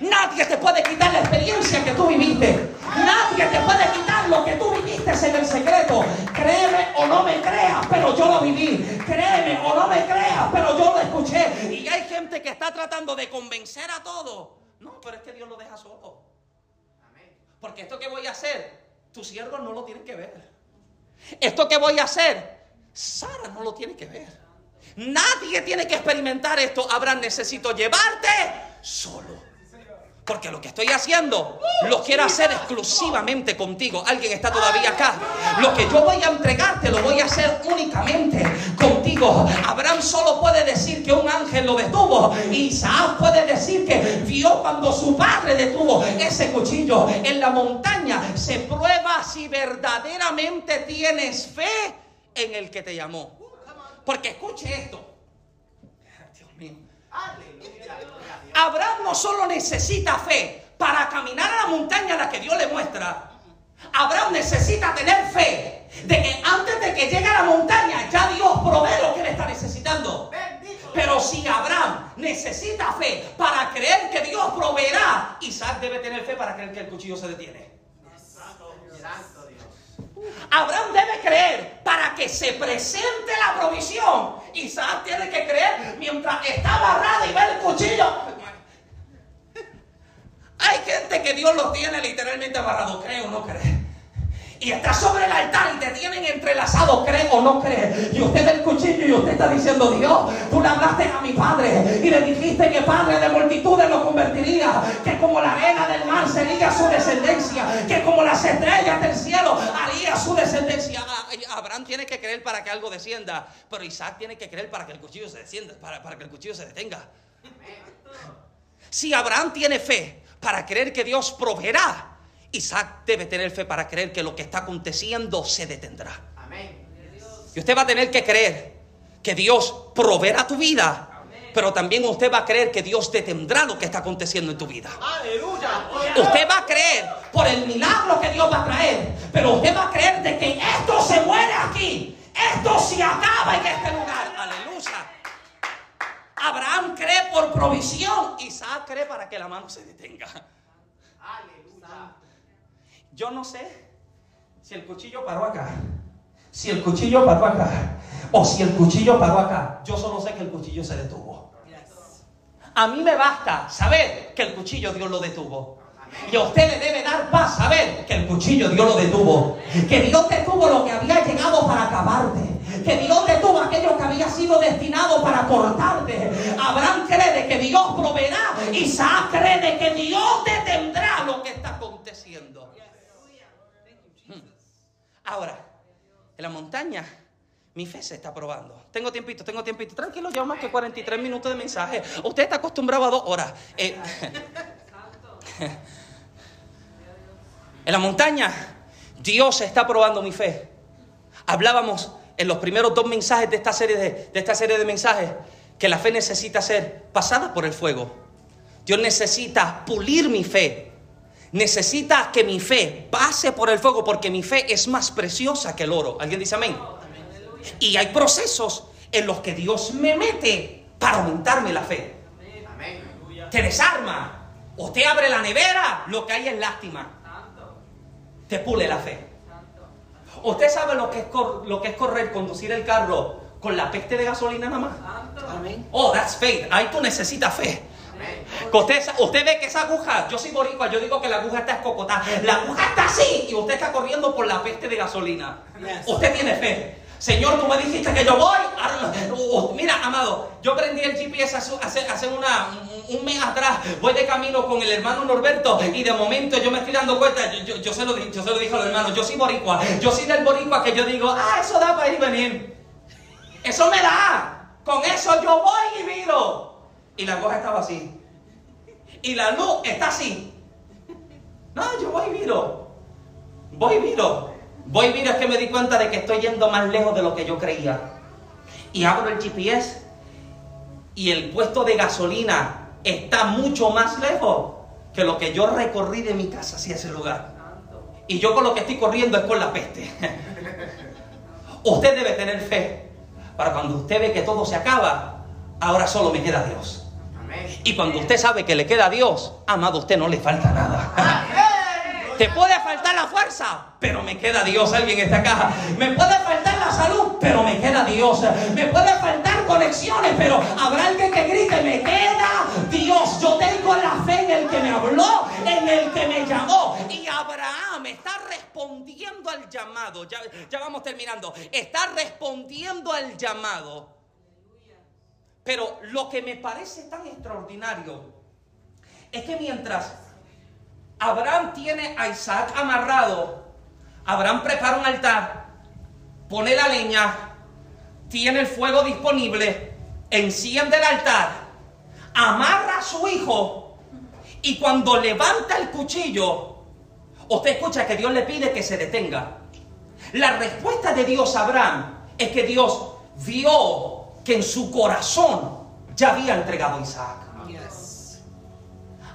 Nadie 0.00 0.46
te 0.46 0.56
puede 0.56 0.82
quitar 0.82 1.12
la 1.12 1.20
experiencia 1.20 1.84
que 1.84 1.92
tú 1.92 2.06
viviste. 2.06 2.70
Nadie 2.96 3.44
te 3.46 3.60
puede 3.60 3.92
quitar 3.92 4.30
lo 4.30 4.42
que 4.46 4.52
tú 4.52 4.70
viviste 4.70 5.10
en 5.10 5.36
el 5.36 5.46
secreto. 5.46 6.02
Créeme 6.32 6.88
o 6.96 7.06
no 7.06 7.22
me 7.22 7.42
creas, 7.42 7.86
pero 7.90 8.16
yo 8.16 8.24
lo 8.24 8.40
viví. 8.40 8.78
Créeme 9.04 9.60
o 9.62 9.74
no 9.74 9.88
me 9.88 10.06
creas, 10.06 10.48
pero 10.50 10.78
yo 10.78 10.92
lo 10.92 11.00
escuché. 11.00 11.70
Y 11.70 11.86
hay 11.88 12.04
gente 12.08 12.40
que 12.40 12.48
está 12.48 12.72
tratando 12.72 13.14
de 13.14 13.28
convencer 13.28 13.90
a 13.90 14.02
todos. 14.02 14.48
No, 14.80 15.02
pero 15.02 15.18
es 15.18 15.22
que 15.22 15.34
Dios 15.34 15.50
lo 15.50 15.56
deja 15.56 15.76
solo. 15.76 16.22
Porque 17.60 17.82
esto 17.82 17.98
que 17.98 18.08
voy 18.08 18.26
a 18.26 18.30
hacer, 18.30 18.72
tus 19.12 19.28
siervos 19.28 19.60
no 19.60 19.72
lo 19.72 19.84
tienen 19.84 20.02
que 20.02 20.16
ver. 20.16 20.50
Esto 21.38 21.68
que 21.68 21.76
voy 21.76 21.98
a 21.98 22.04
hacer, 22.04 22.64
Sara 22.94 23.48
no 23.48 23.62
lo 23.62 23.74
tiene 23.74 23.94
que 23.94 24.06
ver. 24.06 24.42
Nadie 24.96 25.62
tiene 25.62 25.86
que 25.86 25.94
experimentar 25.94 26.58
esto. 26.58 26.86
Abraham, 26.90 27.20
necesito 27.20 27.74
llevarte 27.74 28.28
solo. 28.80 29.52
Porque 30.24 30.52
lo 30.52 30.60
que 30.60 30.68
estoy 30.68 30.86
haciendo 30.86 31.58
lo 31.88 32.04
quiero 32.04 32.22
hacer 32.22 32.52
exclusivamente 32.52 33.56
contigo. 33.56 34.04
Alguien 34.06 34.32
está 34.32 34.52
todavía 34.52 34.90
acá. 34.90 35.14
Lo 35.60 35.74
que 35.74 35.82
yo 35.82 36.04
voy 36.04 36.22
a 36.22 36.28
entregarte 36.28 36.90
lo 36.90 37.02
voy 37.02 37.18
a 37.18 37.24
hacer 37.24 37.60
únicamente 37.64 38.40
contigo. 38.76 39.48
Abraham 39.66 40.00
solo 40.00 40.40
puede 40.40 40.64
decir 40.64 41.04
que 41.04 41.12
un 41.12 41.28
ángel 41.28 41.66
lo 41.66 41.74
detuvo. 41.74 42.36
Isaac 42.52 43.18
puede 43.18 43.46
decir 43.46 43.84
que 43.84 44.22
vio 44.24 44.62
cuando 44.62 44.92
su 44.92 45.16
padre 45.16 45.56
detuvo 45.56 46.04
ese 46.04 46.52
cuchillo 46.52 47.08
en 47.08 47.40
la 47.40 47.50
montaña. 47.50 48.22
Se 48.36 48.60
prueba 48.60 49.24
si 49.24 49.48
verdaderamente 49.48 50.84
tienes 50.86 51.48
fe 51.48 51.96
en 52.36 52.54
el 52.54 52.70
que 52.70 52.82
te 52.82 52.94
llamó. 52.94 53.41
Porque 54.04 54.30
escuche 54.30 54.72
esto. 54.72 55.00
Dios 56.36 56.54
mío. 56.56 56.72
Abraham 58.54 59.04
no 59.04 59.14
solo 59.14 59.46
necesita 59.46 60.18
fe 60.18 60.74
para 60.78 61.08
caminar 61.08 61.50
a 61.52 61.56
la 61.62 61.66
montaña 61.66 62.14
a 62.14 62.18
la 62.18 62.30
que 62.30 62.40
Dios 62.40 62.56
le 62.56 62.66
muestra. 62.66 63.30
Abraham 63.92 64.32
necesita 64.32 64.94
tener 64.94 65.26
fe 65.30 65.88
de 66.04 66.22
que 66.22 66.42
antes 66.44 66.80
de 66.80 66.94
que 66.94 67.08
llegue 67.08 67.26
a 67.26 67.42
la 67.42 67.44
montaña 67.44 68.08
ya 68.10 68.28
Dios 68.28 68.58
provee 68.60 69.02
lo 69.02 69.14
que 69.14 69.22
le 69.22 69.30
está 69.30 69.46
necesitando. 69.46 70.30
Pero 70.94 71.20
si 71.20 71.46
Abraham 71.46 72.12
necesita 72.16 72.92
fe 72.92 73.34
para 73.36 73.70
creer 73.70 74.10
que 74.10 74.20
Dios 74.22 74.52
proveerá, 74.52 75.38
Isaac 75.40 75.80
debe 75.80 76.00
tener 76.00 76.24
fe 76.24 76.36
para 76.36 76.54
creer 76.54 76.72
que 76.72 76.80
el 76.80 76.88
cuchillo 76.88 77.16
se 77.16 77.28
detiene. 77.28 77.70
Abraham 80.52 80.92
debe 80.92 81.20
creer 81.20 81.80
para 81.82 82.14
que 82.14 82.28
se 82.28 82.52
presente 82.52 83.32
la 83.40 83.58
provisión. 83.58 84.36
Isaac 84.52 85.02
tiene 85.04 85.30
que 85.30 85.46
creer 85.46 85.96
mientras 85.98 86.46
está 86.46 86.76
amarrado 86.76 87.24
y 87.24 87.32
ve 87.32 87.40
el 87.40 87.58
cuchillo. 87.60 88.06
Hay 90.58 90.78
gente 90.84 91.22
que 91.22 91.32
Dios 91.32 91.54
los 91.56 91.72
tiene 91.72 92.00
literalmente 92.02 92.58
amarrado, 92.58 93.02
cree 93.02 93.22
o 93.22 93.28
no 93.28 93.42
cree 93.44 93.81
y 94.62 94.70
está 94.70 94.94
sobre 94.94 95.24
el 95.24 95.32
altar 95.32 95.72
y 95.74 95.78
te 95.80 95.90
tienen 95.90 96.24
entrelazado, 96.24 97.04
cree 97.04 97.28
o 97.32 97.40
no 97.40 97.60
cree. 97.60 98.10
Y 98.12 98.22
usted 98.22 98.46
el 98.46 98.62
cuchillo 98.62 99.06
y 99.06 99.12
usted 99.12 99.32
está 99.32 99.48
diciendo, 99.48 99.90
Dios, 99.90 100.30
tú 100.50 100.60
le 100.60 100.68
hablaste 100.68 101.04
a 101.04 101.20
mi 101.20 101.32
padre 101.32 102.00
y 102.00 102.08
le 102.08 102.20
dijiste 102.20 102.70
que 102.70 102.82
padre 102.82 103.18
de 103.18 103.28
multitudes 103.28 103.90
lo 103.90 104.04
convertiría, 104.04 104.82
que 105.02 105.18
como 105.18 105.40
la 105.40 105.54
arena 105.54 105.88
del 105.88 106.04
mar 106.04 106.28
sería 106.28 106.70
su 106.70 106.86
descendencia, 106.86 107.86
que 107.88 108.02
como 108.04 108.22
las 108.22 108.44
estrellas 108.44 109.02
del 109.02 109.16
cielo 109.16 109.58
haría 109.74 110.16
su 110.16 110.32
descendencia. 110.36 111.04
Ah, 111.08 111.26
Abraham 111.56 111.84
tiene 111.84 112.06
que 112.06 112.20
creer 112.20 112.44
para 112.44 112.62
que 112.62 112.70
algo 112.70 112.88
descienda, 112.88 113.48
pero 113.68 113.82
Isaac 113.82 114.16
tiene 114.18 114.38
que 114.38 114.48
creer 114.48 114.70
para 114.70 114.86
que 114.86 114.92
el 114.92 115.00
cuchillo 115.00 115.28
se 115.28 115.38
descienda, 115.38 115.74
para, 115.80 116.00
para 116.00 116.16
que 116.16 116.24
el 116.24 116.30
cuchillo 116.30 116.54
se 116.54 116.66
detenga. 116.66 117.00
Si 118.88 119.12
Abraham 119.12 119.52
tiene 119.52 119.80
fe 119.80 120.22
para 120.38 120.64
creer 120.64 120.92
que 120.92 121.02
Dios 121.02 121.32
proveerá, 121.32 122.11
Isaac 122.52 123.04
debe 123.06 123.26
tener 123.26 123.50
fe 123.50 123.64
para 123.64 123.88
creer 123.88 124.12
que 124.12 124.22
lo 124.22 124.36
que 124.36 124.42
está 124.42 124.58
aconteciendo 124.58 125.44
se 125.44 125.66
detendrá. 125.66 126.12
Y 127.54 127.58
usted 127.58 127.76
va 127.76 127.82
a 127.82 127.86
tener 127.86 128.10
que 128.10 128.24
creer 128.24 128.76
que 129.22 129.34
Dios 129.34 129.90
proveerá 129.94 130.46
tu 130.46 130.56
vida. 130.56 131.08
Pero 131.54 131.72
también 131.72 132.04
usted 132.06 132.32
va 132.32 132.38
a 132.38 132.44
creer 132.44 132.70
que 132.70 132.82
Dios 132.82 133.12
detendrá 133.12 133.64
lo 133.64 133.78
que 133.78 133.84
está 133.84 133.98
aconteciendo 133.98 134.52
en 134.52 134.58
tu 134.58 134.66
vida. 134.66 134.90
Usted 136.16 136.48
va 136.48 136.58
a 136.58 136.66
creer 136.66 137.08
por 137.30 137.46
el 137.46 137.66
milagro 137.66 138.18
que 138.20 138.30
Dios 138.30 138.50
va 138.50 138.62
a 138.62 138.64
traer. 138.64 139.12
Pero 139.32 139.54
usted 139.54 139.76
va 139.76 139.88
a 139.88 139.90
creer 139.90 140.22
de 140.22 140.38
que 140.38 140.58
esto 140.58 141.02
se 141.02 141.20
muere 141.22 141.52
aquí. 141.52 142.16
Esto 142.34 142.78
se 142.78 143.02
acaba 143.02 143.56
en 143.56 143.66
este 143.66 143.92
lugar. 143.92 144.34
Aleluya. 144.36 145.10
Abraham 146.36 146.94
cree 146.96 147.30
por 147.30 147.52
provisión. 147.52 148.36
Isaac 148.40 148.84
cree 148.86 149.04
para 149.04 149.28
que 149.28 149.38
la 149.38 149.48
mano 149.48 149.68
se 149.68 149.84
detenga. 149.84 150.26
Aleluya. 151.20 152.21
Yo 153.14 153.30
no 153.30 153.44
sé 153.44 153.60
si 154.62 154.74
el 154.74 154.86
cuchillo 154.86 155.24
paró 155.24 155.44
acá, 155.44 155.68
si 156.50 156.70
el 156.70 156.82
cuchillo 156.82 157.26
paró 157.26 157.44
acá, 157.44 157.98
o 158.30 158.44
si 158.44 158.62
el 158.62 158.70
cuchillo 158.70 159.18
paró 159.18 159.38
acá. 159.38 159.82
Yo 159.84 159.96
solo 159.98 160.20
sé 160.20 160.32
que 160.32 160.40
el 160.40 160.50
cuchillo 160.50 160.82
se 160.82 160.96
detuvo. 160.96 161.52
A 162.74 162.86
mí 162.88 163.02
me 163.02 163.14
basta 163.14 163.68
saber 163.68 164.32
que 164.34 164.42
el 164.44 164.54
cuchillo 164.54 164.94
Dios 164.94 165.10
lo 165.10 165.18
detuvo. 165.18 165.78
Y 166.30 166.36
a 166.36 166.42
usted 166.42 166.70
le 166.70 166.78
debe 166.78 167.02
dar 167.02 167.30
paz 167.30 167.56
saber 167.56 168.06
que 168.06 168.14
el 168.14 168.26
cuchillo 168.26 168.70
Dios 168.70 168.86
lo 168.86 168.96
detuvo. 168.96 169.58
Que 169.88 170.00
Dios 170.02 170.28
detuvo 170.28 170.68
lo 170.68 170.84
que 170.84 170.92
había 170.92 171.22
llegado 171.22 171.66
para 171.66 171.84
acabarte. 171.84 172.40
Que 172.82 172.96
Dios 172.96 173.26
detuvo 173.26 173.60
aquello 173.60 173.96
que 173.98 174.02
había 174.02 174.28
sido 174.28 174.58
destinado 174.58 175.22
para 175.22 175.46
cortarte. 175.46 176.30
Abraham 176.58 177.06
cree 177.06 177.46
que 177.46 177.58
Dios 177.58 177.94
proveerá. 177.94 178.54
Isaac 178.72 179.30
cree 179.30 179.78
que 179.78 179.90
Dios 179.94 180.44
detendrá 180.44 181.24
lo 181.26 181.42
que 181.42 181.50
está 181.50 181.68
aconteciendo. 181.68 181.91
Ahora, 185.32 185.58
en 186.36 186.42
la 186.42 186.50
montaña 186.50 187.06
mi 187.72 187.86
fe 187.86 188.02
se 188.02 188.16
está 188.16 188.34
probando. 188.34 188.84
Tengo 188.90 189.10
tiempito, 189.10 189.42
tengo 189.42 189.64
tiempito. 189.64 189.94
Tranquilo, 189.94 190.28
llevo 190.28 190.44
más 190.44 190.58
que 190.58 190.70
43 190.70 191.18
minutos 191.18 191.50
de 191.50 191.56
mensaje. 191.56 192.02
Usted 192.22 192.42
está 192.42 192.56
acostumbrado 192.56 193.06
a 193.06 193.10
dos 193.10 193.22
horas. 193.24 193.54
Eh, 193.78 193.96
en 197.86 197.92
la 197.92 197.98
montaña, 197.98 198.52
Dios 199.22 199.62
está 199.62 199.86
probando 199.86 200.20
mi 200.20 200.32
fe. 200.32 200.68
Hablábamos 201.46 202.12
en 202.36 202.46
los 202.46 202.58
primeros 202.58 202.94
dos 202.94 203.06
mensajes 203.06 203.48
de 203.48 203.56
esta 203.56 203.72
serie 203.72 203.96
de, 203.96 204.28
de 204.34 204.38
esta 204.38 204.54
serie 204.54 204.76
de 204.76 204.84
mensajes 204.84 205.30
que 205.78 205.88
la 205.88 205.96
fe 205.98 206.12
necesita 206.12 206.60
ser 206.60 207.04
pasada 207.04 207.54
por 207.54 207.64
el 207.64 207.72
fuego. 207.72 208.14
Dios 208.84 209.00
necesita 209.00 209.82
pulir 209.86 210.28
mi 210.28 210.44
fe. 210.44 210.91
Necesita 211.52 212.30
que 212.32 212.44
mi 212.44 212.60
fe 212.60 213.08
pase 213.10 213.52
por 213.52 213.68
el 213.68 213.78
fuego 213.78 214.02
porque 214.02 214.30
mi 214.30 214.42
fe 214.42 214.72
es 214.72 214.88
más 214.88 215.10
preciosa 215.10 215.76
que 215.76 215.84
el 215.84 215.92
oro. 215.92 216.16
¿Alguien 216.18 216.40
dice 216.40 216.54
amén? 216.54 216.76
Y 217.78 217.96
hay 217.96 218.06
procesos 218.06 218.84
en 219.12 219.26
los 219.26 219.40
que 219.40 219.54
Dios 219.54 219.92
me 219.92 220.16
mete 220.16 220.86
para 220.98 221.18
aumentarme 221.18 221.72
la 221.72 221.82
fe. 221.82 222.16
Te 223.50 223.62
desarma. 223.62 224.38
O 224.78 224.90
te 224.90 225.04
abre 225.04 225.28
la 225.28 225.42
nevera, 225.42 226.04
lo 226.06 226.26
que 226.26 226.32
hay 226.32 226.48
es 226.48 226.58
lástima. 226.58 227.06
Te 228.48 228.58
pule 228.60 228.88
la 228.88 228.96
fe. 228.96 229.18
¿Usted 230.42 230.68
sabe 230.70 230.94
lo 230.94 231.10
que 231.10 231.18
es, 231.18 231.26
lo 231.66 231.82
que 231.82 231.88
es 231.88 231.96
correr, 231.96 232.32
conducir 232.32 232.72
el 232.72 232.84
carro 232.84 233.40
con 233.60 233.76
la 233.76 233.90
peste 233.90 234.16
de 234.16 234.24
gasolina 234.24 234.70
nada 234.70 234.78
más? 234.78 234.96
Oh, 235.92 236.10
that's 236.12 236.36
faith. 236.36 236.66
Ahí 236.70 236.88
tú 236.90 237.00
necesitas 237.02 237.54
fe. 237.54 237.82
Usted, 238.72 239.02
usted, 239.18 239.44
ve 239.44 239.58
que 239.58 239.66
esa 239.66 239.82
aguja, 239.82 240.28
yo 240.28 240.38
soy 240.38 240.50
boricua, 240.50 240.90
yo 240.90 241.00
digo 241.00 241.20
que 241.20 241.28
la 241.28 241.36
aguja 241.36 241.60
está 241.60 241.72
escocotada. 241.72 242.24
La 242.42 242.54
aguja 242.54 242.86
está 242.86 243.04
así 243.04 243.46
y 243.48 243.54
usted 243.54 243.74
está 243.74 243.92
corriendo 243.92 244.34
por 244.34 244.46
la 244.46 244.62
peste 244.62 244.88
de 244.88 244.96
gasolina. 244.96 245.58
Usted 246.06 246.34
tiene 246.34 246.54
fe. 246.56 247.02
Señor, 247.18 247.60
tú 247.60 247.68
me 247.68 247.76
dijiste 247.76 248.12
que 248.12 248.24
yo 248.24 248.36
voy. 248.36 248.58
Mira, 249.76 250.00
amado, 250.02 250.50
yo 250.60 250.74
prendí 250.74 251.02
el 251.02 251.16
GPS 251.16 251.56
hace, 251.56 252.00
hace 252.08 252.26
una, 252.26 252.68
un 253.08 253.24
mes 253.24 253.40
atrás. 253.40 253.78
Voy 254.00 254.12
de 254.12 254.26
camino 254.26 254.66
con 254.66 254.82
el 254.82 254.90
hermano 254.90 255.24
Norberto 255.24 255.78
y 255.94 256.02
de 256.02 256.12
momento 256.12 256.58
yo 256.58 256.72
me 256.72 256.78
estoy 256.78 256.92
dando 256.92 257.18
cuenta. 257.20 257.52
Yo, 257.64 257.76
yo, 257.76 257.92
se, 257.92 258.04
lo, 258.04 258.18
yo 258.18 258.42
se 258.42 258.50
lo 258.50 258.58
dije 258.58 258.74
a 258.74 258.78
los 258.78 258.86
hermanos. 258.86 259.14
Yo 259.14 259.22
soy 259.22 259.36
boricua. 259.36 259.80
Yo 260.00 260.10
soy 260.10 260.24
del 260.24 260.44
boricua 260.44 260.82
que 260.82 260.96
yo 260.96 261.04
digo, 261.04 261.30
ah, 261.30 261.58
eso 261.60 261.78
da 261.78 261.96
para 261.96 262.08
ir 262.08 262.14
y 262.14 262.20
venir. 262.20 262.76
Eso 263.62 263.88
me 263.88 264.02
da. 264.02 264.78
Con 264.84 265.04
eso 265.04 265.40
yo 265.42 265.62
voy 265.62 266.00
y 266.00 266.02
miro. 266.02 266.71
Y 267.16 267.26
la 267.26 267.40
cosa 267.40 267.56
estaba 267.56 267.80
así. 267.80 268.20
Y 269.22 269.34
la 269.34 269.52
luz 269.52 269.80
está 269.84 270.08
así. 270.08 270.52
No, 271.74 271.82
yo 272.00 272.10
voy 272.10 272.26
y 272.28 272.40
miro. 272.40 272.88
Voy 273.72 273.96
y 273.96 274.00
miro. 274.00 274.52
Voy, 274.86 275.12
mira, 275.12 275.32
es 275.32 275.36
que 275.36 275.46
me 275.46 275.56
di 275.56 275.68
cuenta 275.68 275.98
de 275.98 276.10
que 276.10 276.18
estoy 276.18 276.40
yendo 276.40 276.68
más 276.70 276.88
lejos 276.88 277.14
de 277.14 277.22
lo 277.22 277.34
que 277.34 277.44
yo 277.44 277.58
creía. 277.58 278.00
Y 278.92 279.04
abro 279.04 279.30
el 279.30 279.40
GPS 279.40 280.02
y 281.14 281.30
el 281.30 281.50
puesto 281.50 281.84
de 281.84 281.96
gasolina 281.96 282.90
está 283.04 283.44
mucho 283.44 283.90
más 283.90 284.18
lejos 284.18 284.72
que 285.14 285.24
lo 285.24 285.38
que 285.38 285.52
yo 285.52 285.66
recorrí 285.66 286.22
de 286.22 286.34
mi 286.34 286.48
casa 286.48 286.76
hacia 286.76 286.96
ese 286.96 287.10
lugar. 287.10 287.52
Y 288.26 288.38
yo 288.38 288.54
con 288.54 288.64
lo 288.64 288.74
que 288.74 288.80
estoy 288.80 288.98
corriendo 288.98 289.38
es 289.38 289.44
con 289.44 289.58
la 289.58 289.72
peste. 289.72 290.10
usted 291.84 292.16
debe 292.16 292.32
tener 292.32 292.60
fe 292.60 293.10
para 293.56 293.72
cuando 293.72 293.96
usted 293.98 294.20
ve 294.20 294.32
que 294.32 294.42
todo 294.42 294.64
se 294.64 294.74
acaba, 294.74 295.44
ahora 295.80 296.06
solo 296.06 296.30
me 296.30 296.42
queda 296.42 296.64
Dios. 296.64 297.01
Y 297.84 297.96
cuando 297.96 298.18
usted 298.18 298.36
sabe 298.36 298.64
que 298.64 298.74
le 298.74 298.86
queda 298.86 299.06
a 299.06 299.10
Dios, 299.10 299.52
amado, 299.66 299.98
usted 299.98 300.16
no 300.16 300.28
le 300.28 300.38
falta 300.38 300.70
nada. 300.70 301.12
Te 302.38 302.48
puede 302.48 302.74
faltar 302.80 303.14
la 303.14 303.26
fuerza, 303.26 303.86
pero 304.00 304.22
me 304.22 304.38
queda 304.38 304.64
Dios. 304.64 304.92
Alguien 304.92 305.18
en 305.18 305.24
esta 305.26 305.42
caja. 305.42 305.70
Me 305.98 306.12
puede 306.12 306.38
faltar 306.40 306.78
la 306.78 306.90
salud, 306.90 307.36
pero 307.40 307.62
me 307.62 307.78
queda 307.78 308.04
Dios. 308.04 308.40
Me 308.74 308.86
puede 308.86 309.14
faltar 309.18 309.64
conexiones, 309.66 310.32
pero 310.36 310.60
habrá 310.80 311.06
alguien 311.06 311.30
que 311.30 311.44
grite, 311.44 311.82
me 311.82 312.02
queda 312.02 312.66
Dios. 312.90 313.40
Yo 313.40 313.58
tengo 313.58 313.94
la 313.94 314.22
fe 314.24 314.44
en 314.44 314.50
el 314.50 314.68
que 314.68 314.78
me 314.80 314.90
habló, 314.90 315.46
en 315.64 315.88
el 315.88 316.10
que 316.10 316.26
me 316.26 316.46
llamó. 316.46 316.96
Y 317.08 317.26
Abraham 317.26 318.06
está 318.06 318.32
respondiendo 318.48 319.50
al 319.50 319.68
llamado. 319.68 320.24
Ya, 320.24 320.40
ya 320.70 320.80
vamos 320.80 321.02
terminando. 321.02 321.52
Está 321.70 322.06
respondiendo 322.16 323.12
al 323.12 323.36
llamado. 323.36 324.21
Pero 325.64 326.00
lo 326.10 326.28
que 326.28 326.42
me 326.42 326.56
parece 326.56 327.04
tan 327.04 327.26
extraordinario 327.26 328.24
es 329.30 329.44
que 329.44 329.56
mientras 329.56 330.12
Abraham 331.22 331.72
tiene 331.72 332.16
a 332.18 332.28
Isaac 332.28 332.72
amarrado. 332.76 333.62
Abraham 334.24 334.62
prepara 334.64 334.98
un 334.98 335.06
altar, 335.06 335.66
pone 336.48 336.74
la 336.74 336.88
leña, 336.88 337.54
tiene 338.28 338.60
el 338.60 338.66
fuego 338.66 339.02
disponible, 339.04 339.94
enciende 340.30 340.96
el 340.96 341.04
altar, 341.04 341.50
amarra 342.34 342.98
a 342.98 343.02
su 343.02 343.26
hijo 343.28 343.98
y 344.62 344.78
cuando 344.78 345.20
levanta 345.20 345.76
el 345.78 345.90
cuchillo, 345.90 346.84
usted 347.48 347.70
escucha 347.70 348.06
que 348.06 348.16
Dios 348.16 348.32
le 348.32 348.42
pide 348.42 348.72
que 348.72 348.82
se 348.82 348.96
detenga. 348.96 349.58
La 350.32 350.56
respuesta 350.56 351.14
de 351.14 351.24
Dios 351.24 351.54
a 351.54 351.64
Abraham 351.64 352.18
es 352.36 352.50
que 352.50 352.64
Dios 352.64 353.12
vio 353.44 354.21
que 354.44 354.56
en 354.56 354.62
su 354.62 354.90
corazón 354.90 355.78
ya 356.16 356.32
había 356.32 356.56
entregado 356.56 356.98
a 356.98 357.00
Isaac. 357.00 357.36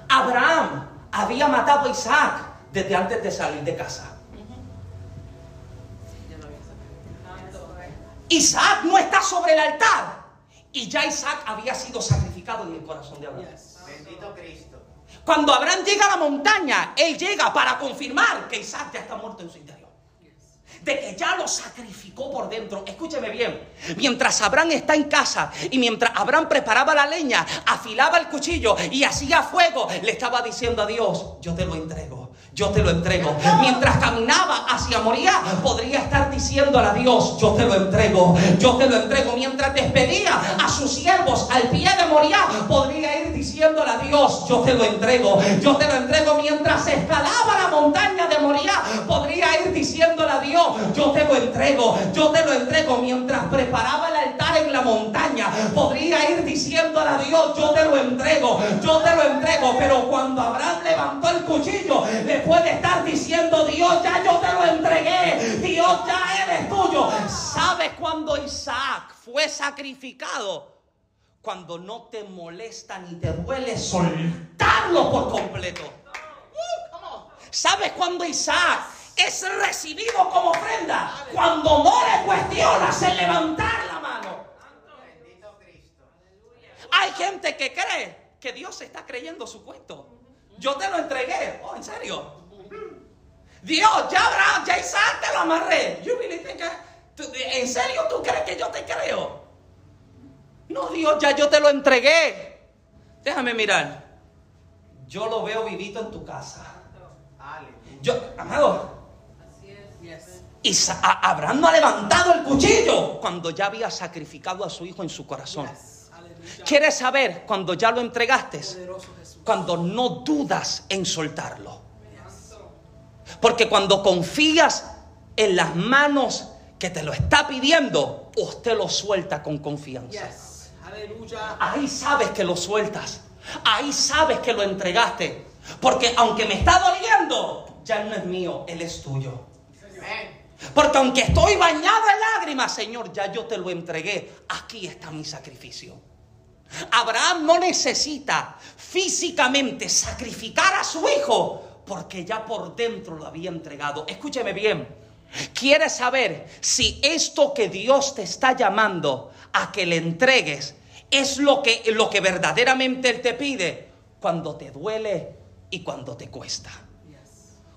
Abraham 0.08 0.88
había 1.12 1.48
matado 1.48 1.88
a 1.88 1.90
Isaac 1.90 2.40
desde 2.72 2.96
antes 2.96 3.22
de 3.22 3.30
salir 3.30 3.62
de 3.62 3.76
casa. 3.76 4.14
Isaac 8.30 8.84
no 8.84 8.98
está 8.98 9.22
sobre 9.22 9.54
el 9.54 9.58
altar. 9.58 10.18
Y 10.70 10.88
ya 10.88 11.06
Isaac 11.06 11.42
había 11.46 11.74
sido 11.74 12.00
sacrificado 12.00 12.64
en 12.64 12.74
el 12.74 12.84
corazón 12.84 13.20
de 13.20 13.26
Abraham. 13.26 13.54
Bendito 13.86 14.34
Cristo. 14.34 14.82
Cuando 15.24 15.54
Abraham 15.54 15.82
llega 15.84 16.06
a 16.06 16.10
la 16.10 16.16
montaña, 16.16 16.92
él 16.96 17.16
llega 17.16 17.52
para 17.52 17.78
confirmar 17.78 18.48
que 18.48 18.60
Isaac 18.60 18.92
ya 18.92 19.00
está 19.00 19.16
muerto 19.16 19.42
en 19.42 19.50
su 19.50 19.58
interior 19.58 19.77
de 20.82 21.00
que 21.00 21.16
ya 21.16 21.36
lo 21.36 21.46
sacrificó 21.46 22.30
por 22.30 22.48
dentro. 22.48 22.84
Escúcheme 22.86 23.30
bien, 23.30 23.60
mientras 23.96 24.40
Abraham 24.42 24.72
está 24.72 24.94
en 24.94 25.04
casa 25.04 25.50
y 25.70 25.78
mientras 25.78 26.12
Abraham 26.14 26.48
preparaba 26.48 26.94
la 26.94 27.06
leña, 27.06 27.46
afilaba 27.66 28.18
el 28.18 28.28
cuchillo 28.28 28.76
y 28.90 29.04
hacía 29.04 29.42
fuego, 29.42 29.88
le 30.02 30.12
estaba 30.12 30.42
diciendo 30.42 30.82
a 30.82 30.86
Dios, 30.86 31.36
yo 31.40 31.54
te 31.54 31.64
lo 31.64 31.74
entrego 31.74 32.28
yo 32.58 32.70
te 32.70 32.82
lo 32.82 32.90
entrego. 32.90 33.36
Mientras 33.60 33.98
caminaba 33.98 34.66
hacia 34.68 34.98
Moría, 34.98 35.40
podría 35.62 36.00
estar 36.00 36.28
diciéndole 36.28 36.88
a 36.88 36.92
Dios, 36.92 37.38
yo 37.38 37.52
te 37.52 37.64
lo 37.64 37.74
entrego, 37.74 38.36
yo 38.58 38.74
te 38.76 38.88
lo 38.88 38.96
entrego. 38.96 39.32
Mientras 39.36 39.72
despedía 39.74 40.40
a 40.58 40.68
sus 40.68 40.92
siervos 40.92 41.48
al 41.52 41.70
pie 41.70 41.88
de 41.96 42.06
Moría, 42.06 42.48
podría 42.66 43.07
Dios, 44.18 44.48
yo 44.48 44.58
te 44.62 44.74
lo 44.74 44.84
entrego, 44.84 45.40
yo 45.60 45.76
te 45.76 45.86
lo 45.86 45.94
entrego. 45.94 46.34
Mientras 46.42 46.88
escalaba 46.88 47.56
la 47.62 47.68
montaña 47.68 48.26
de 48.26 48.38
Moría, 48.40 48.82
podría 49.06 49.60
ir 49.60 49.72
diciéndole 49.72 50.32
a 50.32 50.40
Dios, 50.40 50.66
yo 50.92 51.12
te 51.12 51.24
lo 51.24 51.36
entrego, 51.36 51.96
yo 52.12 52.30
te 52.30 52.44
lo 52.44 52.52
entrego. 52.52 52.98
Mientras 52.98 53.44
preparaba 53.44 54.08
el 54.08 54.16
altar 54.16 54.56
en 54.56 54.72
la 54.72 54.82
montaña, 54.82 55.52
podría 55.72 56.30
ir 56.32 56.42
diciéndole 56.44 57.08
a 57.08 57.18
Dios, 57.18 57.56
yo 57.56 57.70
te 57.70 57.84
lo 57.84 57.96
entrego, 57.96 58.60
yo 58.82 58.98
te 58.98 59.14
lo 59.14 59.22
entrego. 59.22 59.76
Pero 59.78 60.08
cuando 60.08 60.42
Abraham 60.42 60.82
levantó 60.82 61.30
el 61.30 61.44
cuchillo, 61.44 62.04
le 62.26 62.40
puede 62.40 62.72
estar 62.72 63.04
diciendo, 63.04 63.66
Dios, 63.66 64.02
ya 64.02 64.24
yo 64.24 64.38
te 64.38 64.52
lo 64.52 64.64
entregué, 64.64 65.58
Dios, 65.62 66.00
ya 66.08 66.44
eres 66.44 66.68
tuyo. 66.68 67.08
¿Sabes 67.28 67.92
cuando 68.00 68.36
Isaac 68.36 69.14
fue 69.24 69.48
sacrificado? 69.48 70.77
Cuando 71.42 71.78
no 71.78 72.02
te 72.02 72.24
molesta 72.24 72.98
ni 72.98 73.14
te 73.20 73.32
duele 73.32 73.78
soltarlo 73.78 75.10
por 75.10 75.30
completo. 75.30 75.82
¿Sabes 77.50 77.92
cuando 77.92 78.24
Isaac 78.24 78.80
es 79.16 79.48
recibido 79.56 80.28
como 80.30 80.50
ofrenda? 80.50 81.26
Cuando 81.32 81.82
no 81.84 82.02
le 82.04 82.24
cuestionas 82.24 83.02
el 83.02 83.16
levantar 83.16 83.86
la 83.86 84.00
mano. 84.00 84.44
Hay 86.92 87.12
gente 87.12 87.56
que 87.56 87.72
cree 87.72 88.28
que 88.40 88.52
Dios 88.52 88.80
está 88.80 89.06
creyendo 89.06 89.46
su 89.46 89.64
cuento. 89.64 90.18
Yo 90.58 90.74
te 90.74 90.88
lo 90.88 90.98
entregué. 90.98 91.60
Oh, 91.64 91.76
¿en 91.76 91.84
serio? 91.84 92.32
Dios, 93.62 94.10
ya 94.10 94.26
Abraham, 94.26 94.64
ya 94.66 94.78
Isaac 94.78 95.20
te 95.20 95.32
lo 95.32 95.40
amarré. 95.40 96.02
¿En 97.18 97.68
serio 97.68 98.02
tú 98.10 98.22
crees 98.22 98.42
que 98.42 98.56
yo 98.56 98.68
te 98.68 98.84
creo? 98.84 99.47
No, 100.68 100.88
Dios, 100.88 101.16
ya 101.20 101.34
yo 101.34 101.48
te 101.48 101.60
lo 101.60 101.68
entregué. 101.68 102.58
Déjame 103.22 103.54
mirar. 103.54 104.06
yo 105.06 105.26
lo 105.26 105.42
veo 105.42 105.64
vivito 105.64 106.00
en 106.00 106.10
tu 106.10 106.24
casa. 106.24 106.64
Yo, 108.02 108.14
amado, 108.36 108.98
y 110.62 110.76
Abraham 111.02 111.60
no 111.60 111.68
ha 111.68 111.72
levantado 111.72 112.34
el 112.34 112.42
cuchillo 112.42 113.20
cuando 113.20 113.50
ya 113.50 113.66
había 113.66 113.90
sacrificado 113.90 114.64
a 114.64 114.70
su 114.70 114.84
hijo 114.84 115.02
en 115.02 115.08
su 115.08 115.26
corazón. 115.26 115.68
¿Quieres 116.64 116.96
saber 116.96 117.44
cuando 117.46 117.74
ya 117.74 117.90
lo 117.90 118.00
entregaste? 118.00 118.60
Cuando 119.44 119.76
no 119.76 120.08
dudas 120.08 120.84
en 120.88 121.06
soltarlo. 121.06 121.80
Porque 123.40 123.68
cuando 123.68 124.02
confías 124.02 124.90
en 125.36 125.54
las 125.56 125.76
manos 125.76 126.48
que 126.78 126.90
te 126.90 127.02
lo 127.02 127.12
está 127.12 127.46
pidiendo, 127.46 128.30
usted 128.36 128.76
lo 128.76 128.88
suelta 128.88 129.42
con 129.42 129.58
confianza. 129.58 130.28
Ahí 131.58 131.88
sabes 131.88 132.30
que 132.30 132.44
lo 132.44 132.56
sueltas. 132.56 133.22
Ahí 133.64 133.92
sabes 133.92 134.38
que 134.38 134.52
lo 134.52 134.62
entregaste. 134.62 135.46
Porque 135.80 136.14
aunque 136.16 136.46
me 136.46 136.54
está 136.54 136.78
doliendo, 136.78 137.80
ya 137.84 138.04
no 138.04 138.14
es 138.14 138.24
mío, 138.24 138.64
él 138.68 138.82
es 138.82 139.02
tuyo. 139.02 139.46
Porque 140.74 140.98
aunque 140.98 141.20
estoy 141.22 141.56
bañado 141.56 142.02
en 142.08 142.20
lágrimas, 142.34 142.74
Señor, 142.74 143.12
ya 143.12 143.30
yo 143.32 143.44
te 143.46 143.58
lo 143.58 143.70
entregué. 143.70 144.32
Aquí 144.48 144.86
está 144.86 145.10
mi 145.10 145.24
sacrificio. 145.24 145.94
Abraham 146.90 147.46
no 147.46 147.58
necesita 147.58 148.56
físicamente 148.76 149.88
sacrificar 149.88 150.74
a 150.74 150.84
su 150.84 151.06
hijo 151.08 151.82
porque 151.86 152.24
ya 152.24 152.44
por 152.44 152.76
dentro 152.76 153.16
lo 153.16 153.26
había 153.26 153.50
entregado. 153.50 154.04
Escúcheme 154.06 154.52
bien. 154.52 154.86
¿Quieres 155.54 155.96
saber 155.96 156.48
si 156.60 157.00
esto 157.02 157.54
que 157.54 157.68
Dios 157.68 158.14
te 158.14 158.22
está 158.22 158.56
llamando 158.56 159.30
a 159.52 159.72
que 159.72 159.86
le 159.86 159.96
entregues 159.96 160.74
es 161.10 161.38
lo 161.38 161.62
que, 161.62 161.82
lo 161.92 162.10
que 162.10 162.20
verdaderamente 162.20 163.10
Él 163.10 163.20
te 163.20 163.34
pide? 163.34 163.88
Cuando 164.20 164.56
te 164.56 164.70
duele 164.70 165.36
y 165.70 165.82
cuando 165.82 166.16
te 166.16 166.28
cuesta. 166.28 166.70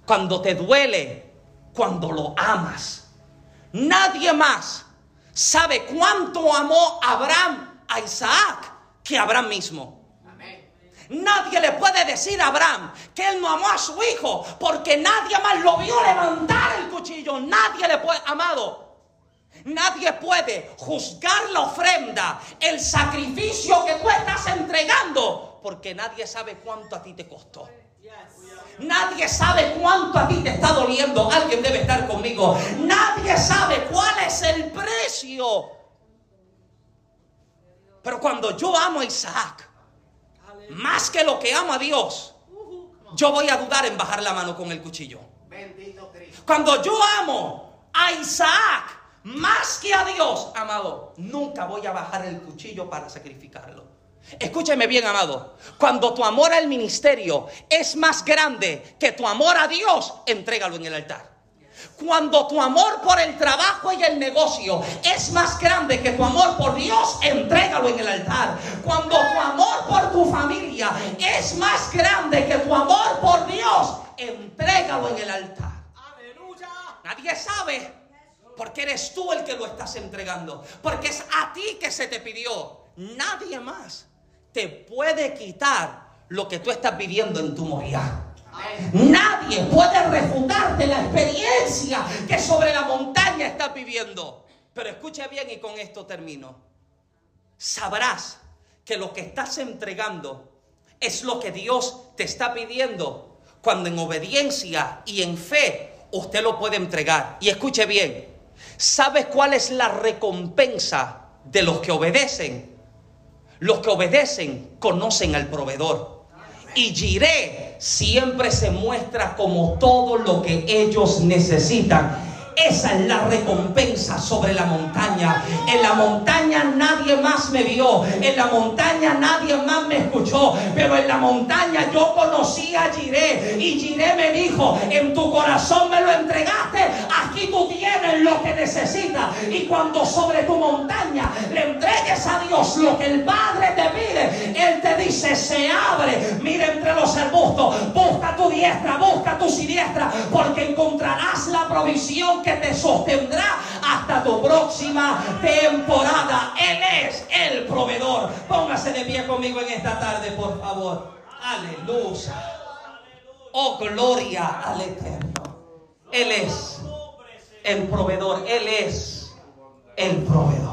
Cuando 0.05 0.41
te 0.41 0.55
duele, 0.55 1.31
cuando 1.73 2.11
lo 2.11 2.33
amas. 2.37 3.07
Nadie 3.73 4.33
más 4.33 4.85
sabe 5.33 5.85
cuánto 5.85 6.53
amó 6.53 6.99
Abraham 7.01 7.83
a 7.87 7.99
Isaac 7.99 8.71
que 9.03 9.17
Abraham 9.17 9.47
mismo. 9.47 10.01
Nadie 11.09 11.59
le 11.59 11.73
puede 11.73 12.05
decir 12.05 12.41
a 12.41 12.47
Abraham 12.47 12.93
que 13.13 13.27
él 13.27 13.41
no 13.41 13.49
amó 13.49 13.67
a 13.67 13.77
su 13.77 14.01
hijo 14.01 14.45
porque 14.57 14.95
nadie 14.95 15.37
más 15.39 15.59
lo 15.59 15.77
vio 15.77 16.01
levantar 16.01 16.79
el 16.79 16.89
cuchillo. 16.89 17.37
Nadie 17.39 17.85
le 17.87 17.97
puede, 17.97 18.19
amado. 18.25 18.90
Nadie 19.65 20.13
puede 20.13 20.71
juzgar 20.77 21.49
la 21.51 21.61
ofrenda, 21.61 22.41
el 22.59 22.79
sacrificio 22.79 23.85
que 23.85 23.95
tú 23.95 24.09
estás 24.09 24.47
entregando, 24.47 25.59
porque 25.61 25.93
nadie 25.93 26.25
sabe 26.27 26.55
cuánto 26.55 26.95
a 26.95 27.03
ti 27.03 27.13
te 27.13 27.27
costó. 27.27 27.69
Nadie 28.79 29.27
sabe 29.27 29.75
cuánto 29.79 30.17
a 30.17 30.27
ti 30.27 30.37
te 30.37 30.49
está 30.49 30.73
doliendo. 30.73 31.29
Alguien 31.31 31.61
debe 31.61 31.81
estar 31.81 32.07
conmigo. 32.07 32.57
Nadie 32.79 33.37
sabe 33.37 33.87
cuál 33.91 34.15
es 34.25 34.41
el 34.41 34.71
precio. 34.71 35.71
Pero 38.01 38.19
cuando 38.19 38.57
yo 38.57 38.75
amo 38.75 39.01
a 39.01 39.05
Isaac, 39.05 39.69
más 40.69 41.09
que 41.11 41.23
lo 41.23 41.37
que 41.37 41.53
amo 41.53 41.73
a 41.73 41.77
Dios, 41.77 42.33
yo 43.15 43.31
voy 43.31 43.49
a 43.49 43.57
dudar 43.57 43.85
en 43.85 43.97
bajar 43.97 44.23
la 44.23 44.33
mano 44.33 44.55
con 44.55 44.71
el 44.71 44.81
cuchillo. 44.81 45.19
Cuando 46.45 46.81
yo 46.81 46.97
amo 47.19 47.89
a 47.93 48.13
Isaac, 48.13 49.00
más 49.23 49.77
que 49.77 49.93
a 49.93 50.03
Dios, 50.05 50.49
amado, 50.55 51.13
nunca 51.17 51.65
voy 51.65 51.85
a 51.85 51.91
bajar 51.91 52.25
el 52.25 52.41
cuchillo 52.41 52.89
para 52.89 53.07
sacrificarlo. 53.09 53.85
Escúcheme 54.39 54.87
bien, 54.87 55.05
amado. 55.05 55.57
Cuando 55.77 56.13
tu 56.13 56.23
amor 56.23 56.53
al 56.53 56.67
ministerio 56.67 57.47
es 57.69 57.95
más 57.95 58.23
grande 58.23 58.95
que 58.99 59.11
tu 59.11 59.27
amor 59.27 59.57
a 59.57 59.67
Dios, 59.67 60.13
entrégalo 60.25 60.75
en 60.75 60.85
el 60.85 60.93
altar. 60.93 61.29
Cuando 62.03 62.47
tu 62.47 62.61
amor 62.61 63.01
por 63.01 63.19
el 63.19 63.37
trabajo 63.37 63.91
y 63.91 64.03
el 64.03 64.19
negocio 64.19 64.83
es 65.03 65.31
más 65.31 65.59
grande 65.59 65.99
que 66.01 66.11
tu 66.11 66.23
amor 66.23 66.57
por 66.57 66.75
Dios, 66.75 67.19
entrégalo 67.21 67.89
en 67.89 67.99
el 67.99 68.07
altar. 68.07 68.57
Cuando 68.83 69.15
tu 69.15 69.39
amor 69.39 69.87
por 69.87 70.11
tu 70.11 70.31
familia 70.31 70.91
es 71.19 71.55
más 71.57 71.91
grande 71.91 72.45
que 72.47 72.57
tu 72.59 72.73
amor 72.73 73.19
por 73.19 73.45
Dios, 73.47 73.97
entrégalo 74.17 75.09
en 75.09 75.17
el 75.17 75.29
altar. 75.29 75.71
Nadie 77.03 77.35
sabe 77.35 78.00
porque 78.61 78.83
eres 78.83 79.15
tú 79.15 79.31
el 79.31 79.43
que 79.43 79.55
lo 79.55 79.65
estás 79.65 79.95
entregando. 79.95 80.63
Porque 80.83 81.07
es 81.07 81.23
a 81.35 81.51
ti 81.51 81.79
que 81.79 81.89
se 81.89 82.05
te 82.05 82.19
pidió. 82.19 82.81
Nadie 82.95 83.59
más 83.59 84.05
te 84.53 84.67
puede 84.67 85.33
quitar 85.33 86.03
lo 86.29 86.47
que 86.47 86.59
tú 86.59 86.69
estás 86.69 86.95
viviendo 86.95 87.39
en 87.39 87.55
tu 87.55 87.65
moría. 87.65 88.23
Nadie 88.93 89.63
puede 89.63 90.07
refutarte 90.11 90.85
la 90.85 91.01
experiencia 91.01 92.05
que 92.27 92.37
sobre 92.37 92.71
la 92.71 92.83
montaña 92.83 93.47
estás 93.47 93.73
viviendo. 93.73 94.45
Pero 94.75 94.89
escucha 94.89 95.27
bien 95.27 95.49
y 95.49 95.57
con 95.57 95.79
esto 95.79 96.05
termino. 96.05 96.55
Sabrás 97.57 98.41
que 98.85 98.95
lo 98.95 99.11
que 99.11 99.21
estás 99.21 99.57
entregando 99.57 100.51
es 100.99 101.23
lo 101.23 101.39
que 101.39 101.51
Dios 101.51 102.15
te 102.15 102.25
está 102.25 102.53
pidiendo 102.53 103.39
cuando 103.63 103.89
en 103.89 103.97
obediencia 103.97 105.01
y 105.07 105.23
en 105.23 105.35
fe 105.35 105.95
usted 106.11 106.43
lo 106.43 106.59
puede 106.59 106.75
entregar. 106.75 107.39
Y 107.41 107.49
escuche 107.49 107.87
bien, 107.87 108.30
¿sabes 108.81 109.27
cuál 109.27 109.53
es 109.53 109.69
la 109.69 109.89
recompensa 109.89 111.27
de 111.45 111.61
los 111.61 111.79
que 111.81 111.91
obedecen? 111.91 112.71
Los 113.59 113.77
que 113.79 113.89
obedecen 113.89 114.71
conocen 114.79 115.35
al 115.35 115.47
proveedor. 115.47 116.25
Y 116.73 116.95
Jiré 116.95 117.75
siempre 117.77 118.49
se 118.49 118.71
muestra 118.71 119.35
como 119.35 119.77
todo 119.79 120.17
lo 120.17 120.41
que 120.41 120.65
ellos 120.67 121.21
necesitan. 121.21 122.30
Esa 122.67 122.93
es 122.93 123.07
la 123.07 123.25
recompensa 123.25 124.19
sobre 124.19 124.53
la 124.53 124.65
montaña. 124.65 125.43
En 125.67 125.81
la 125.81 125.93
montaña 125.93 126.63
nadie 126.75 127.15
más 127.17 127.49
me 127.49 127.63
vio. 127.63 128.03
En 128.05 128.35
la 128.35 128.47
montaña 128.47 129.15
nadie 129.15 129.57
más 129.57 129.87
me 129.87 129.97
escuchó. 129.97 130.53
Pero 130.75 130.95
en 130.95 131.07
la 131.07 131.17
montaña 131.17 131.89
yo 131.93 132.13
conocí 132.13 132.75
a 132.75 132.91
Jiré. 132.93 133.57
Y 133.59 133.79
Jiré 133.79 134.13
me 134.15 134.31
dijo, 134.31 134.79
en 134.89 135.13
tu 135.13 135.31
corazón 135.31 135.89
me 135.89 136.01
lo 136.01 136.11
entregaste. 136.11 136.79
Aquí 137.23 137.47
tú 137.47 137.67
tienes 137.67 138.21
lo 138.21 138.41
que 138.43 138.53
necesitas. 138.53 139.29
Y 139.49 139.61
cuando 139.65 140.05
sobre 140.05 140.43
tu 140.43 140.55
montaña 140.55 141.31
le 141.51 141.71
entregues 141.71 142.27
a 142.27 142.39
Dios 142.47 142.77
lo 142.77 142.97
que 142.97 143.05
el 143.05 143.23
Padre 143.23 143.73
te 143.75 143.89
pide, 143.89 144.53
Él 144.55 144.81
te 144.81 144.95
dice, 144.97 145.35
se 145.35 145.69
abre. 145.71 146.37
Mira 146.41 146.67
entre 146.73 146.93
los 146.93 147.15
arbustos. 147.17 147.93
Busca 147.93 148.35
tu 148.35 148.49
diestra, 148.49 148.97
busca 148.97 149.37
tu 149.37 149.49
siniestra. 149.49 150.11
Porque 150.31 150.71
encontrarás 150.71 151.47
la 151.47 151.67
provisión 151.67 152.41
te 152.57 152.73
sostendrá 152.73 153.59
hasta 153.83 154.23
tu 154.23 154.41
próxima 154.41 155.23
temporada. 155.41 156.53
Él 156.59 156.79
es 157.03 157.25
el 157.29 157.65
proveedor. 157.65 158.29
Póngase 158.47 158.91
de 158.91 159.05
pie 159.05 159.25
conmigo 159.27 159.61
en 159.61 159.69
esta 159.69 159.99
tarde, 159.99 160.31
por 160.31 160.59
favor. 160.59 161.11
Aleluya. 161.41 162.33
Oh, 163.53 163.77
gloria 163.77 164.61
al 164.65 164.81
Eterno. 164.81 165.43
Él 166.11 166.31
es 166.31 166.81
el 167.63 167.87
proveedor. 167.87 168.45
Él 168.47 168.67
es 168.67 169.31
el 169.97 170.17
proveedor. 170.23 170.71